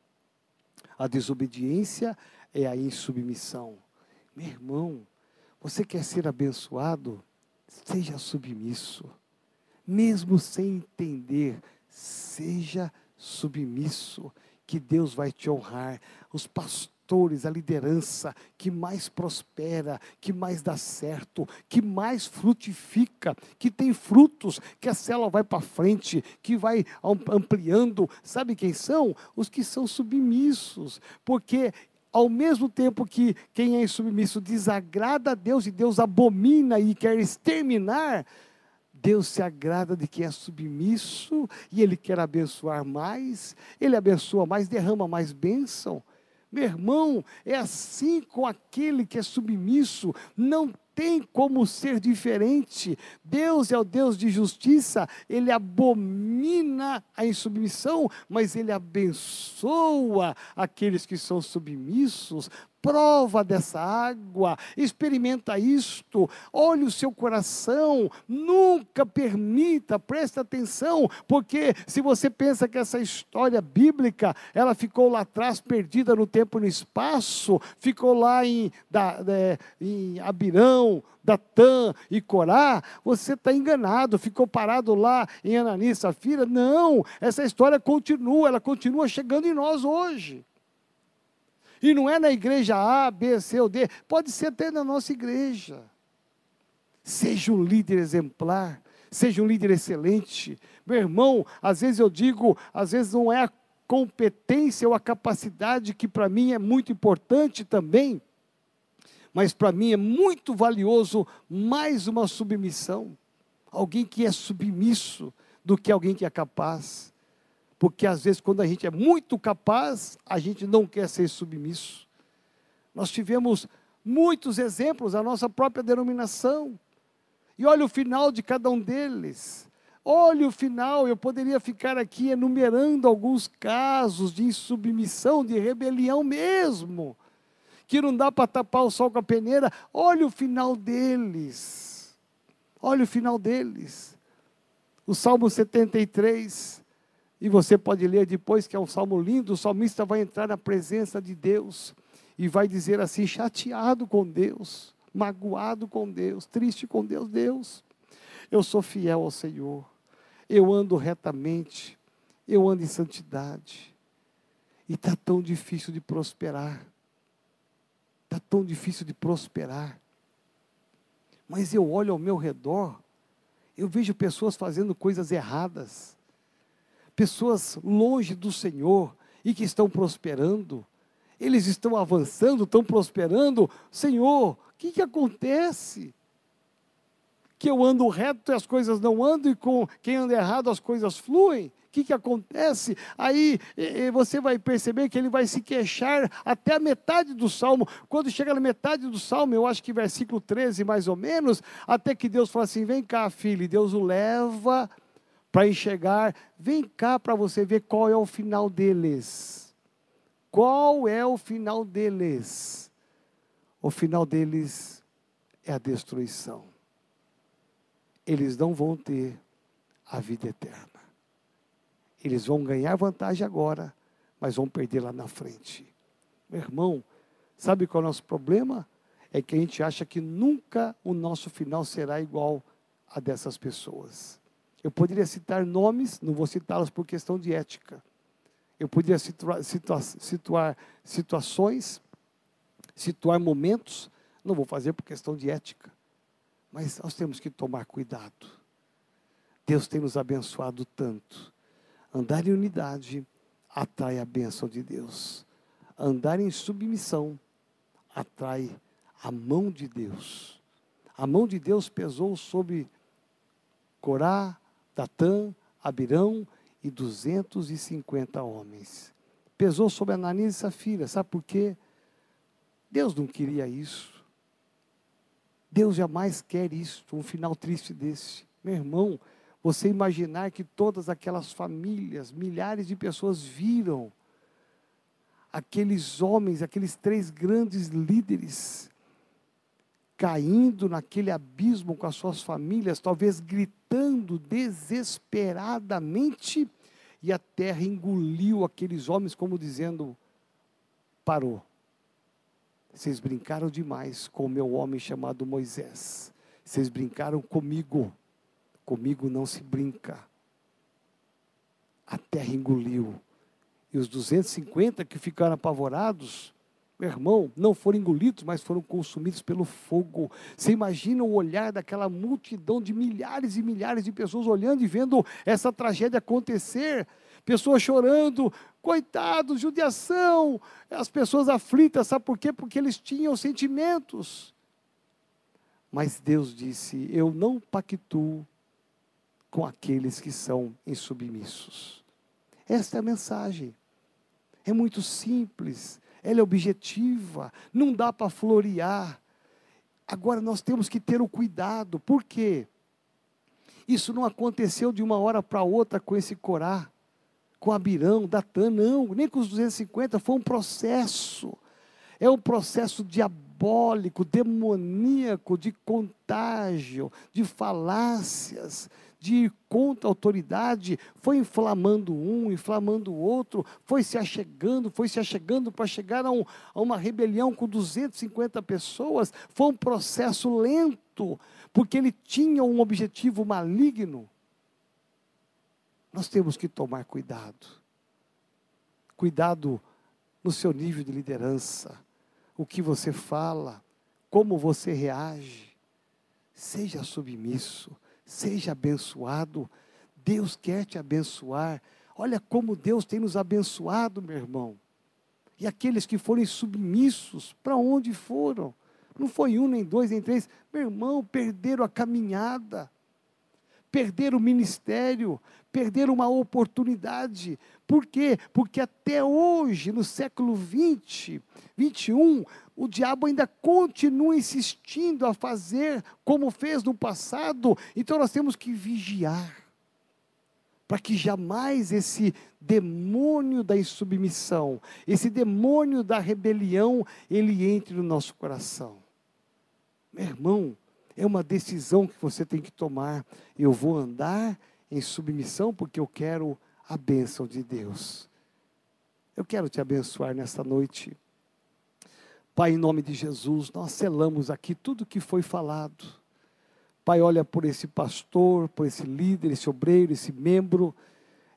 A 0.98 1.06
desobediência 1.06 2.16
é 2.54 2.66
a 2.66 2.74
insubmissão. 2.74 3.76
Meu 4.34 4.46
irmão, 4.46 5.06
você 5.60 5.84
quer 5.84 6.02
ser 6.02 6.26
abençoado? 6.26 7.22
Seja 7.70 8.18
submisso. 8.18 9.04
Mesmo 9.86 10.38
sem 10.38 10.76
entender, 10.76 11.60
seja 11.88 12.92
submisso, 13.16 14.32
que 14.66 14.78
Deus 14.78 15.14
vai 15.14 15.32
te 15.32 15.48
honrar. 15.48 16.00
Os 16.32 16.46
pastores 16.46 17.00
a 17.44 17.50
liderança 17.50 18.34
que 18.56 18.70
mais 18.70 19.08
prospera, 19.08 20.00
que 20.20 20.32
mais 20.32 20.62
dá 20.62 20.76
certo, 20.76 21.48
que 21.68 21.82
mais 21.82 22.26
frutifica, 22.26 23.34
que 23.58 23.68
tem 23.68 23.92
frutos, 23.92 24.60
que 24.80 24.88
a 24.88 24.94
célula 24.94 25.28
vai 25.28 25.42
para 25.42 25.60
frente, 25.60 26.22
que 26.40 26.56
vai 26.56 26.84
ampliando. 27.02 28.08
Sabe 28.22 28.54
quem 28.54 28.72
são? 28.72 29.14
Os 29.34 29.48
que 29.48 29.64
são 29.64 29.88
submissos, 29.88 31.00
porque 31.24 31.72
ao 32.12 32.28
mesmo 32.28 32.68
tempo 32.68 33.06
que 33.06 33.34
quem 33.52 33.82
é 33.82 33.86
submisso 33.86 34.40
desagrada 34.40 35.32
a 35.32 35.34
Deus 35.34 35.66
e 35.66 35.70
Deus 35.70 35.98
abomina 35.98 36.78
e 36.78 36.94
quer 36.94 37.18
exterminar, 37.18 38.26
Deus 38.92 39.28
se 39.28 39.42
agrada 39.42 39.96
de 39.96 40.06
quem 40.06 40.26
é 40.26 40.30
submisso 40.30 41.48
e 41.72 41.82
Ele 41.82 41.96
quer 41.96 42.18
abençoar 42.18 42.84
mais, 42.84 43.56
Ele 43.80 43.96
abençoa 43.96 44.44
mais, 44.44 44.68
derrama 44.68 45.08
mais 45.08 45.32
bênção. 45.32 46.02
Meu 46.52 46.64
irmão, 46.64 47.24
é 47.46 47.54
assim 47.56 48.20
com 48.20 48.44
aquele 48.44 49.06
que 49.06 49.18
é 49.18 49.22
submisso, 49.22 50.12
não 50.36 50.72
tem 51.00 51.22
como 51.22 51.66
ser 51.66 51.98
diferente. 51.98 52.94
Deus 53.24 53.72
é 53.72 53.78
o 53.78 53.82
Deus 53.82 54.18
de 54.18 54.28
justiça, 54.28 55.08
ele 55.30 55.50
abomina 55.50 57.02
a 57.16 57.24
insubmissão, 57.24 58.06
mas 58.28 58.54
ele 58.54 58.70
abençoa 58.70 60.36
aqueles 60.54 61.06
que 61.06 61.16
são 61.16 61.40
submissos, 61.40 62.50
prova 62.82 63.44
dessa 63.44 63.80
água, 63.80 64.56
experimenta 64.76 65.58
isto, 65.58 66.28
olhe 66.52 66.84
o 66.84 66.90
seu 66.90 67.12
coração, 67.12 68.10
nunca 68.26 69.04
permita, 69.04 69.98
preste 69.98 70.40
atenção, 70.40 71.08
porque 71.28 71.74
se 71.86 72.00
você 72.00 72.30
pensa 72.30 72.68
que 72.68 72.78
essa 72.78 72.98
história 72.98 73.60
bíblica, 73.60 74.34
ela 74.54 74.74
ficou 74.74 75.08
lá 75.08 75.20
atrás, 75.20 75.60
perdida 75.60 76.14
no 76.14 76.26
tempo 76.26 76.58
e 76.58 76.62
no 76.62 76.66
espaço, 76.66 77.60
ficou 77.78 78.14
lá 78.14 78.44
em, 78.44 78.70
da, 78.90 79.22
é, 79.28 79.58
em 79.80 80.18
Abirão, 80.20 81.02
Datã 81.22 81.92
e 82.10 82.20
Corá, 82.20 82.82
você 83.04 83.34
está 83.34 83.52
enganado, 83.52 84.18
ficou 84.18 84.46
parado 84.46 84.94
lá 84.94 85.26
em 85.44 85.56
Ananias 85.56 85.98
e 85.98 86.00
Safira, 86.00 86.46
não, 86.46 87.04
essa 87.20 87.44
história 87.44 87.78
continua, 87.78 88.48
ela 88.48 88.60
continua 88.60 89.06
chegando 89.06 89.46
em 89.46 89.54
nós 89.54 89.84
hoje. 89.84 90.44
E 91.82 91.94
não 91.94 92.08
é 92.08 92.18
na 92.18 92.30
igreja 92.30 92.76
A, 92.76 93.10
B, 93.10 93.40
C 93.40 93.60
ou 93.60 93.68
D, 93.68 93.88
pode 94.06 94.30
ser 94.30 94.46
até 94.46 94.70
na 94.70 94.84
nossa 94.84 95.12
igreja. 95.12 95.82
Seja 97.02 97.52
um 97.52 97.62
líder 97.62 97.98
exemplar, 97.98 98.82
seja 99.10 99.42
um 99.42 99.46
líder 99.46 99.70
excelente. 99.70 100.58
Meu 100.86 100.98
irmão, 100.98 101.46
às 101.62 101.80
vezes 101.80 101.98
eu 101.98 102.10
digo, 102.10 102.56
às 102.72 102.92
vezes 102.92 103.14
não 103.14 103.32
é 103.32 103.44
a 103.44 103.52
competência 103.86 104.86
ou 104.86 104.94
a 104.94 105.00
capacidade 105.00 105.94
que 105.94 106.06
para 106.06 106.28
mim 106.28 106.52
é 106.52 106.58
muito 106.58 106.92
importante 106.92 107.64
também, 107.64 108.22
mas 109.32 109.52
para 109.52 109.72
mim 109.72 109.92
é 109.92 109.96
muito 109.96 110.54
valioso 110.54 111.26
mais 111.48 112.06
uma 112.06 112.28
submissão. 112.28 113.16
Alguém 113.70 114.04
que 114.04 114.26
é 114.26 114.32
submisso 114.32 115.32
do 115.64 115.76
que 115.76 115.90
alguém 115.90 116.14
que 116.14 116.24
é 116.24 116.30
capaz. 116.30 117.09
Porque 117.80 118.06
às 118.06 118.24
vezes, 118.24 118.42
quando 118.42 118.60
a 118.60 118.66
gente 118.66 118.86
é 118.86 118.90
muito 118.90 119.38
capaz, 119.38 120.18
a 120.26 120.38
gente 120.38 120.66
não 120.66 120.86
quer 120.86 121.08
ser 121.08 121.26
submisso. 121.28 122.06
Nós 122.94 123.10
tivemos 123.10 123.66
muitos 124.04 124.58
exemplos, 124.58 125.14
a 125.14 125.22
nossa 125.22 125.48
própria 125.48 125.82
denominação. 125.82 126.78
E 127.58 127.64
olha 127.64 127.82
o 127.82 127.88
final 127.88 128.30
de 128.30 128.42
cada 128.42 128.68
um 128.68 128.78
deles. 128.78 129.66
Olha 130.04 130.46
o 130.46 130.50
final, 130.50 131.08
eu 131.08 131.16
poderia 131.16 131.58
ficar 131.58 131.96
aqui 131.96 132.28
enumerando 132.28 133.08
alguns 133.08 133.48
casos 133.48 134.30
de 134.30 134.44
insubmissão, 134.44 135.42
de 135.42 135.58
rebelião 135.58 136.22
mesmo, 136.22 137.16
que 137.86 138.02
não 138.02 138.14
dá 138.14 138.30
para 138.30 138.46
tapar 138.46 138.82
o 138.82 138.90
sol 138.90 139.10
com 139.10 139.20
a 139.20 139.22
peneira. 139.22 139.72
Olha 139.90 140.26
o 140.26 140.30
final 140.30 140.76
deles. 140.76 142.14
Olha 142.82 143.04
o 143.04 143.06
final 143.06 143.38
deles. 143.38 144.18
O 145.06 145.14
Salmo 145.14 145.48
73, 145.48 146.79
e 147.40 147.48
você 147.48 147.78
pode 147.78 148.06
ler 148.06 148.26
depois, 148.26 148.66
que 148.66 148.76
é 148.76 148.78
um 148.78 148.86
salmo 148.86 149.20
lindo, 149.20 149.54
o 149.54 149.56
salmista 149.56 150.04
vai 150.04 150.20
entrar 150.20 150.46
na 150.46 150.58
presença 150.58 151.22
de 151.22 151.34
Deus 151.34 151.94
e 152.36 152.46
vai 152.48 152.68
dizer 152.68 153.00
assim: 153.00 153.26
chateado 153.26 154.06
com 154.06 154.28
Deus, 154.28 154.94
magoado 155.14 155.88
com 155.88 156.10
Deus, 156.10 156.44
triste 156.44 156.86
com 156.86 157.04
Deus, 157.04 157.28
Deus, 157.30 157.82
eu 158.50 158.62
sou 158.62 158.82
fiel 158.82 159.22
ao 159.22 159.30
Senhor, 159.30 159.88
eu 160.48 160.70
ando 160.72 160.96
retamente, 160.96 161.98
eu 162.46 162.68
ando 162.68 162.82
em 162.82 162.86
santidade, 162.86 163.94
e 164.86 164.94
está 164.94 165.16
tão 165.16 165.40
difícil 165.40 165.94
de 165.94 166.00
prosperar, 166.00 166.84
está 168.24 168.38
tão 168.38 168.62
difícil 168.62 169.06
de 169.06 169.14
prosperar, 169.14 169.98
mas 171.48 171.72
eu 171.72 171.90
olho 171.90 172.12
ao 172.12 172.18
meu 172.18 172.36
redor, 172.36 173.00
eu 173.78 173.88
vejo 173.88 174.14
pessoas 174.14 174.56
fazendo 174.56 174.94
coisas 174.94 175.32
erradas, 175.32 176.19
pessoas 177.20 177.78
longe 177.84 178.34
do 178.34 178.50
Senhor 178.50 179.14
e 179.44 179.52
que 179.52 179.62
estão 179.62 179.90
prosperando. 179.90 180.86
Eles 181.38 181.66
estão 181.66 181.94
avançando, 181.94 182.64
estão 182.64 182.82
prosperando. 182.82 183.68
Senhor, 183.90 184.52
o 184.52 184.56
que, 184.78 184.90
que 184.90 185.02
acontece? 185.02 186.14
Que 187.58 187.68
eu 187.68 187.84
ando 187.84 188.08
reto 188.08 188.50
e 188.50 188.54
as 188.54 188.64
coisas 188.64 189.00
não 189.00 189.22
andam, 189.22 189.52
e 189.52 189.54
com 189.54 189.86
quem 190.00 190.16
anda 190.16 190.32
errado 190.32 190.70
as 190.70 190.80
coisas 190.80 191.18
fluem? 191.18 191.66
O 191.66 191.92
que, 191.92 192.04
que 192.04 192.12
acontece? 192.14 192.96
Aí 193.18 193.58
você 194.14 194.40
vai 194.40 194.58
perceber 194.58 195.10
que 195.10 195.18
ele 195.18 195.28
vai 195.28 195.46
se 195.46 195.60
queixar 195.60 196.30
até 196.42 196.76
a 196.76 196.80
metade 196.80 197.34
do 197.34 197.50
salmo. 197.50 197.86
Quando 198.08 198.30
chega 198.30 198.54
na 198.54 198.60
metade 198.60 199.06
do 199.08 199.18
salmo, 199.18 199.54
eu 199.54 199.66
acho 199.66 199.82
que 199.82 199.92
versículo 199.92 200.40
13 200.40 200.84
mais 200.84 201.06
ou 201.06 201.16
menos, 201.16 201.62
até 201.86 202.14
que 202.14 202.30
Deus 202.30 202.48
fala 202.48 202.64
assim: 202.64 202.86
vem 202.86 203.02
cá, 203.02 203.28
filho, 203.28 203.62
e 203.62 203.68
Deus 203.68 203.92
o 203.92 204.02
leva 204.02 204.88
para 205.50 205.68
enxergar. 205.68 206.34
Vem 206.58 206.82
cá 206.82 207.18
para 207.18 207.34
você 207.34 207.64
ver 207.64 207.82
qual 207.82 208.08
é 208.08 208.16
o 208.16 208.26
final 208.26 208.68
deles. 208.68 209.74
Qual 210.50 211.06
é 211.06 211.24
o 211.24 211.36
final 211.36 211.84
deles? 211.84 212.90
O 213.80 213.90
final 213.90 214.26
deles 214.26 215.02
é 215.64 215.72
a 215.72 215.78
destruição. 215.78 216.64
Eles 218.26 218.56
não 218.56 218.74
vão 218.74 218.96
ter 218.96 219.38
a 220.06 220.20
vida 220.20 220.48
eterna. 220.48 221.00
Eles 222.22 222.46
vão 222.46 222.62
ganhar 222.62 222.96
vantagem 222.96 223.46
agora, 223.46 223.94
mas 224.38 224.56
vão 224.56 224.68
perder 224.68 225.00
lá 225.00 225.12
na 225.12 225.26
frente. 225.26 225.86
Meu 226.48 226.60
irmão, 226.60 227.02
Sabe 227.60 227.86
qual 227.86 228.00
é 228.00 228.04
o 228.04 228.08
nosso 228.08 228.24
problema? 228.24 228.88
É 229.30 229.42
que 229.42 229.54
a 229.54 229.58
gente 229.58 229.82
acha 229.82 230.06
que 230.06 230.18
nunca 230.18 230.96
o 231.04 231.12
nosso 231.12 231.50
final 231.50 231.84
será 231.84 232.18
igual 232.18 232.64
a 233.06 233.20
dessas 233.20 233.58
pessoas. 233.58 234.39
Eu 234.82 234.90
poderia 234.90 235.26
citar 235.26 235.64
nomes, 235.64 236.20
não 236.20 236.32
vou 236.32 236.46
citá-los 236.46 236.90
por 236.90 237.06
questão 237.06 237.38
de 237.38 237.52
ética. 237.52 238.02
Eu 238.78 238.88
poderia 238.88 239.18
situar, 239.18 239.62
situar, 239.62 240.02
situar 240.02 240.76
situações, 241.04 242.00
situar 242.94 243.38
momentos, 243.38 244.10
não 244.42 244.54
vou 244.54 244.64
fazer 244.64 244.92
por 244.94 245.04
questão 245.04 245.36
de 245.36 245.50
ética. 245.50 245.92
Mas 246.72 246.98
nós 246.98 247.14
temos 247.14 247.38
que 247.38 247.50
tomar 247.50 247.84
cuidado. 247.84 248.46
Deus 249.66 249.86
tem 249.86 250.00
nos 250.00 250.16
abençoado 250.16 250.84
tanto. 250.84 251.52
Andar 252.12 252.46
em 252.46 252.52
unidade 252.52 253.26
atrai 253.68 254.18
a 254.18 254.24
bênção 254.24 254.68
de 254.68 254.82
Deus. 254.82 255.44
Andar 255.98 256.40
em 256.40 256.50
submissão 256.50 257.38
atrai 258.14 258.74
a 259.22 259.30
mão 259.30 259.70
de 259.70 259.86
Deus. 259.86 260.60
A 261.16 261.26
mão 261.26 261.46
de 261.46 261.58
Deus 261.58 261.88
pesou 261.88 262.34
sobre 262.36 262.88
Corá, 264.00 264.58
Datã, 264.94 265.54
Abirão 265.82 266.46
e 266.82 266.90
250 266.90 268.42
homens. 268.42 269.12
Pesou 269.56 269.90
sobre 269.90 270.14
Ananias 270.14 270.56
e 270.56 270.58
Safira. 270.58 271.06
Sabe 271.06 271.28
por 271.28 271.42
quê? 271.42 271.76
Deus 272.90 273.14
não 273.14 273.26
queria 273.26 273.66
isso. 273.68 274.20
Deus 275.70 275.94
jamais 275.94 276.42
quer 276.42 276.72
isso, 276.72 277.04
um 277.12 277.22
final 277.22 277.54
triste 277.54 277.94
desse. 277.94 278.44
Meu 278.62 278.74
irmão, 278.74 279.20
você 279.62 279.88
imaginar 279.88 280.50
que 280.50 280.64
todas 280.64 281.08
aquelas 281.08 281.52
famílias, 281.52 282.32
milhares 282.32 282.86
de 282.86 282.96
pessoas 282.96 283.42
viram 283.42 284.12
aqueles 285.52 286.20
homens, 286.20 286.62
aqueles 286.62 286.96
três 286.96 287.30
grandes 287.30 287.88
líderes, 287.88 288.89
caindo 290.20 290.86
naquele 290.86 291.30
abismo 291.30 291.96
com 291.96 292.06
as 292.06 292.14
suas 292.14 292.42
famílias, 292.42 293.00
talvez 293.00 293.40
gritando 293.40 294.38
desesperadamente, 294.38 296.68
e 297.22 297.32
a 297.32 297.38
terra 297.38 297.82
engoliu 297.82 298.62
aqueles 298.62 299.08
homens, 299.08 299.34
como 299.34 299.58
dizendo: 299.58 300.14
parou. 301.24 301.62
Vocês 302.92 303.18
brincaram 303.18 303.70
demais 303.70 304.28
com 304.28 304.44
o 304.44 304.48
meu 304.48 304.74
homem 304.74 305.00
chamado 305.00 305.46
Moisés. 305.46 306.34
Vocês 306.62 306.90
brincaram 306.90 307.40
comigo. 307.40 308.12
Comigo 308.84 309.30
não 309.30 309.46
se 309.46 309.62
brinca. 309.62 310.22
A 312.06 312.18
terra 312.18 312.52
engoliu. 312.52 313.18
E 313.90 313.96
os 313.96 314.06
250 314.06 315.02
que 315.02 315.18
ficaram 315.18 315.54
apavorados, 315.54 316.52
irmão, 317.08 317.50
não 317.56 317.74
foram 317.74 317.98
engolidos, 317.98 318.44
mas 318.44 318.62
foram 318.62 318.82
consumidos 318.82 319.42
pelo 319.42 319.64
fogo. 319.64 320.30
Você 320.56 320.72
imagina 320.72 321.24
o 321.24 321.32
olhar 321.32 321.72
daquela 321.72 322.08
multidão 322.08 322.80
de 322.80 322.92
milhares 322.92 323.56
e 323.56 323.62
milhares 323.62 324.04
de 324.04 324.12
pessoas 324.12 324.46
olhando 324.46 324.82
e 324.82 324.86
vendo 324.86 325.24
essa 325.44 325.72
tragédia 325.72 326.18
acontecer. 326.18 327.06
Pessoas 327.44 327.82
chorando, 327.82 328.52
coitados, 328.82 329.60
judiação, 329.60 330.60
as 330.90 331.08
pessoas 331.08 331.48
aflitas, 331.48 332.06
sabe 332.06 332.24
por 332.24 332.36
quê? 332.36 332.52
Porque 332.52 332.78
eles 332.78 332.98
tinham 332.98 333.36
sentimentos. 333.36 334.54
Mas 335.90 336.20
Deus 336.20 336.54
disse: 336.54 337.08
Eu 337.10 337.32
não 337.32 337.58
pactuo 337.58 338.46
com 339.50 339.66
aqueles 339.66 340.20
que 340.20 340.30
são 340.30 340.74
insubmissos. 340.86 342.04
Esta 342.68 342.98
é 342.98 343.00
a 343.00 343.02
mensagem. 343.02 343.74
É 344.64 344.72
muito 344.72 345.02
simples, 345.02 346.00
ela 346.22 346.40
é 346.40 346.42
objetiva, 346.42 347.52
não 347.72 347.92
dá 347.92 348.12
para 348.12 348.30
florear. 348.30 349.20
Agora 350.06 350.40
nós 350.40 350.60
temos 350.60 350.88
que 350.88 350.98
ter 350.98 351.20
o 351.22 351.28
cuidado, 351.28 351.98
por 352.00 352.24
quê? 352.24 352.66
Isso 353.86 354.12
não 354.12 354.24
aconteceu 354.24 354.92
de 354.92 355.02
uma 355.02 355.18
hora 355.18 355.42
para 355.42 355.62
outra 355.62 355.98
com 355.98 356.16
esse 356.16 356.36
Corá, 356.36 356.88
com 357.58 357.72
Abirão, 357.72 358.26
Datã, 358.26 358.70
não, 358.70 359.08
nem 359.08 359.28
com 359.28 359.40
os 359.40 359.48
250, 359.48 360.18
foi 360.18 360.36
um 360.36 360.40
processo. 360.40 361.56
É 362.18 362.28
um 362.30 362.38
processo 362.38 363.02
diabólico, 363.02 364.24
demoníaco, 364.24 365.58
de 365.58 365.72
contágio, 365.84 367.10
de 367.32 367.44
falácias, 367.44 368.88
de 369.20 369.34
ir 369.34 369.52
contra 369.68 370.08
a 370.08 370.10
autoridade, 370.10 370.98
foi 371.16 371.36
inflamando 371.36 372.14
um, 372.14 372.50
inflamando 372.50 373.12
o 373.12 373.18
outro, 373.18 373.64
foi 373.84 374.02
se 374.02 374.16
achegando, 374.16 374.90
foi 374.90 375.08
se 375.08 375.20
achegando 375.20 375.70
para 375.70 375.86
chegar 375.86 376.24
a, 376.24 376.30
um, 376.30 376.42
a 376.74 376.80
uma 376.80 376.96
rebelião 376.96 377.54
com 377.54 377.68
250 377.68 378.62
pessoas. 378.62 379.30
Foi 379.50 379.66
um 379.66 379.76
processo 379.76 380.58
lento, 380.58 381.38
porque 381.70 381.98
ele 381.98 382.10
tinha 382.10 382.64
um 382.64 382.80
objetivo 382.80 383.44
maligno. 383.44 384.28
Nós 386.10 386.26
temos 386.26 386.56
que 386.56 386.66
tomar 386.66 387.04
cuidado. 387.04 387.66
Cuidado 389.18 389.78
no 390.42 390.50
seu 390.50 390.72
nível 390.72 391.04
de 391.04 391.12
liderança, 391.12 392.00
o 392.56 392.64
que 392.64 392.80
você 392.80 393.12
fala, 393.12 393.84
como 394.30 394.56
você 394.56 394.94
reage. 394.94 395.76
Seja 396.54 397.04
submisso 397.04 397.94
Seja 398.30 398.70
abençoado. 398.70 399.68
Deus 400.24 400.54
quer 400.54 400.84
te 400.84 400.96
abençoar. 400.96 401.82
Olha 402.16 402.38
como 402.38 402.76
Deus 402.76 403.04
tem 403.04 403.18
nos 403.18 403.36
abençoado, 403.36 404.22
meu 404.22 404.36
irmão. 404.36 404.78
E 405.58 405.66
aqueles 405.66 406.06
que 406.06 406.16
forem 406.16 406.46
submissos, 406.46 407.56
para 407.60 407.76
onde 407.76 408.14
foram? 408.14 408.72
Não 409.18 409.26
foi 409.26 409.58
um, 409.58 409.66
nem 409.66 409.82
dois, 409.82 410.12
nem 410.12 410.22
três. 410.22 410.48
Meu 410.72 410.82
irmão, 410.82 411.24
perderam 411.24 411.84
a 411.84 411.88
caminhada, 411.88 412.88
perderam 413.90 414.38
o 414.38 414.40
ministério, 414.40 415.40
perderam 415.72 416.14
uma 416.14 416.28
oportunidade. 416.28 417.58
Por 417.86 418.06
quê? 418.06 418.38
Porque 418.52 418.80
até 418.80 419.22
hoje, 419.22 419.92
no 419.92 420.04
século 420.04 420.54
20, 420.54 421.42
21, 421.76 422.44
o 422.76 422.88
diabo 422.88 423.26
ainda 423.26 423.46
continua 423.46 424.36
insistindo 424.36 425.26
a 425.26 425.34
fazer 425.34 426.02
como 426.24 426.50
fez 426.50 426.82
no 426.82 426.94
passado. 426.94 427.76
Então 427.94 428.18
nós 428.18 428.32
temos 428.32 428.56
que 428.56 428.72
vigiar 428.72 429.60
para 430.86 430.98
que 430.98 431.16
jamais 431.16 431.92
esse 431.92 432.34
demônio 432.60 433.62
da 433.62 433.76
insubmissão, 433.76 434.82
esse 435.06 435.30
demônio 435.30 436.02
da 436.02 436.18
rebelião, 436.18 437.06
ele 437.30 437.64
entre 437.70 437.94
no 437.94 438.02
nosso 438.02 438.34
coração. 438.34 438.96
Meu 440.12 440.24
irmão, 440.24 440.76
é 441.16 441.26
uma 441.26 441.42
decisão 441.42 442.06
que 442.06 442.14
você 442.20 442.44
tem 442.44 442.60
que 442.60 442.70
tomar. 442.70 443.24
Eu 443.58 443.72
vou 443.72 443.96
andar 443.96 444.58
em 444.90 445.00
submissão 445.00 445.72
porque 445.72 446.00
eu 446.00 446.06
quero 446.06 446.58
a 446.88 446.96
bênção 446.96 447.46
de 447.46 447.62
Deus. 447.62 448.28
Eu 449.36 449.44
quero 449.44 449.68
te 449.68 449.80
abençoar 449.80 450.34
nesta 450.34 450.64
noite. 450.64 451.16
Pai, 452.54 452.72
em 452.72 452.76
nome 452.76 453.00
de 453.00 453.14
Jesus, 453.14 453.70
nós 453.72 453.92
selamos 453.92 454.50
aqui 454.50 454.74
tudo 454.74 455.06
que 455.06 455.20
foi 455.20 455.40
falado. 455.40 456.04
Pai, 457.04 457.20
olha 457.20 457.44
por 457.44 457.64
esse 457.64 457.86
pastor, 457.86 458.68
por 458.68 458.86
esse 458.86 459.04
líder, 459.04 459.52
esse 459.52 459.70
obreiro, 459.70 460.12
esse 460.12 460.32
membro. 460.32 460.94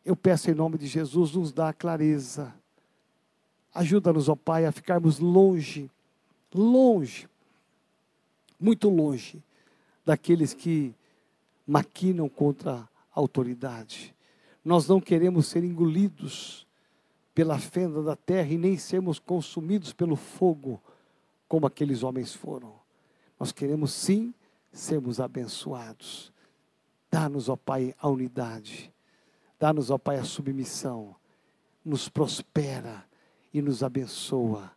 Eu 0.05 0.15
peço 0.15 0.49
em 0.49 0.53
nome 0.53 0.77
de 0.77 0.87
Jesus, 0.87 1.33
nos 1.33 1.51
dá 1.51 1.73
clareza. 1.73 2.53
Ajuda-nos, 3.73 4.29
ó 4.29 4.35
Pai, 4.35 4.65
a 4.65 4.71
ficarmos 4.71 5.19
longe, 5.19 5.89
longe, 6.53 7.27
muito 8.63 8.89
longe 8.89 9.43
daqueles 10.05 10.53
que 10.53 10.95
maquinam 11.67 12.29
contra 12.29 12.75
a 12.75 12.87
autoridade. 13.13 14.15
Nós 14.63 14.87
não 14.87 15.01
queremos 15.01 15.47
ser 15.47 15.65
engolidos 15.65 16.65
pela 17.35 17.59
fenda 17.59 18.01
da 18.01 18.15
terra 18.15 18.53
e 18.53 18.57
nem 18.57 18.77
sermos 18.77 19.19
consumidos 19.19 19.91
pelo 19.91 20.15
fogo, 20.15 20.81
como 21.45 21.67
aqueles 21.67 22.03
homens 22.03 22.33
foram. 22.33 22.73
Nós 23.37 23.51
queremos 23.51 23.91
sim 23.91 24.33
sermos 24.71 25.19
abençoados. 25.19 26.31
Dá-nos, 27.11 27.49
ó 27.49 27.57
Pai, 27.57 27.93
a 27.99 28.07
unidade. 28.07 28.93
Dá-nos, 29.59 29.91
ó 29.91 29.97
Pai, 29.97 30.17
a 30.17 30.23
submissão. 30.23 31.15
Nos 31.83 32.07
prospera 32.07 33.03
e 33.53 33.61
nos 33.61 33.83
abençoa. 33.83 34.71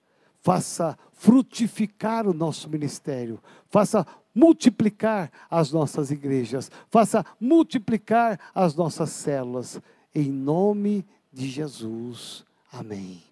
Faça 0.47 0.97
frutificar 1.13 2.25
o 2.25 2.33
nosso 2.33 2.71
ministério. 2.71 3.43
Faça 3.69 4.07
multiplicar 4.33 5.29
as 5.51 5.73
nossas 5.73 6.13
igrejas. 6.13 6.71
Faça 6.89 7.27
multiplicar 7.41 8.39
as 8.55 8.77
nossas 8.77 9.11
células. 9.11 9.81
Em 10.15 10.31
nome 10.31 11.05
de 11.33 11.49
Jesus. 11.49 12.45
Amém. 12.73 13.26